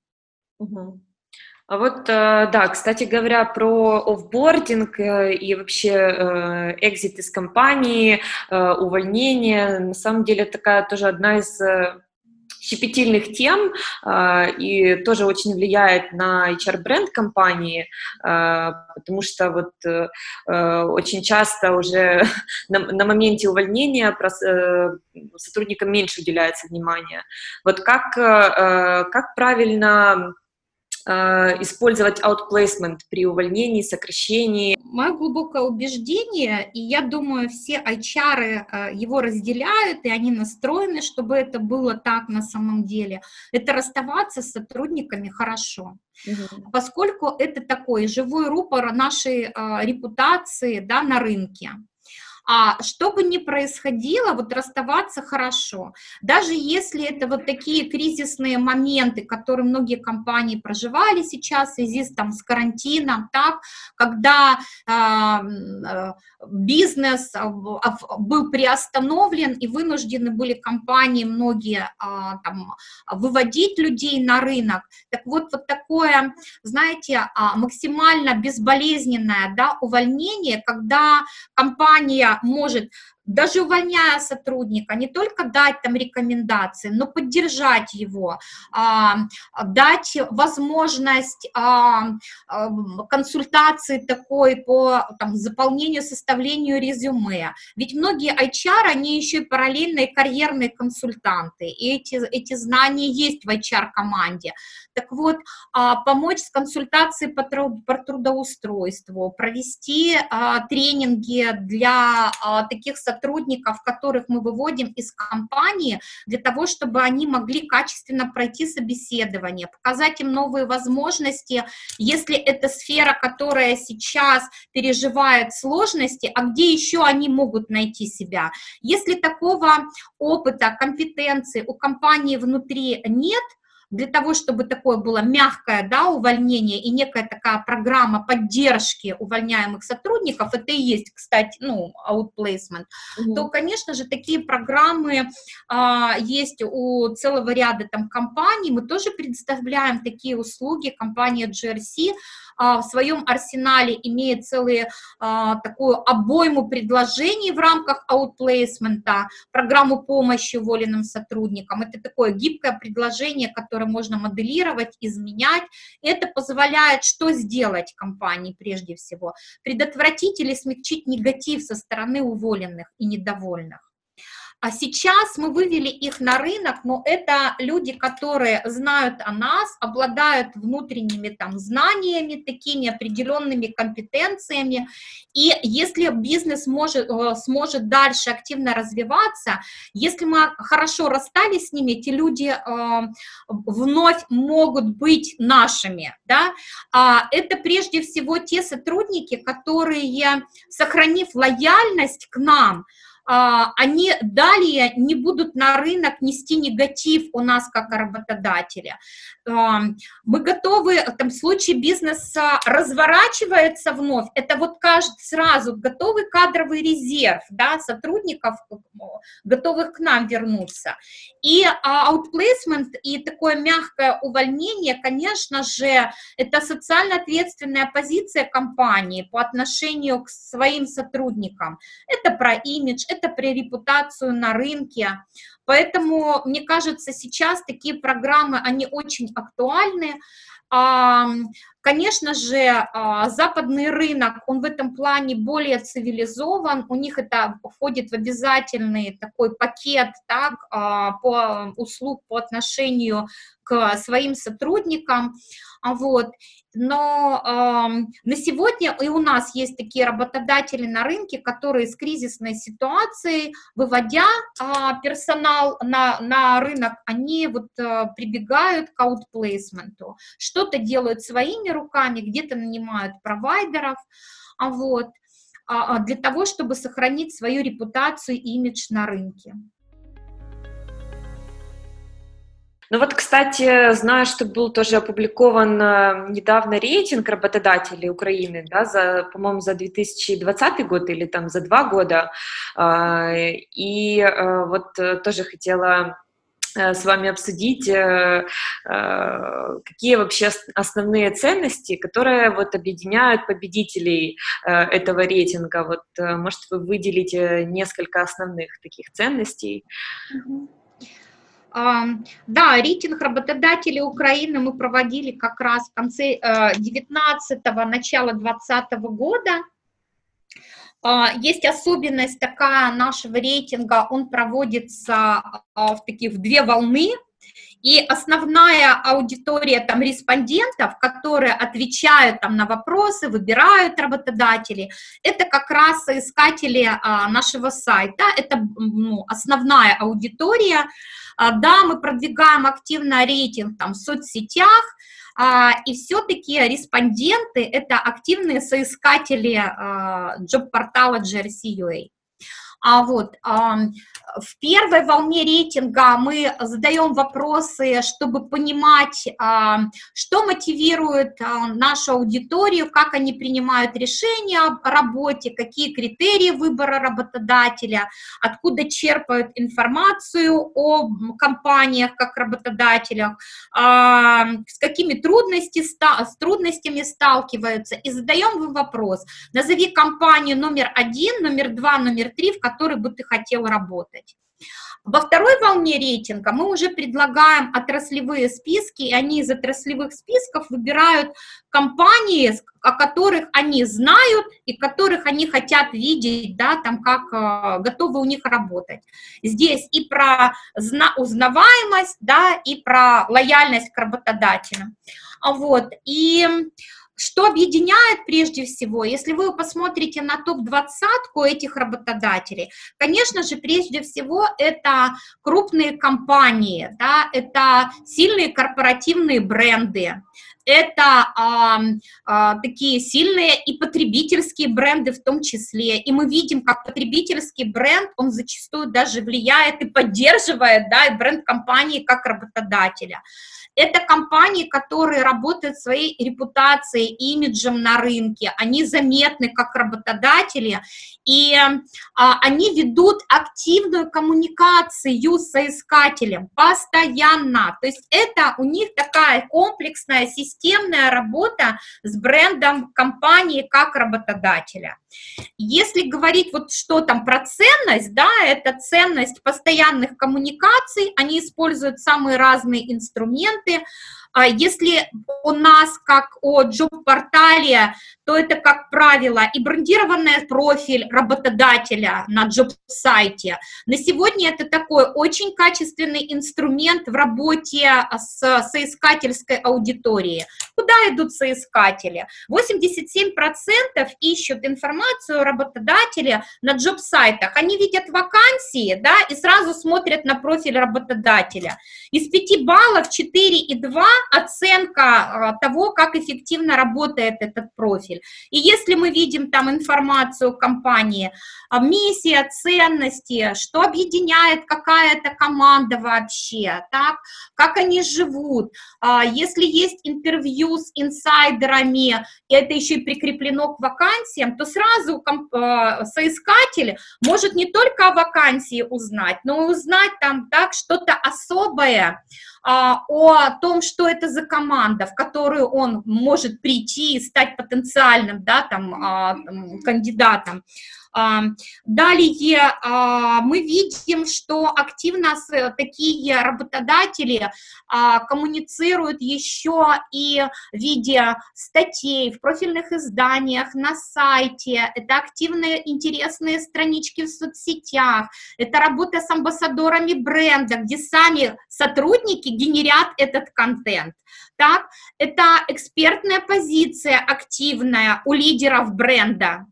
А 1.72 1.78
вот, 1.78 2.10
э, 2.10 2.50
да, 2.52 2.68
кстати 2.68 3.06
говоря, 3.06 3.46
про 3.46 4.04
офбординг 4.06 5.00
э, 5.00 5.36
и 5.36 5.56
вообще 5.56 5.92
э, 5.92 6.76
экзит 6.82 7.18
из 7.18 7.32
компании, 7.32 8.22
увольнение, 8.50 9.80
на 9.80 9.94
самом 9.94 10.26
деле 10.26 10.44
такая 10.44 10.86
тоже 10.86 11.08
одна 11.08 11.38
из 11.38 11.62
щепетильных 12.72 13.34
тем 13.34 13.74
э, 14.06 14.52
и 14.58 14.96
тоже 15.04 15.26
очень 15.26 15.54
влияет 15.54 16.14
на 16.14 16.52
HR-бренд 16.52 17.10
компании, 17.12 17.90
э, 18.24 18.72
потому 18.96 19.22
что 19.22 19.52
вот 19.52 19.72
э, 19.86 20.08
очень 20.84 21.22
часто 21.22 21.74
уже 21.74 22.24
на, 22.70 22.80
на 22.80 23.06
моменте 23.06 23.50
увольнения 23.50 24.16
э, 24.16 24.90
сотрудникам 25.36 25.92
меньше 25.92 26.22
уделяется 26.22 26.68
внимания. 26.68 27.24
Вот 27.66 27.82
как, 27.82 28.18
э, 28.18 29.06
как 29.12 29.36
правильно 29.36 30.34
использовать 31.06 32.22
outplacement 32.22 33.00
при 33.10 33.26
увольнении, 33.26 33.82
сокращении? 33.82 34.78
Мое 34.84 35.14
глубокое 35.14 35.64
убеждение, 35.64 36.70
и 36.74 36.80
я 36.80 37.02
думаю, 37.02 37.50
все 37.50 37.82
HR 37.82 38.94
его 38.94 39.22
разделяют, 39.22 40.00
и 40.04 40.10
они 40.10 40.32
настроены, 40.32 41.02
чтобы 41.02 41.36
это 41.36 41.60
было 41.60 41.96
так 41.96 42.28
на 42.30 42.42
самом 42.42 42.86
деле, 42.86 43.22
это 43.52 43.74
расставаться 43.74 44.42
с 44.42 44.52
сотрудниками 44.52 45.30
хорошо. 45.30 45.98
Угу. 46.28 46.72
Поскольку 46.72 47.36
это 47.40 47.62
такой 47.62 48.08
живой 48.08 48.48
рупор 48.48 48.94
нашей 48.94 49.46
э, 49.46 49.52
репутации 49.86 50.80
да, 50.80 51.02
на 51.02 51.20
рынке. 51.20 51.72
А 52.48 52.82
что 52.82 53.12
бы 53.12 53.24
ни 53.24 53.38
происходило, 53.38 54.34
вот 54.34 54.52
расставаться 54.54 55.22
хорошо. 55.22 55.94
Даже 56.22 56.54
если 56.54 57.04
это 57.04 57.28
вот 57.28 57.46
такие 57.46 57.90
кризисные 57.90 58.58
моменты, 58.58 59.24
которые 59.24 59.66
многие 59.66 59.98
компании 59.98 60.56
проживали 60.56 61.24
сейчас 61.24 61.72
в 61.72 61.76
связи 61.76 62.04
там, 62.16 62.32
с 62.32 62.42
карантином, 62.42 63.30
так, 63.32 63.62
когда 63.96 64.60
э, 64.88 66.14
бизнес 66.48 67.32
был 68.18 68.50
приостановлен 68.50 69.54
и 69.54 69.68
вынуждены 69.68 70.32
были 70.32 70.54
компании 70.54 71.26
многие 71.26 71.84
э, 71.84 72.06
там, 72.44 72.74
выводить 73.12 73.78
людей 73.78 74.24
на 74.24 74.42
рынок. 74.42 74.82
Так 75.10 75.22
вот, 75.26 75.52
вот 75.52 75.68
такое, 75.68 76.34
знаете, 76.64 77.30
максимально 77.56 78.36
безболезненное 78.36 79.54
да, 79.56 79.78
увольнение, 79.82 80.64
когда 80.66 81.24
компания 81.54 82.31
может 82.44 82.92
даже 83.34 83.62
увольняя 83.62 84.20
сотрудника, 84.20 84.96
не 84.96 85.08
только 85.08 85.46
дать 85.46 85.82
там 85.82 85.96
рекомендации, 85.96 86.90
но 86.90 87.08
поддержать 87.08 87.94
его, 87.94 88.40
а, 88.72 89.18
дать 89.66 90.18
возможность 90.30 91.50
а, 91.54 92.12
а, 92.48 92.70
консультации 93.10 94.00
такой 94.00 94.58
по 94.58 95.08
там, 95.20 95.36
заполнению, 95.36 96.02
составлению 96.02 96.80
резюме. 96.82 97.54
Ведь 97.76 97.94
многие 97.94 98.34
HR, 98.34 98.90
они 98.90 99.18
еще 99.18 99.38
и 99.38 99.46
параллельные 99.46 100.08
карьерные 100.08 100.70
консультанты, 100.70 101.68
и 101.68 101.96
эти, 101.96 102.16
эти 102.32 102.56
знания 102.56 103.08
есть 103.08 103.46
в 103.46 103.50
HR-команде. 103.50 104.54
Так 104.94 105.12
вот, 105.12 105.38
помочь 106.06 106.40
с 106.40 106.50
консультацией 106.50 107.34
по, 107.34 107.44
по 107.44 107.98
трудоустройству, 107.98 109.32
провести 109.32 110.18
тренинги 110.70 111.52
для 111.62 112.32
таких 112.70 112.98
сотрудников, 112.98 113.21
сотрудников, 113.22 113.82
которых 113.84 114.26
мы 114.28 114.42
выводим 114.42 114.88
из 114.88 115.12
компании, 115.12 116.00
для 116.26 116.40
того, 116.40 116.66
чтобы 116.66 117.02
они 117.02 117.28
могли 117.28 117.68
качественно 117.68 118.32
пройти 118.32 118.68
собеседование, 118.68 119.68
показать 119.68 120.22
им 120.22 120.32
новые 120.32 120.66
возможности, 120.66 121.64
если 121.98 122.36
это 122.36 122.68
сфера, 122.68 123.18
которая 123.20 123.76
сейчас 123.76 124.44
переживает 124.72 125.54
сложности, 125.54 126.32
а 126.34 126.46
где 126.46 126.74
еще 126.74 127.04
они 127.04 127.30
могут 127.30 127.70
найти 127.70 128.08
себя. 128.08 128.52
Если 128.82 129.16
такого 129.16 129.72
опыта, 130.18 130.76
компетенции 130.80 131.64
у 131.66 131.74
компании 131.74 132.38
внутри 132.38 133.02
нет, 133.06 133.44
для 133.92 134.08
того, 134.08 134.34
чтобы 134.34 134.64
такое 134.64 134.98
было 134.98 135.22
мягкое 135.22 135.88
да, 135.88 136.08
увольнение 136.08 136.82
и 136.82 136.90
некая 136.90 137.28
такая 137.28 137.64
программа 137.66 138.26
поддержки 138.26 139.16
увольняемых 139.20 139.84
сотрудников, 139.84 140.54
это 140.54 140.72
и 140.72 140.82
есть, 140.82 141.12
кстати, 141.14 141.58
ну, 141.62 141.94
outplacement, 142.10 142.86
mm-hmm. 143.20 143.36
то, 143.36 143.50
конечно 143.50 143.94
же, 143.94 144.06
такие 144.06 144.40
программы 144.40 145.30
а, 145.68 146.16
есть 146.20 146.64
у 146.64 147.10
целого 147.16 147.52
ряда 147.52 147.88
там 147.92 148.10
компаний, 148.10 148.72
мы 148.72 148.82
тоже 148.82 149.12
предоставляем 149.12 150.04
такие 150.04 150.38
услуги, 150.38 150.90
компания 150.90 151.48
GRC, 151.48 152.14
в 152.62 152.84
своем 152.84 153.24
арсенале 153.26 153.98
имеет 154.04 154.46
целую 154.46 154.88
а, 155.20 155.56
такую 155.58 155.98
обойму 156.10 156.68
предложений 156.68 157.52
в 157.52 157.60
рамках 157.60 158.04
аутплейсмента, 158.08 159.28
программу 159.52 160.04
помощи 160.04 160.58
уволенным 160.58 161.04
сотрудникам. 161.04 161.82
Это 161.82 162.00
такое 162.02 162.32
гибкое 162.32 162.78
предложение, 162.80 163.50
которое 163.50 163.86
можно 163.86 164.18
моделировать, 164.18 164.96
изменять. 165.02 165.64
Это 166.02 166.28
позволяет 166.28 167.04
что 167.04 167.32
сделать 167.32 167.94
компании 167.96 168.56
прежде 168.58 168.96
всего? 168.96 169.34
Предотвратить 169.64 170.40
или 170.40 170.54
смягчить 170.54 171.08
негатив 171.08 171.64
со 171.64 171.76
стороны 171.76 172.22
уволенных 172.22 172.92
и 172.98 173.06
недовольных. 173.06 173.91
А 174.62 174.70
сейчас 174.70 175.38
мы 175.38 175.52
вывели 175.52 175.88
их 175.90 176.20
на 176.20 176.38
рынок, 176.38 176.84
но 176.84 177.02
это 177.06 177.56
люди, 177.58 177.94
которые 177.94 178.62
знают 178.66 179.16
о 179.26 179.32
нас, 179.32 179.76
обладают 179.80 180.50
внутренними 180.54 181.30
там 181.30 181.58
знаниями, 181.58 182.44
такими 182.44 182.88
определенными 182.88 183.74
компетенциями. 183.76 184.88
И 185.34 185.52
если 185.64 186.10
бизнес 186.12 186.68
может, 186.68 187.10
э, 187.10 187.36
сможет 187.38 187.90
дальше 187.90 188.30
активно 188.30 188.76
развиваться, 188.76 189.62
если 189.96 190.26
мы 190.26 190.52
хорошо 190.60 191.10
расстались 191.10 191.70
с 191.70 191.74
ними, 191.74 191.94
эти 191.94 192.10
люди 192.10 192.54
э, 192.54 193.08
вновь 193.48 194.24
могут 194.30 194.96
быть 194.96 195.34
нашими. 195.40 196.16
Да? 196.26 196.54
А 196.92 197.28
это 197.32 197.58
прежде 197.58 198.04
всего 198.04 198.38
те 198.38 198.62
сотрудники, 198.62 199.38
которые, 199.38 200.46
сохранив 200.70 201.30
лояльность 201.34 202.28
к 202.30 202.38
нам, 202.38 202.86
они 203.34 204.12
далее 204.22 204.94
не 204.98 205.16
будут 205.16 205.56
на 205.56 205.78
рынок 205.78 206.22
нести 206.22 206.56
негатив 206.58 207.30
у 207.34 207.40
нас 207.42 207.70
как 207.70 207.92
работодателя. 207.92 209.00
Мы 209.46 210.40
готовы, 210.40 211.00
в 211.02 211.32
случае 211.32 211.78
бизнеса 211.78 212.60
разворачивается 212.66 213.94
вновь, 213.94 214.28
это 214.36 214.58
вот 214.58 214.80
каждый 214.80 215.20
сразу 215.20 215.76
готовый 215.76 216.30
кадровый 216.30 216.82
резерв, 216.82 217.44
да, 217.50 217.80
сотрудников, 217.80 218.58
готовых 219.44 219.94
к 219.94 220.00
нам 220.00 220.28
вернуться. 220.28 220.98
И 221.42 221.64
а, 221.64 222.12
outplacement 222.12 222.92
и 223.04 223.20
такое 223.20 223.56
мягкое 223.56 224.20
увольнение, 224.22 224.96
конечно 225.02 225.64
же, 225.64 226.12
это 226.38 226.62
социально 226.62 227.16
ответственная 227.16 227.90
позиция 227.94 228.46
компании 228.46 229.24
по 229.24 229.40
отношению 229.40 230.24
к 230.24 230.30
своим 230.30 230.86
сотрудникам. 230.86 231.80
Это 232.08 232.32
про 232.32 232.56
имидж, 232.56 233.06
это 233.08 233.21
про 233.30 233.54
репутацию 233.54 234.34
на 234.34 234.54
рынке. 234.54 235.24
Поэтому, 235.66 236.42
мне 236.46 236.62
кажется, 236.62 237.14
сейчас 237.14 237.64
такие 237.66 237.96
программы, 237.96 238.60
они 238.60 238.88
очень 238.90 239.32
актуальны. 239.36 240.20
Конечно 241.82 242.36
же, 242.36 242.88
а, 242.94 243.30
западный 243.30 243.90
рынок, 243.90 244.44
он 244.46 244.62
в 244.62 244.66
этом 244.66 244.96
плане 244.96 245.36
более 245.36 245.80
цивилизован, 245.80 246.86
у 246.90 246.96
них 246.96 247.18
это 247.18 247.60
входит 247.64 248.12
в 248.12 248.14
обязательный 248.14 249.18
такой 249.20 249.56
пакет 249.56 250.10
так, 250.28 250.56
а, 250.70 251.14
по 251.14 251.74
услуг 251.78 252.22
по 252.28 252.38
отношению 252.38 253.28
к 253.64 253.98
своим 253.98 254.36
сотрудникам, 254.36 255.34
вот. 255.84 256.32
Но 256.74 257.42
э, 257.44 257.50
на 258.24 258.36
сегодня 258.38 258.96
и 259.02 259.10
у 259.10 259.20
нас 259.20 259.54
есть 259.56 259.76
такие 259.76 260.06
работодатели 260.06 260.86
на 260.88 261.04
рынке, 261.04 261.38
которые 261.40 261.86
с 261.86 261.98
кризисной 261.98 262.56
ситуацией, 262.56 263.54
выводя 263.76 264.24
э, 264.62 264.66
персонал 265.04 265.78
на, 265.82 266.20
на 266.22 266.62
рынок, 266.62 266.94
они 267.06 267.48
вот 267.48 267.68
э, 267.78 268.06
прибегают 268.16 268.92
к 268.92 269.02
аутплейсменту. 269.02 270.16
Что-то 270.38 270.78
делают 270.78 271.24
своими 271.24 271.71
руками, 271.72 272.22
где-то 272.22 272.56
нанимают 272.56 273.14
провайдеров, 273.24 273.98
а 274.58 274.70
вот, 274.70 275.08
а, 275.68 276.00
для 276.00 276.16
того, 276.16 276.46
чтобы 276.46 276.76
сохранить 276.76 277.36
свою 277.36 277.64
репутацию 277.64 278.38
и 278.38 278.56
имидж 278.56 278.88
на 278.90 279.06
рынке. 279.06 279.54
Ну 282.92 283.00
вот, 283.00 283.14
кстати, 283.14 283.94
знаю, 283.94 284.26
что 284.26 284.44
был 284.44 284.70
тоже 284.70 284.98
опубликован 284.98 285.82
э, 285.82 286.26
недавно 286.32 286.78
рейтинг 286.78 287.30
работодателей 287.30 288.10
Украины, 288.10 288.66
да, 288.70 288.84
за, 288.84 289.30
по-моему, 289.32 289.62
за 289.62 289.76
2020 289.76 290.88
год 290.88 291.10
или 291.10 291.26
там 291.26 291.48
за 291.48 291.62
два 291.62 291.86
года. 291.86 292.32
А, 292.76 293.32
и 293.34 294.20
э, 294.20 294.66
вот 294.66 295.00
э, 295.00 295.16
тоже 295.24 295.46
хотела 295.46 296.18
с 296.76 297.06
вами 297.06 297.30
обсудить, 297.30 297.86
какие 299.86 300.16
вообще 300.16 300.50
основные 300.76 301.32
ценности, 301.32 301.96
которые 301.96 302.52
вот 302.52 302.76
объединяют 302.76 303.48
победителей 303.48 304.38
этого 304.66 305.22
рейтинга. 305.22 305.84
Вот, 305.84 306.04
может, 306.18 306.62
вы 306.70 306.80
выделите 306.80 307.66
несколько 307.66 308.22
основных 308.22 308.80
таких 308.82 309.12
ценностей? 309.12 309.86
Да, 311.74 312.82
рейтинг 312.82 313.22
работодателей 313.22 314.02
Украины 314.02 314.60
мы 314.60 314.78
проводили 314.78 315.32
как 315.32 315.60
раз 315.62 315.90
в 315.90 315.94
конце 315.94 316.38
19-го, 316.38 317.82
э, 317.82 317.86
начала 317.86 318.34
20 318.34 318.86
года. 319.00 319.52
А, 321.04 321.32
есть 321.42 321.66
особенность 321.66 322.40
такая 322.40 322.92
нашего 322.92 323.36
рейтинга, 323.38 324.08
он 324.10 324.30
проводится 324.30 325.42
а, 325.74 325.96
в 325.96 326.06
таких 326.06 326.34
в 326.34 326.38
две 326.38 326.62
волны, 326.62 327.10
И 327.84 328.00
основная 328.10 328.94
аудитория 328.94 329.80
там 329.80 330.02
респондентов, 330.02 331.00
которые 331.00 331.54
отвечают 331.54 332.40
там 332.40 332.56
на 332.56 332.66
вопросы, 332.68 333.28
выбирают 333.28 334.00
работодатели, 334.00 334.92
это 335.24 335.46
как 335.46 335.72
раз 335.72 336.04
соискатели 336.04 336.88
а, 336.88 337.28
нашего 337.30 337.72
сайта, 337.72 338.26
это 338.38 338.68
ну, 338.78 339.26
основная 339.28 339.98
аудитория. 340.00 340.86
Да, 341.38 341.86
мы 341.86 342.00
продвигаем 342.00 342.68
активно 342.68 343.26
рейтинг 343.26 343.80
там 343.80 343.94
в 343.94 343.96
соцсетях, 343.96 344.84
и 345.86 345.94
все-таки 345.94 346.60
респонденты– 346.60 347.64
это 347.72 347.98
активные 347.98 348.62
соискатели 348.62 349.56
а, 349.56 350.38
джоб-портала 350.40 351.20
GRC.ua. 351.20 352.10
А 352.84 353.04
вот 353.04 353.36
в 353.44 354.60
первой 354.60 355.06
волне 355.06 355.44
рейтинга 355.44 356.18
мы 356.18 356.52
задаем 356.60 357.14
вопросы, 357.14 358.02
чтобы 358.02 358.48
понимать, 358.48 359.28
что 360.14 360.46
мотивирует 360.46 361.40
нашу 361.76 362.14
аудиторию, 362.14 362.90
как 362.90 363.14
они 363.14 363.34
принимают 363.34 363.96
решения 363.96 364.60
о 364.62 364.90
работе, 364.90 365.52
какие 365.52 365.94
критерии 365.94 366.52
выбора 366.52 367.00
работодателя, 367.00 368.10
откуда 368.42 368.90
черпают 368.90 369.52
информацию 369.56 370.72
о 370.74 371.10
компаниях 371.38 372.16
как 372.16 372.36
работодателях, 372.38 373.38
с 373.76 374.78
какими 374.80 375.14
трудности, 375.16 375.84
с 375.84 376.38
трудностями 376.38 377.04
сталкиваются. 377.04 377.96
И 377.96 378.10
задаем 378.10 378.64
им 378.64 378.74
вопрос, 378.74 379.24
назови 379.54 379.92
компанию 379.92 380.58
номер 380.58 380.92
один, 380.96 381.44
номер 381.44 381.70
два, 381.70 382.00
номер 382.00 382.32
три, 382.36 382.54
в 382.54 382.60
которой 382.60 382.71
бы 382.80 383.12
ты 383.12 383.24
хотел 383.24 383.66
работать. 383.66 384.36
Во 385.04 385.20
второй 385.20 385.60
волне 385.60 385.98
рейтинга 385.98 386.52
мы 386.52 386.70
уже 386.70 386.90
предлагаем 386.90 387.74
отраслевые 387.74 388.50
списки, 388.50 389.02
и 389.02 389.14
они 389.14 389.40
из 389.40 389.50
отраслевых 389.50 390.14
списков 390.14 390.70
выбирают 390.70 391.34
компании, 391.70 392.54
о 392.82 392.92
которых 392.92 393.50
они 393.52 393.84
знают 393.86 394.46
и 394.66 394.78
которых 394.78 395.26
они 395.26 395.48
хотят 395.48 395.94
видеть, 395.94 396.56
да, 396.56 396.80
там 396.84 397.02
как 397.02 397.34
э, 397.34 397.82
готовы 397.82 398.20
у 398.20 398.26
них 398.26 398.46
работать. 398.46 399.02
Здесь 399.42 399.88
и 399.92 400.06
про 400.06 400.54
узнаваемость, 401.18 402.18
да, 402.20 402.62
и 402.64 402.76
про 402.76 403.26
лояльность 403.28 403.92
к 403.92 403.98
работодателю. 403.98 404.96
Вот, 405.44 405.92
и 406.06 406.48
что 407.22 407.46
объединяет 407.46 408.26
прежде 408.26 408.66
всего, 408.66 409.04
если 409.04 409.34
вы 409.34 409.56
посмотрите 409.56 410.24
на 410.24 410.38
топ-двадцатку 410.38 411.44
этих 411.44 411.76
работодателей, 411.76 412.72
конечно 412.98 413.44
же, 413.44 413.58
прежде 413.58 414.02
всего 414.02 414.48
это 414.58 415.14
крупные 415.42 415.98
компании, 415.98 416.90
да, 416.98 417.30
это 417.32 417.92
сильные 418.06 418.50
корпоративные 418.50 419.40
бренды, 419.40 420.16
это 420.66 421.28
а, 421.36 421.82
а, 422.26 422.56
такие 422.56 423.00
сильные 423.00 423.62
и 423.66 423.78
потребительские 423.78 424.70
бренды 424.70 425.12
в 425.12 425.24
том 425.24 425.42
числе. 425.42 426.00
И 426.00 426.12
мы 426.12 426.28
видим, 426.28 426.64
как 426.64 426.84
потребительский 426.84 427.66
бренд, 427.66 428.10
он 428.18 428.32
зачастую 428.32 428.88
даже 428.88 429.22
влияет 429.22 429.82
и 429.82 429.86
поддерживает 429.86 430.90
да, 430.90 431.06
и 431.06 431.18
бренд 431.18 431.46
компании 431.46 432.04
как 432.04 432.26
работодателя. 432.26 433.22
Это 433.76 434.00
компании, 434.00 434.68
которые 434.68 435.24
работают 435.24 435.78
своей 435.78 436.16
репутацией, 436.24 437.16
имиджем 437.16 437.82
на 437.82 437.98
рынке, 437.98 438.54
они 438.58 438.84
заметны 438.86 439.50
как 439.50 439.74
работодатели, 439.76 440.82
и 441.26 441.56
а, 442.16 442.40
они 442.42 442.76
ведут 442.76 443.22
активную 443.30 444.10
коммуникацию 444.10 445.38
с 445.38 445.52
соискателем 445.52 446.50
постоянно. 446.56 447.78
То 447.82 447.88
есть 447.88 448.06
это 448.10 448.56
у 448.58 448.64
них 448.64 448.94
такая 448.96 449.48
комплексная, 449.48 450.28
системная 450.28 451.12
работа 451.12 451.80
с 452.04 452.18
брендом 452.18 452.92
компании 452.94 453.68
как 453.70 453.96
работодателя. 453.96 454.98
Если 455.58 456.10
говорить 456.10 456.54
вот 456.54 456.72
что 456.72 457.02
там 457.02 457.26
про 457.26 457.46
ценность, 457.46 458.14
да, 458.14 458.30
это 458.46 458.78
ценность 458.80 459.44
постоянных 459.44 460.18
коммуникаций, 460.18 461.14
они 461.18 461.40
используют 461.40 462.00
самые 462.00 462.38
разные 462.38 462.92
инструменты, 462.92 463.61
а 463.68 463.86
если 464.38 465.10
у 465.44 465.52
нас, 465.52 465.98
как 466.06 466.38
о 466.42 466.64
джоб-портале, 466.64 467.96
то 468.26 468.36
это, 468.36 468.56
как 468.56 468.90
правило, 468.90 469.42
и 469.54 469.60
брендированный 469.60 470.48
профиль 470.48 471.08
работодателя 471.10 472.26
на 472.28 472.46
джоб-сайте. 472.46 473.60
На 473.86 473.98
сегодня 473.98 474.50
это 474.50 474.66
такой 474.66 475.06
очень 475.14 475.54
качественный 475.56 476.26
инструмент 476.30 477.08
в 477.08 477.14
работе 477.14 477.90
с 478.18 478.70
соискательской 478.70 479.58
аудиторией. 479.58 480.46
Куда 480.76 480.94
идут 481.10 481.34
соискатели? 481.34 482.28
87% 482.50 483.36
ищут 484.20 484.66
информацию 484.66 485.44
работодателя 485.44 486.46
на 486.62 486.74
джоб-сайтах. 486.74 487.56
Они 487.56 487.78
видят 487.78 488.10
вакансии, 488.10 488.96
да, 489.02 489.16
и 489.30 489.36
сразу 489.36 489.74
смотрят 489.74 490.26
на 490.26 490.36
профиль 490.36 490.78
работодателя. 490.78 491.78
Из 492.12 492.30
5 492.30 492.66
баллов 492.66 493.08
4,2 493.08 494.04
оценка 494.30 495.04
а, 495.04 495.54
того, 495.62 495.92
как 495.92 496.16
эффективно 496.16 496.76
работает 496.76 497.36
этот 497.40 497.76
профиль. 497.76 498.22
И 498.50 498.58
если 498.58 498.96
мы 498.96 499.10
видим 499.10 499.52
там 499.52 499.70
информацию 499.70 500.58
компании, 500.58 501.32
миссия, 501.80 502.50
ценности, 502.50 503.54
что 503.56 503.82
объединяет 503.82 504.66
какая-то 504.66 505.32
команда 505.32 505.98
вообще, 505.98 506.86
так, 506.92 507.18
как 507.56 507.78
они 507.78 508.04
живут, 508.04 508.74
а, 509.00 509.24
если 509.24 509.64
есть 509.66 510.00
интервью 510.04 510.78
с 510.78 510.92
инсайдерами, 510.96 512.26
и 512.48 512.54
это 512.54 512.74
еще 512.74 512.96
и 512.96 513.04
прикреплено 513.04 513.74
к 513.74 513.80
вакансиям, 513.80 514.58
то 514.58 514.66
сразу 514.66 515.24
соискатель 516.04 516.98
может 517.26 517.54
не 517.54 517.66
только 517.66 518.08
о 518.08 518.14
вакансии 518.14 518.84
узнать, 518.84 519.40
но 519.44 519.66
и 519.66 519.72
узнать 519.72 520.12
там 520.20 520.50
так 520.50 520.74
что-то 520.74 521.14
особое, 521.14 522.24
о 522.64 523.52
том, 523.60 523.82
что 523.82 524.08
это 524.08 524.30
за 524.30 524.46
команда, 524.46 525.06
в 525.06 525.16
которую 525.16 525.68
он 525.68 526.04
может 526.06 526.62
прийти 526.62 527.16
и 527.16 527.20
стать 527.20 527.58
потенциальным 527.58 528.44
да, 528.44 528.62
там, 528.62 528.94
а, 528.94 529.36
кандидатом. 529.84 530.64
Далее 531.14 532.74
а, 532.82 533.42
мы 533.42 533.60
видим, 533.60 534.26
что 534.26 534.68
активно 534.68 535.36
такие 535.78 536.42
работодатели 536.42 537.52
а, 537.88 538.20
коммуницируют 538.20 539.22
еще 539.22 539.88
и 540.12 540.44
в 540.72 540.78
виде 540.78 541.36
статей 541.54 542.32
в 542.32 542.40
профильных 542.40 542.92
изданиях, 542.92 543.74
на 543.74 543.96
сайте. 543.96 544.92
Это 544.96 545.18
активные 545.18 545.90
интересные 545.90 546.60
странички 546.60 547.26
в 547.26 547.30
соцсетях. 547.30 548.30
Это 548.58 548.80
работа 548.80 549.20
с 549.20 549.30
амбассадорами 549.30 550.14
бренда, 550.14 550.78
где 550.78 550.98
сами 550.98 551.58
сотрудники 551.68 552.50
генерят 552.50 553.10
этот 553.18 553.50
контент. 553.52 554.14
Так, 554.56 554.90
это 555.18 555.44
экспертная 555.68 556.40
позиция 556.40 557.18
активная 557.18 558.22
у 558.26 558.34
лидеров 558.34 558.94
бренда. 558.94 559.66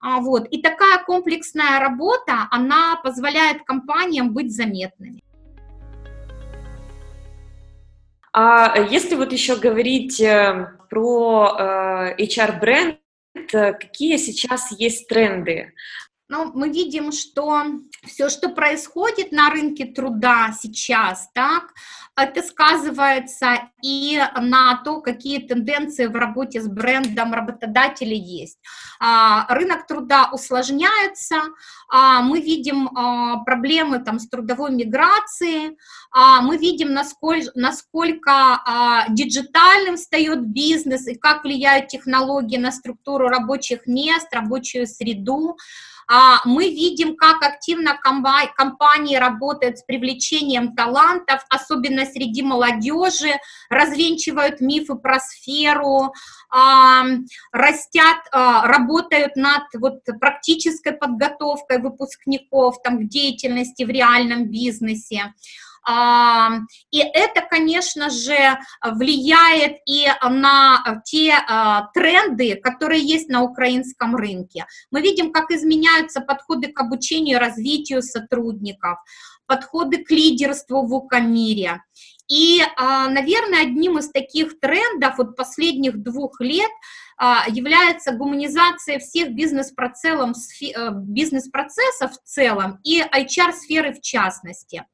А, 0.00 0.20
вот. 0.20 0.46
И 0.50 0.60
такая 0.60 1.02
комплексная 1.04 1.80
работа, 1.80 2.48
она 2.50 2.96
позволяет 3.02 3.62
компаниям 3.64 4.32
быть 4.32 4.54
заметными. 4.54 5.22
А 8.32 8.78
если 8.90 9.14
вот 9.14 9.32
еще 9.32 9.56
говорить 9.56 10.20
э, 10.20 10.68
про 10.90 11.56
э, 11.58 12.22
HR-бренд, 12.22 12.98
э, 13.34 13.72
какие 13.72 14.18
сейчас 14.18 14.72
есть 14.72 15.08
тренды? 15.08 15.72
Ну, 16.28 16.50
мы 16.54 16.70
видим, 16.70 17.12
что 17.12 17.64
все, 18.04 18.28
что 18.28 18.48
происходит 18.48 19.30
на 19.30 19.48
рынке 19.48 19.84
труда 19.84 20.52
сейчас, 20.60 21.30
так, 21.32 21.72
это 22.16 22.42
сказывается 22.42 23.68
и 23.82 24.20
на 24.40 24.76
то, 24.82 25.00
какие 25.02 25.38
тенденции 25.38 26.06
в 26.06 26.16
работе 26.16 26.62
с 26.62 26.66
брендом 26.66 27.34
работодателей 27.34 28.18
есть. 28.18 28.58
А, 28.98 29.46
рынок 29.54 29.86
труда 29.86 30.30
усложняется, 30.32 31.36
а, 31.90 32.22
мы 32.22 32.40
видим 32.40 32.88
а, 32.88 33.36
проблемы 33.44 33.98
там, 33.98 34.18
с 34.18 34.28
трудовой 34.28 34.72
миграцией, 34.72 35.76
мы 36.42 36.56
видим, 36.56 36.94
насколько, 36.94 37.50
насколько 37.54 38.62
диджитальным 39.10 39.96
встает 39.96 40.46
бизнес 40.46 41.06
и 41.06 41.14
как 41.14 41.44
влияют 41.44 41.88
технологии 41.88 42.56
на 42.56 42.72
структуру 42.72 43.28
рабочих 43.28 43.86
мест, 43.86 44.28
рабочую 44.32 44.86
среду. 44.86 45.58
А, 46.08 46.40
мы 46.44 46.68
видим, 46.70 47.16
как 47.16 47.42
активно 47.42 47.98
компании 47.98 49.16
работают 49.16 49.78
с 49.78 49.82
привлечением 49.82 50.74
талантов, 50.74 51.44
особенно 51.48 52.04
среди 52.06 52.42
молодежи, 52.42 53.32
развенчивают 53.70 54.60
мифы 54.60 54.94
про 54.94 55.18
сферу, 55.18 56.12
а, 56.48 57.04
растят, 57.52 58.18
а, 58.30 58.66
работают 58.66 59.34
над 59.36 59.64
вот 59.74 60.04
практической 60.20 60.92
подготовкой 60.92 61.80
выпускников 61.80 62.80
там, 62.82 62.98
в 62.98 63.08
деятельности 63.08 63.82
в 63.82 63.88
реальном 63.88 64.48
бизнесе. 64.48 65.34
И 65.88 66.98
это, 66.98 67.42
конечно 67.48 68.10
же, 68.10 68.58
влияет 68.82 69.76
и 69.86 70.08
на 70.22 71.02
те 71.04 71.34
тренды, 71.94 72.56
которые 72.56 73.02
есть 73.02 73.28
на 73.28 73.42
украинском 73.42 74.16
рынке. 74.16 74.66
Мы 74.90 75.00
видим, 75.00 75.32
как 75.32 75.50
изменяются 75.50 76.20
подходы 76.20 76.72
к 76.72 76.80
обучению 76.80 77.36
и 77.36 77.40
развитию 77.40 78.02
сотрудников, 78.02 78.98
подходы 79.46 79.98
к 80.04 80.10
лидерству 80.10 80.86
в 80.86 80.92
УК-мире. 80.92 81.82
И, 82.28 82.60
наверное, 82.76 83.62
одним 83.62 83.98
из 83.98 84.10
таких 84.10 84.58
трендов 84.58 85.18
вот 85.18 85.36
последних 85.36 86.02
двух 86.02 86.40
лет– 86.40 86.70
а, 87.18 87.44
является 87.48 88.12
гуманизация 88.12 88.98
всех 88.98 89.32
бизнес-процессов 89.32 90.36
э, 90.60 90.90
бизнес 90.92 91.48
в 91.48 92.16
целом 92.24 92.78
и 92.84 93.00
HR-сферы 93.00 93.94
в 93.94 94.02
частности. 94.02 94.84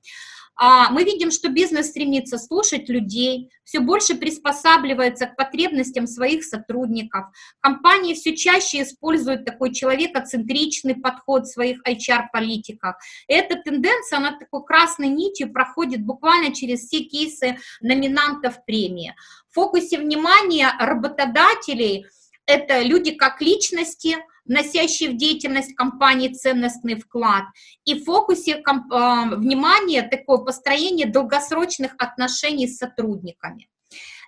А, 0.54 0.90
мы 0.90 1.04
видим, 1.04 1.30
что 1.30 1.48
бизнес 1.48 1.88
стремится 1.88 2.38
слушать 2.38 2.88
людей, 2.88 3.50
все 3.64 3.80
больше 3.80 4.14
приспосабливается 4.14 5.26
к 5.26 5.36
потребностям 5.36 6.06
своих 6.06 6.44
сотрудников. 6.44 7.26
Компании 7.60 8.14
все 8.14 8.36
чаще 8.36 8.82
используют 8.82 9.44
такой 9.44 9.72
человекоцентричный 9.72 10.94
подход 10.94 11.44
в 11.44 11.52
своих 11.52 11.80
HR-политиках. 11.86 12.96
Эта 13.28 13.56
тенденция, 13.56 14.18
она 14.18 14.38
такой 14.38 14.64
красной 14.64 15.08
нитью 15.08 15.52
проходит 15.52 16.04
буквально 16.04 16.54
через 16.54 16.86
все 16.86 17.00
кейсы 17.00 17.56
номинантов 17.80 18.64
премии. 18.64 19.14
В 19.50 19.54
фокусе 19.54 19.98
внимания 19.98 20.72
работодателей 20.78 22.06
это 22.46 22.82
люди 22.82 23.12
как 23.12 23.40
личности, 23.40 24.18
вносящие 24.44 25.10
в 25.10 25.16
деятельность 25.16 25.74
компании 25.74 26.28
ценностный 26.28 26.96
вклад, 26.96 27.44
и 27.84 27.94
в 27.94 28.04
фокусе 28.04 28.56
комп- 28.56 28.92
э, 28.92 29.36
внимания 29.36 30.02
такое 30.02 30.38
построение 30.38 31.06
долгосрочных 31.06 31.94
отношений 31.98 32.66
с 32.66 32.78
сотрудниками. 32.78 33.68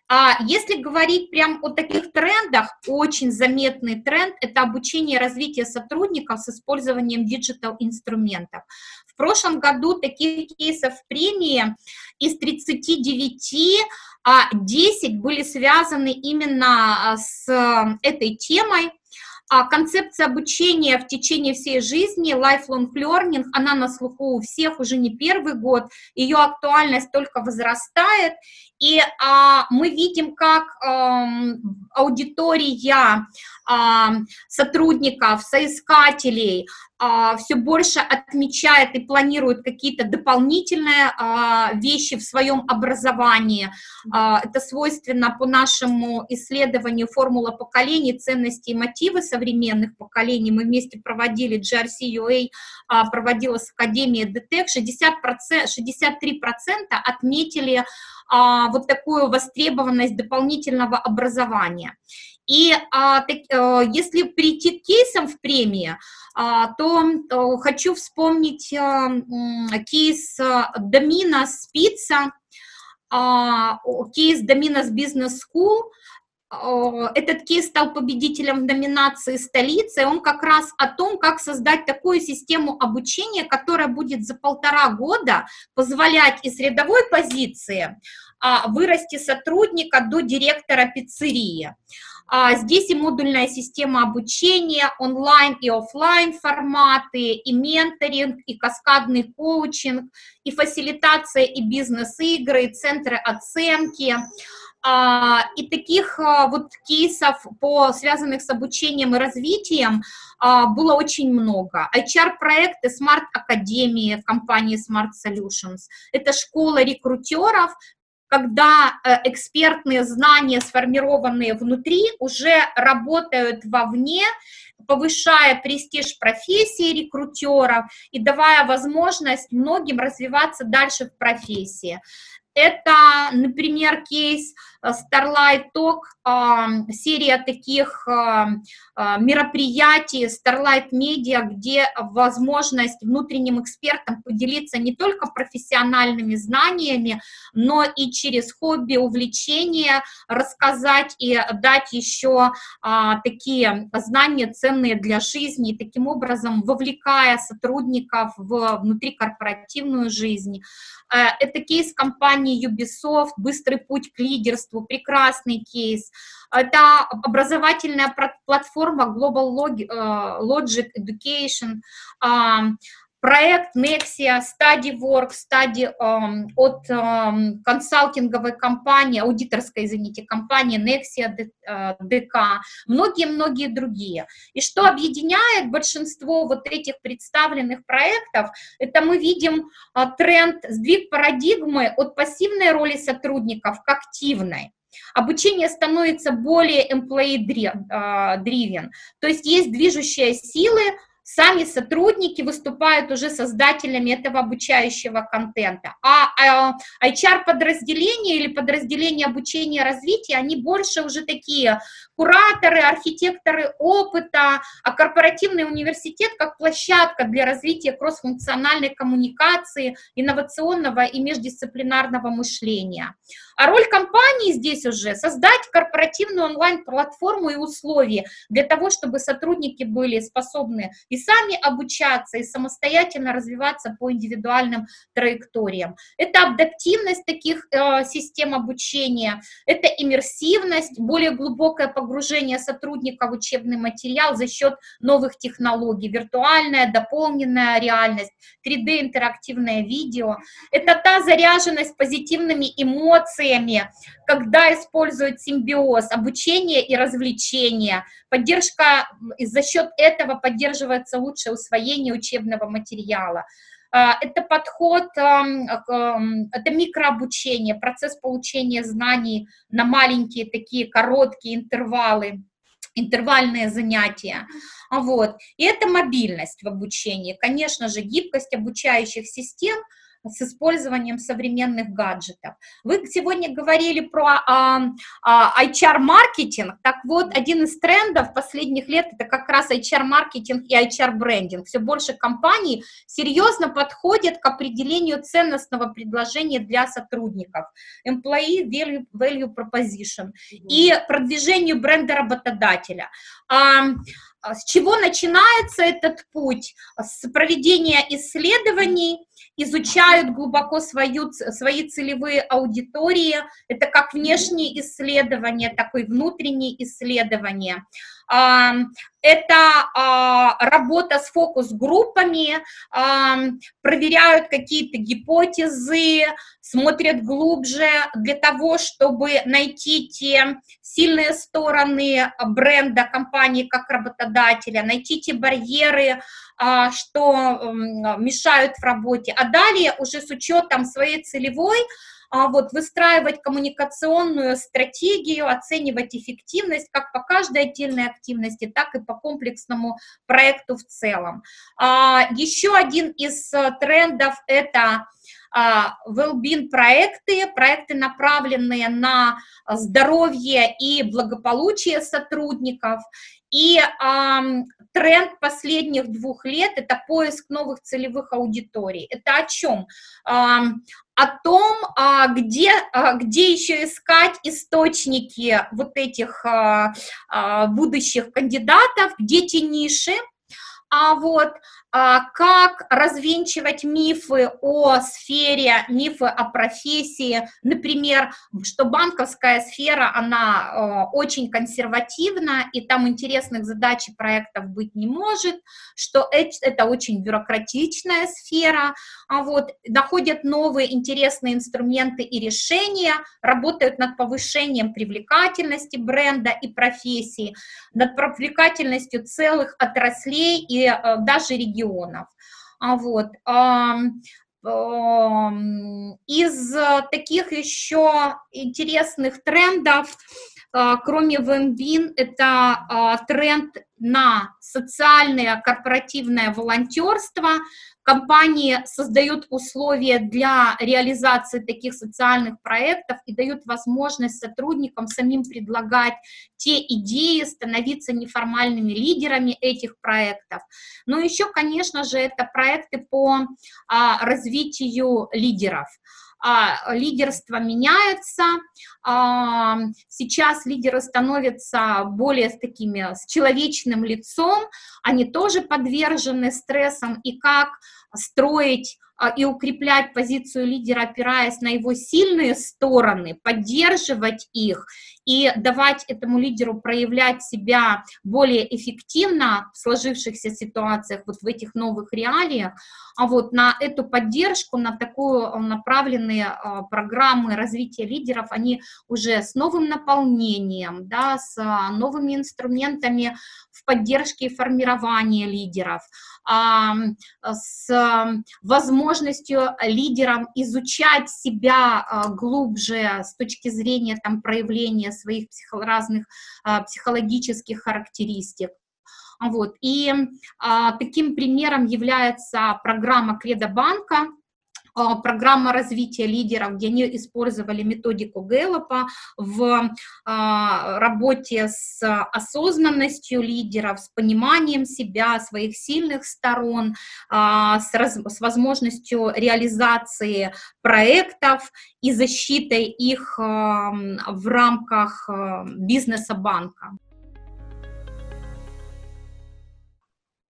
А 0.07 0.37
если 0.45 0.83
говорить 0.83 1.31
прям 1.31 1.61
о 1.63 1.71
таких 1.71 2.13
трендах, 2.13 2.79
очень 2.87 3.33
заметный 3.33 4.03
тренд– 4.03 4.35
это 4.43 4.61
обучение 4.61 5.17
и 5.17 5.21
развитие 5.21 5.65
сотрудников 5.65 6.41
с 6.41 6.51
использованием 6.51 7.25
digital-инструментов. 7.25 8.63
В 9.07 9.17
прошлом 9.17 9.61
году 9.61 9.99
таких 9.99 10.49
кейсов 10.57 10.93
премии 11.09 11.75
из 12.19 12.37
39 12.39 13.81
а 14.27 14.49
10 14.55 15.21
были 15.21 15.43
связаны 15.43 16.11
именно 16.11 17.13
а, 17.13 17.17
с 17.19 17.47
э, 17.47 17.99
этой 18.03 18.37
темой. 18.37 18.91
А 19.51 19.65
концепция 19.69 20.27
обучения 20.27 20.99
в 20.99 21.07
течение 21.07 21.53
всей 21.53 21.81
жизни, 21.81 22.35
lifelong 22.35 22.89
learning, 22.97 23.45
она 23.53 23.75
на 23.75 23.89
слуху 23.89 24.37
у 24.37 24.41
всех 24.41 24.81
уже 24.81 24.97
не 24.97 25.17
первый 25.17 25.55
год, 25.55 25.85
ее 26.15 26.37
актуальность 26.37 27.13
только 27.13 27.41
возрастает, 27.41 28.35
и 28.85 29.01
а, 29.19 29.67
мы 29.71 29.89
видим, 29.89 30.35
как 30.35 30.65
а, 30.85 31.27
аудитория 31.95 33.27
а, 33.67 34.17
сотрудников, 34.49 35.43
соискателей 35.43 36.67
а, 36.99 37.37
все 37.37 37.57
больше 37.57 38.01
отмечает 38.01 38.95
и 38.95 39.01
планирует 39.01 39.63
какие-то 39.65 40.05
дополнительные 40.05 41.13
а, 41.19 41.73
вещи 41.75 42.17
в 42.17 42.23
своем 42.23 42.65
образовании. 42.69 43.71
А, 44.13 44.41
это 44.45 44.61
свойственно 44.61 45.35
по 45.39 45.47
нашему 45.47 46.25
исследованию 46.29 47.09
формула 47.09 47.51
поколений, 47.51 48.19
ценности 48.19 48.71
и 48.71 48.75
мотивы 48.75 49.23
современных 49.23 49.97
поколений. 49.97 50.51
Мы 50.51 50.65
вместе 50.65 51.01
проводили 51.01 51.59
GRC 51.59 52.07
UA, 52.17 52.49
а, 52.89 53.09
проводила 53.11 53.59
с 53.59 53.73
Академией 53.73 54.27
DTEC, 54.27 54.67
60%, 54.69 55.67
63% 55.67 57.01
отметили 57.05 57.85
а, 58.29 58.69
вот 58.71 58.87
такую 58.87 59.29
востребованность 59.29 60.17
дополнительного 60.17 60.99
образования. 60.99 61.97
И 62.47 62.73
а, 62.91 63.23
так, 63.23 63.39
а, 63.53 63.83
если 63.83 64.25
прийти 64.25 64.79
к 64.79 64.83
кейсам 64.83 65.29
в 65.29 65.41
премии, 65.41 65.97
а, 66.35 66.75
то 66.75 67.05
а, 67.31 67.57
хочу 67.59 67.95
вспомнить 67.95 68.73
а, 68.75 69.11
кейс 69.87 70.39
Домина 70.79 71.47
Спица, 71.47 72.33
а, 73.11 73.79
кейс 74.13 74.41
Доминас 74.41 74.91
Бизнес 74.91 75.41
School, 75.45 75.83
этот 77.15 77.45
кейс 77.45 77.67
стал 77.67 77.93
победителем 77.93 78.61
в 78.61 78.65
номинации 78.65 79.37
столицы, 79.37 80.07
он 80.07 80.21
как 80.21 80.43
раз 80.43 80.73
о 80.79 80.89
том, 80.89 81.19
как 81.19 81.41
создать 81.41 81.87
такую 81.87 82.21
систему 82.21 82.77
обучения, 82.81 83.45
которая 83.45 83.89
будет 83.89 84.25
за 84.25 84.35
полтора 84.35 84.91
года 84.91 85.47
позволять 85.75 86.45
из 86.45 86.59
рядовой 86.59 87.03
позиции 87.11 88.01
а, 88.41 88.69
вырасти 88.69 89.19
сотрудника 89.19 90.01
до 90.01 90.21
директора 90.21 90.91
пиццерии. 90.95 91.75
А, 92.27 92.55
здесь 92.57 92.91
и 92.91 92.95
модульная 92.95 93.49
система 93.49 94.03
обучения, 94.03 94.93
онлайн 94.99 95.55
и 95.61 95.69
офлайн 95.69 96.33
форматы, 96.33 97.33
и 97.33 97.53
менторинг, 97.53 98.41
и 98.47 98.57
каскадный 98.57 99.33
коучинг, 99.37 100.11
и 100.43 100.51
фасилитация, 100.51 101.45
и 101.45 101.63
бизнес-игры, 101.63 102.65
и 102.65 102.73
центры 102.73 103.17
оценки. 103.17 104.17
А, 104.87 105.45
и 105.57 105.67
таких 105.67 106.19
вот 106.19 106.69
кейсов, 106.87 107.47
по, 107.61 107.93
связанных 107.93 108.43
с 108.43 108.51
обучением 108.51 109.15
и 109.15 109.19
развитием, 109.19 110.03
было 110.41 110.95
очень 110.95 111.33
много. 111.33 111.89
HR-проекты 111.97 112.89
Smart 112.89 113.25
Академии 113.33 114.23
компании 114.27 114.77
Smart 114.77 115.13
Solutions. 115.27 115.89
Это 116.13 116.35
школа 116.35 116.83
рекрутеров, 116.83 117.75
когда 118.35 118.95
э, 119.05 119.21
экспертные 119.31 120.05
знания, 120.05 120.61
сформированные 120.61 121.55
внутри, 121.55 122.03
уже 122.19 122.65
работают 122.75 123.65
вовне, 123.65 124.25
повышая 124.89 125.61
престиж 125.63 126.19
профессии 126.19 126.93
рекрутеров 126.93 127.85
и 128.11 128.19
давая 128.19 128.67
возможность 128.67 129.53
многим 129.53 130.01
развиваться 130.01 130.65
дальше 130.65 131.07
в 131.07 131.17
профессии. 131.17 132.01
Это, 132.55 133.31
например, 133.33 134.05
кейс 134.05 134.55
Starlight 134.85 135.67
Talk, 135.75 136.01
серия 136.91 137.39
таких 137.39 138.07
э, 138.09 138.47
э, 138.97 139.21
мероприятий 139.21 140.27
Starlight 140.27 140.91
Media, 140.93 141.43
где 141.43 141.87
возможность 141.99 143.03
внутренним 143.03 143.63
экспертам 143.63 144.23
поделиться 144.23 144.79
не 144.79 144.95
только 144.95 145.27
профессиональными 145.27 146.35
знаниями, 146.37 147.21
но 147.53 147.85
и 147.85 148.11
через 148.11 148.53
хобби, 148.53 148.97
увлечения 148.97 150.03
рассказать 150.29 151.15
и 151.19 151.39
дать 151.55 151.93
еще 151.93 152.53
а, 152.81 153.21
такие 153.21 153.91
знания 153.93 154.53
ценные 154.53 154.95
для 154.97 155.21
жизни, 155.21 155.73
и 155.73 155.79
таким 155.79 156.07
образом 156.07 156.63
вовлекая 156.63 157.39
сотрудников 157.39 158.33
в 158.37 158.79
внутрикорпоративную 158.83 160.11
жизнь. 160.11 160.63
Это 161.11 161.61
кейс 161.61 161.93
компании 161.95 162.67
Ubisoft, 162.67 163.33
быстрый 163.37 163.79
путь 163.79 164.13
к 164.13 164.19
лидерству, 164.19 164.74
прекрасный 164.83 165.59
кейс. 165.59 166.11
Это 166.51 167.01
образовательная 167.23 168.15
платформа 168.45 169.05
Global 169.05 169.51
э, 169.81 169.85
Logic 170.41 170.91
Education, 170.99 171.81
проект 173.25 173.75
Nexia, 173.75 174.43
StudyWork, 174.43 175.33
Study 175.33 175.91
um, 175.99 176.47
от 176.57 176.91
um, 176.91 177.63
консалтинговой 177.65 178.53
компании, 178.53 179.21
аудиторской, 179.21 179.87
извините, 179.87 180.25
компании 180.25 180.79
Nexia 180.79 181.35
DK, 181.35 181.49
э, 181.67 182.59
многие-многие 182.87 183.69
другие. 183.69 184.27
И 184.53 184.61
что 184.61 184.87
объединяет 184.87 185.71
большинство 185.71 186.47
вот 186.47 186.67
этих 186.67 187.01
представленных 187.01 187.87
проектов, 187.87 188.51
это 188.79 189.01
мы 189.01 189.17
видим 189.17 189.71
uh, 189.97 190.11
тренд, 190.19 190.63
сдвиг 190.69 191.09
парадигмы 191.09 191.95
от 191.97 192.15
пассивной 192.15 192.73
роли 192.73 192.99
сотрудников 192.99 193.83
к 193.85 193.89
активной. 193.89 194.73
Обучение 195.15 195.71
становится 195.71 196.31
более 196.31 196.87
employee-driven, 196.91 198.91
то 199.19 199.27
есть 199.27 199.47
есть 199.47 199.73
движущие 199.73 200.35
силы, 200.35 200.83
сами 201.25 201.65
сотрудники 201.65 202.43
выступают 202.43 203.11
уже 203.11 203.31
создателями 203.31 204.11
этого 204.11 204.41
обучающего 204.41 205.27
контента. 205.31 205.97
А 206.03 206.77
HR-подразделения 207.03 208.37
или 208.37 208.49
подразделения 208.49 209.25
обучения 209.25 209.81
и 209.81 209.85
развития, 209.85 210.37
они 210.37 210.57
больше 210.57 211.03
уже 211.03 211.23
такие 211.23 211.81
кураторы, 212.15 212.81
архитекторы 212.81 213.75
опыта, 213.79 214.61
а 214.83 214.93
корпоративный 214.93 215.65
университет 215.65 216.31
как 216.39 216.59
площадка 216.59 217.25
для 217.25 217.47
развития 217.47 217.93
кроссфункциональной 217.93 218.91
коммуникации, 218.91 219.97
инновационного 220.15 221.05
и 221.07 221.21
междисциплинарного 221.21 222.29
мышления. 222.29 223.15
А 223.57 223.67
роль 223.67 223.85
компании 223.87 224.53
здесь 224.53 224.85
уже 224.85 225.15
создать 225.15 225.61
корпоративную 225.73 226.47
онлайн-платформу 226.47 227.51
и 227.51 227.57
условия 227.57 228.25
для 228.49 228.65
того, 228.65 228.91
чтобы 228.91 229.19
сотрудники 229.19 229.85
были 229.85 230.21
способны 230.21 230.91
и 231.09 231.17
сами 231.17 231.57
обучаться, 231.61 232.39
и 232.39 232.43
самостоятельно 232.43 233.33
развиваться 233.33 233.97
по 233.99 234.11
индивидуальным 234.11 234.87
траекториям. 235.15 235.97
Это 236.17 236.49
адаптивность 236.49 237.25
таких 237.27 237.67
э, 237.71 238.05
систем 238.05 238.55
обучения, 238.55 239.41
это 239.67 239.87
иммерсивность, 239.87 240.99
более 240.99 241.31
глубокое 241.31 241.89
погружение 241.89 242.59
сотрудника 242.59 243.29
в 243.29 243.33
учебный 243.33 243.77
материал 243.77 244.37
за 244.37 244.49
счет 244.49 244.75
новых 245.01 245.39
технологий, 245.39 246.09
виртуальная, 246.09 246.91
дополненная 246.93 247.81
реальность, 247.81 248.33
3D-интерактивное 248.67 249.83
видео. 249.83 250.37
Это 250.71 251.01
та 251.03 251.23
заряженность 251.23 251.97
позитивными 251.97 252.67
эмоциями, 252.77 253.44
когда 254.27 254.73
используют 254.73 255.41
симбиоз 255.41 256.11
обучения 256.11 256.85
и 256.85 256.97
развлечения. 256.97 258.05
Поддержка, 258.29 259.09
за 259.39 259.63
счет 259.63 259.91
этого 259.97 260.37
поддерживается 260.37 261.19
лучшее 261.19 261.55
усвоение 261.55 262.15
учебного 262.15 262.69
материала. 262.69 263.45
А, 263.93 264.17
это 264.21 264.43
подход, 264.43 265.09
это 265.17 266.71
микрообучение, 266.71 267.77
процесс 267.77 268.17
получения 268.17 268.83
знаний 268.83 269.47
на 269.71 269.85
маленькие 269.85 270.47
такие 270.51 270.87
короткие 270.89 271.57
интервалы 271.57 272.43
интервальные 272.97 273.71
занятия. 273.71 274.47
Вот. 274.89 275.35
И 275.57 275.65
это 275.65 275.89
мобильность 275.89 276.63
в 276.63 276.69
обучении. 276.69 277.37
Конечно 277.41 277.89
же, 277.89 278.03
гибкость 278.03 278.55
обучающих 278.55 279.27
систем– 279.27 279.77
с 280.31 280.43
использованием 280.43 281.19
современных 281.19 281.91
гаджетов. 281.91 282.55
Вы 282.83 283.07
сегодня 283.07 283.55
говорили 283.55 284.01
про 284.01 284.43
а, 284.47 284.81
а, 285.23 285.65
HR-маркетинг, 285.65 286.77
так 286.83 286.97
вот, 287.05 287.37
один 287.37 287.65
из 287.65 287.79
трендов 287.79 288.35
последних 288.35 288.89
лет 288.89 289.07
это 289.13 289.25
как 289.25 289.49
раз 289.49 289.71
HR-маркетинг 289.71 290.65
и 290.69 290.75
HR-брендинг. 290.75 291.67
Все 291.67 291.79
больше 291.79 292.15
компаний 292.15 292.85
серьезно 293.07 293.69
подходят 293.69 294.39
к 294.39 294.47
определению 294.47 295.23
ценностного 295.23 295.93
предложения 295.93 296.59
для 296.59 296.87
сотрудников, 296.87 297.67
employee 298.09 298.65
value, 298.65 299.05
value 299.15 299.53
proposition 299.55 300.33
и 300.51 300.93
продвижению 301.09 301.81
бренда 301.81 302.17
работодателя. 302.17 303.11
А 303.49 303.95
с 304.53 304.65
чего 304.65 304.97
начинается 304.97 305.83
этот 305.83 306.27
путь? 306.33 306.75
С 307.01 307.29
проведения 307.31 308.05
исследований, 308.11 309.27
изучают 309.57 310.35
глубоко 310.35 310.81
свою, 310.81 311.33
свои 311.33 311.89
целевые 311.89 312.41
аудитории. 312.43 313.37
Это 313.69 313.87
как 313.87 314.13
внешние 314.13 314.81
исследования, 314.81 315.73
так 315.75 315.95
и 315.95 316.05
внутренние 316.05 316.83
исследования. 316.83 317.85
Это 318.27 319.89
а, 319.95 320.57
работа 320.61 321.19
с 321.19 321.31
фокус-группами, 321.31 322.63
проверяют 323.81 324.49
какие-то 324.49 324.99
гипотезы, 324.99 326.27
смотрят 326.61 327.23
глубже 327.23 327.89
для 328.15 328.35
того, 328.35 328.79
чтобы 328.79 329.41
найти 329.47 330.09
те 330.09 330.61
сильные 330.83 331.33
стороны 331.33 332.33
бренда 332.47 333.05
компании 333.05 333.65
как 333.65 333.89
работодателя, 333.89 334.83
найти 334.83 335.21
те 335.21 335.33
барьеры, 335.33 336.23
а, 336.57 336.91
что 336.91 337.73
мешают 338.19 338.77
в 338.77 338.83
работе, 338.83 339.33
а 339.37 339.49
далее 339.49 339.95
уже 339.99 340.21
с 340.21 340.31
учетом 340.31 340.85
своей 340.85 341.23
целевой 341.23 341.79
а 342.35 342.49
вот 342.49 342.73
выстраивать 342.73 343.43
коммуникационную 343.43 344.57
стратегию, 344.57 345.47
оценивать 345.49 346.17
эффективность 346.17 346.89
как 346.91 347.13
по 347.13 347.21
каждой 347.21 347.63
отдельной 347.63 348.09
активности, 348.09 348.67
так 348.67 348.93
и 348.97 349.01
по 349.01 349.15
комплексному 349.15 349.99
проекту 350.27 350.77
в 350.77 350.83
целом. 350.83 351.45
А, 351.77 352.27
еще 352.35 352.75
один 352.75 353.11
из 353.11 353.55
э, 353.55 353.71
трендов– 353.79 354.35
это 354.49 355.07
а, 355.53 355.95
well-being 356.09 356.71
проекты, 356.71 357.47
проекты, 357.55 357.95
направленные 357.95 358.89
на 358.89 359.39
здоровье 359.69 360.75
и 360.81 361.05
благополучие 361.05 362.01
сотрудников. 362.01 363.01
И 363.53 363.79
э, 363.79 364.65
тренд 364.91 365.39
последних 365.39 366.11
двух 366.11 366.45
лет– 366.45 366.73
это 366.77 367.01
поиск 367.07 367.49
новых 367.51 367.81
целевых 367.83 368.33
аудиторий. 368.33 369.07
Это 369.09 369.37
о 369.37 369.47
чем? 369.47 369.87
Э, 370.29 370.59
о 371.15 371.27
том, 371.39 371.77
а, 371.97 372.29
где, 372.29 372.73
а, 372.93 373.15
где 373.15 373.53
еще 373.53 373.85
искать 373.85 374.39
источники 374.43 375.67
вот 375.73 375.93
этих 375.95 376.45
а, 376.45 376.93
будущих 377.69 378.33
кандидатов, 378.33 379.13
где 379.19 379.47
те 379.47 379.61
ниши, 379.61 380.15
а 380.91 381.15
вот 381.15 381.53
как 381.95 382.87
развенчивать 382.91 383.85
мифы 383.85 384.51
о 384.63 385.01
сфере, 385.01 385.85
мифы 385.89 386.25
о 386.25 386.47
профессии, 386.47 387.49
например, 387.63 388.33
что 388.65 388.85
банковская 388.85 389.61
сфера, 389.61 390.11
она 390.13 390.73
э, 391.13 391.17
очень 391.17 391.53
консервативна, 391.53 392.69
и 392.73 392.81
там 392.81 393.07
интересных 393.07 393.65
задач 393.65 394.09
и 394.09 394.13
проектов 394.13 394.71
быть 394.71 394.97
не 394.97 395.07
может, 395.07 395.61
что 395.95 396.29
это 396.33 396.87
очень 396.87 397.23
бюрократичная 397.23 398.27
сфера, 398.27 398.97
а 399.29 399.45
вот 399.45 399.71
находят 399.87 400.43
новые 400.43 400.93
интересные 400.93 401.55
инструменты 401.55 402.25
и 402.25 402.41
решения, 402.41 403.15
работают 403.41 404.01
над 404.01 404.17
повышением 404.17 404.95
привлекательности 404.95 405.97
бренда 405.97 406.51
и 406.61 406.67
профессии, 406.67 407.55
над 407.93 408.17
привлекательностью 408.17 409.25
целых 409.25 409.77
отраслей 409.79 410.59
и 410.69 410.87
э, 410.89 411.19
даже 411.19 411.55
регионов 411.55 411.84
регионов. 411.85 412.27
А 412.81 412.97
вот, 412.97 413.29
из 416.27 416.75
таких 417.11 417.53
еще 417.53 418.37
интересных 418.51 419.45
трендов, 419.45 420.17
а, 420.73 420.97
кроме 420.97 421.37
вин 421.39 422.13
это 422.17 422.45
а, 422.89 423.19
тренд 423.29 423.77
на 423.99 424.55
социальное 424.61 425.61
корпоративное 425.61 426.53
волонтерство, 426.53 427.59
компании 428.05 428.79
создают 428.85 429.47
условия 429.51 430.19
для 430.19 430.77
реализации 430.79 431.59
таких 431.59 431.95
социальных 431.95 432.61
проектов 432.63 433.19
и 433.27 433.35
дают 433.35 433.63
возможность 433.65 434.39
сотрудникам 434.39 435.09
самим 435.09 435.43
предлагать 435.43 436.15
те 436.57 436.79
идеи, 436.81 437.45
становиться 437.45 438.13
неформальными 438.13 438.93
лидерами 438.93 439.57
этих 439.61 439.99
проектов. 440.01 440.63
Но 441.07 441.19
еще, 441.19 441.51
конечно 441.51 442.05
же, 442.05 442.19
это 442.19 442.49
проекты 442.53 442.99
по 442.99 443.41
а, 443.89 444.25
развитию 444.25 445.29
лидеров 445.33 445.89
лидерство 446.93 447.57
меняется, 447.57 448.45
а, 449.03 449.79
сейчас 450.09 450.67
лидеры 450.67 451.01
становятся 451.01 452.05
более 452.05 452.51
с 452.51 452.59
такими, 452.59 453.15
с 453.15 453.27
человечным 453.27 454.05
лицом, 454.05 454.65
они 455.03 455.25
тоже 455.25 455.63
подвержены 455.63 456.51
стрессам, 456.51 457.21
и 457.23 457.39
как 457.39 457.69
строить 458.15 458.99
а, 459.17 459.29
и 459.29 459.45
укреплять 459.45 460.13
позицию 460.13 460.67
лидера, 460.67 461.03
опираясь 461.03 461.61
на 461.61 461.69
его 461.69 461.95
сильные 461.95 462.55
стороны, 462.57 463.39
поддерживать 463.43 464.49
их 464.53 464.87
и 465.25 465.53
давать 465.57 466.05
этому 466.09 466.39
лидеру 466.39 466.81
проявлять 466.81 467.43
себя 467.43 468.03
более 468.25 468.75
эффективно 468.75 469.71
в 469.73 469.79
сложившихся 469.79 470.51
ситуациях, 470.51 471.23
вот 471.27 471.37
в 471.41 471.47
этих 471.47 471.75
новых 471.77 472.13
реалиях, 472.13 472.73
а 473.17 473.27
вот 473.29 473.53
на 473.53 473.77
эту 473.81 474.05
поддержку, 474.05 474.79
на 474.79 474.97
такую 474.97 475.47
а, 475.47 475.61
направленные 475.61 476.47
а, 476.47 476.83
программы 476.83 477.55
развития 477.55 478.07
лидеров, 478.07 478.49
они 478.51 478.83
уже 479.07 479.43
с 479.43 479.55
новым 479.55 479.89
наполнением, 479.89 481.09
да, 481.09 481.39
с 481.39 481.57
новыми 481.93 482.35
инструментами 482.35 483.37
в 483.71 483.85
поддержке 483.85 484.47
и 484.47 484.55
формировании 484.55 485.47
лидеров, 485.47 486.03
с 487.43 487.89
возможностью 488.63 489.77
лидерам 489.83 490.49
изучать 490.55 491.31
себя 491.31 492.07
глубже 492.37 493.23
с 493.23 493.35
точки 493.37 493.69
зрения 493.69 494.19
там, 494.23 494.43
проявления 494.43 495.13
своих 495.13 495.49
психо 495.49 495.79
разных 495.79 496.27
психологических 496.87 497.83
характеристик. 497.83 498.71
Вот. 499.41 499.77
И 499.81 500.13
а, 500.59 500.93
таким 500.93 501.35
примером 501.35 501.87
является 501.87 502.79
программа 502.83 503.39
Кредобанка, 503.39 504.29
программа 505.23 505.73
развития 505.73 506.27
лидеров, 506.27 506.77
где 506.77 506.89
они 506.89 507.17
использовали 507.17 507.83
методику 507.83 508.43
Гэллопа 508.43 509.07
в 509.37 509.91
а, 510.25 510.99
работе 510.99 511.69
с 511.69 512.01
осознанностью 512.33 513.43
лидеров, 513.43 514.01
с 514.01 514.09
пониманием 514.09 514.85
себя, 514.85 515.41
своих 515.41 515.77
сильных 515.77 516.25
сторон, 516.25 516.95
а, 517.29 517.81
с, 517.81 518.41
возможностью 518.41 519.33
реализации 519.35 520.53
проектов 520.83 521.73
и 522.01 522.13
защитой 522.13 522.85
их 522.85 523.39
в 523.39 524.47
рамках 524.47 525.29
бизнеса 525.77 526.35
банка. 526.35 526.93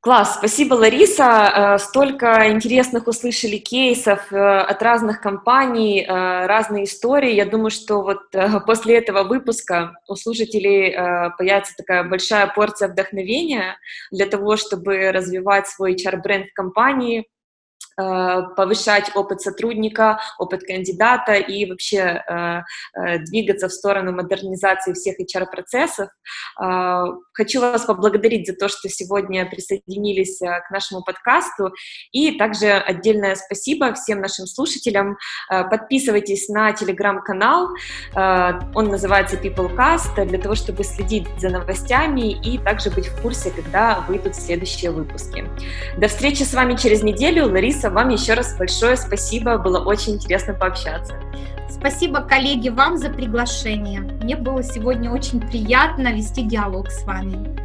Класс, 0.05 0.35
спасибо, 0.37 0.75
Лариса. 0.75 1.25
Э, 1.25 1.79
столько 1.79 2.53
интересных 2.53 3.07
услышали 3.07 3.57
кейсов 3.57 4.31
э, 4.31 4.37
от 4.37 4.83
разных 4.83 5.23
компаний, 5.23 6.03
э, 6.03 6.47
разные 6.47 6.85
истории. 6.85 7.33
Я 7.33 7.47
думаю, 7.47 7.71
что 7.71 8.03
вот 8.03 8.19
после 8.67 8.99
этого 8.99 9.23
выпуска 9.23 9.95
у 10.07 10.15
слушателей 10.15 10.95
появится 11.39 11.73
такая 11.79 12.05
большая 12.05 12.47
порция 12.49 12.89
вдохновения 12.89 13.79
для 14.11 14.27
того, 14.27 14.59
чтобы 14.59 15.11
развивать 15.11 15.69
свой 15.69 15.95
HR-бренд 15.95 16.49
в 16.51 16.53
компании, 16.53 17.25
повышать 17.97 19.11
опыт 19.15 19.41
сотрудника, 19.41 20.19
опыт 20.39 20.63
кандидата 20.65 21.35
и 21.35 21.69
вообще 21.69 22.23
э, 22.29 22.61
э, 22.95 23.19
двигаться 23.19 23.69
в 23.69 23.73
сторону 23.73 24.13
модернизации 24.13 24.93
всех 24.93 25.17
HR-процессов. 25.21 26.09
Хочу 27.33 27.61
вас 27.61 27.85
поблагодарить 27.85 28.47
за 28.47 28.55
то, 28.55 28.69
что 28.69 28.89
сегодня 28.89 29.49
присоединились 29.49 30.39
к 30.39 30.71
нашему 30.71 31.03
подкасту, 31.03 31.73
и 32.13 32.39
также 32.39 32.71
отдельное 32.73 33.35
спасибо 33.35 33.93
всем 33.95 34.21
нашим 34.21 34.47
слушателям. 34.47 35.17
Подписывайтесь 35.49 36.49
на 36.49 36.73
телеграм-канал, 36.73 37.71
он 38.15 38.89
называется 38.89 39.37
PeopleCast, 39.37 40.25
для 40.27 40.39
того, 40.39 40.55
чтобы 40.55 40.85
следить 40.85 41.27
за 41.39 41.51
новостями 41.51 42.33
и 42.33 42.59
также 42.59 42.91
быть 42.91 43.07
в 43.07 43.23
курсе, 43.23 43.51
когда 43.51 44.05
выйдут 44.09 44.37
следующие 44.37 44.91
выпуски. 44.91 45.45
До 45.99 46.09
встречи 46.09 46.43
с 46.43 46.55
вами 46.55 46.77
через 46.77 47.03
неделю. 47.03 47.51
Лариса 47.51 47.74
Лариса, 47.75 47.91
вам 47.91 48.11
еще 48.11 48.35
раз 48.35 48.57
большое 48.57 48.97
спасибо, 48.97 49.59
было 49.59 49.81
очень 49.81 50.15
интересно 50.15 50.55
пообщаться. 50.55 51.15
Спасибо, 51.69 52.21
коллеги, 52.21 52.69
вам 52.69 52.97
за 52.99 53.11
приглашение. 53.11 54.01
Мне 54.01 54.37
было 54.37 54.63
сегодня 54.63 55.11
очень 55.11 55.41
приятно 55.41 56.13
вести 56.13 56.43
диалог 56.43 56.91
с 56.91 57.05
вами. 57.05 57.64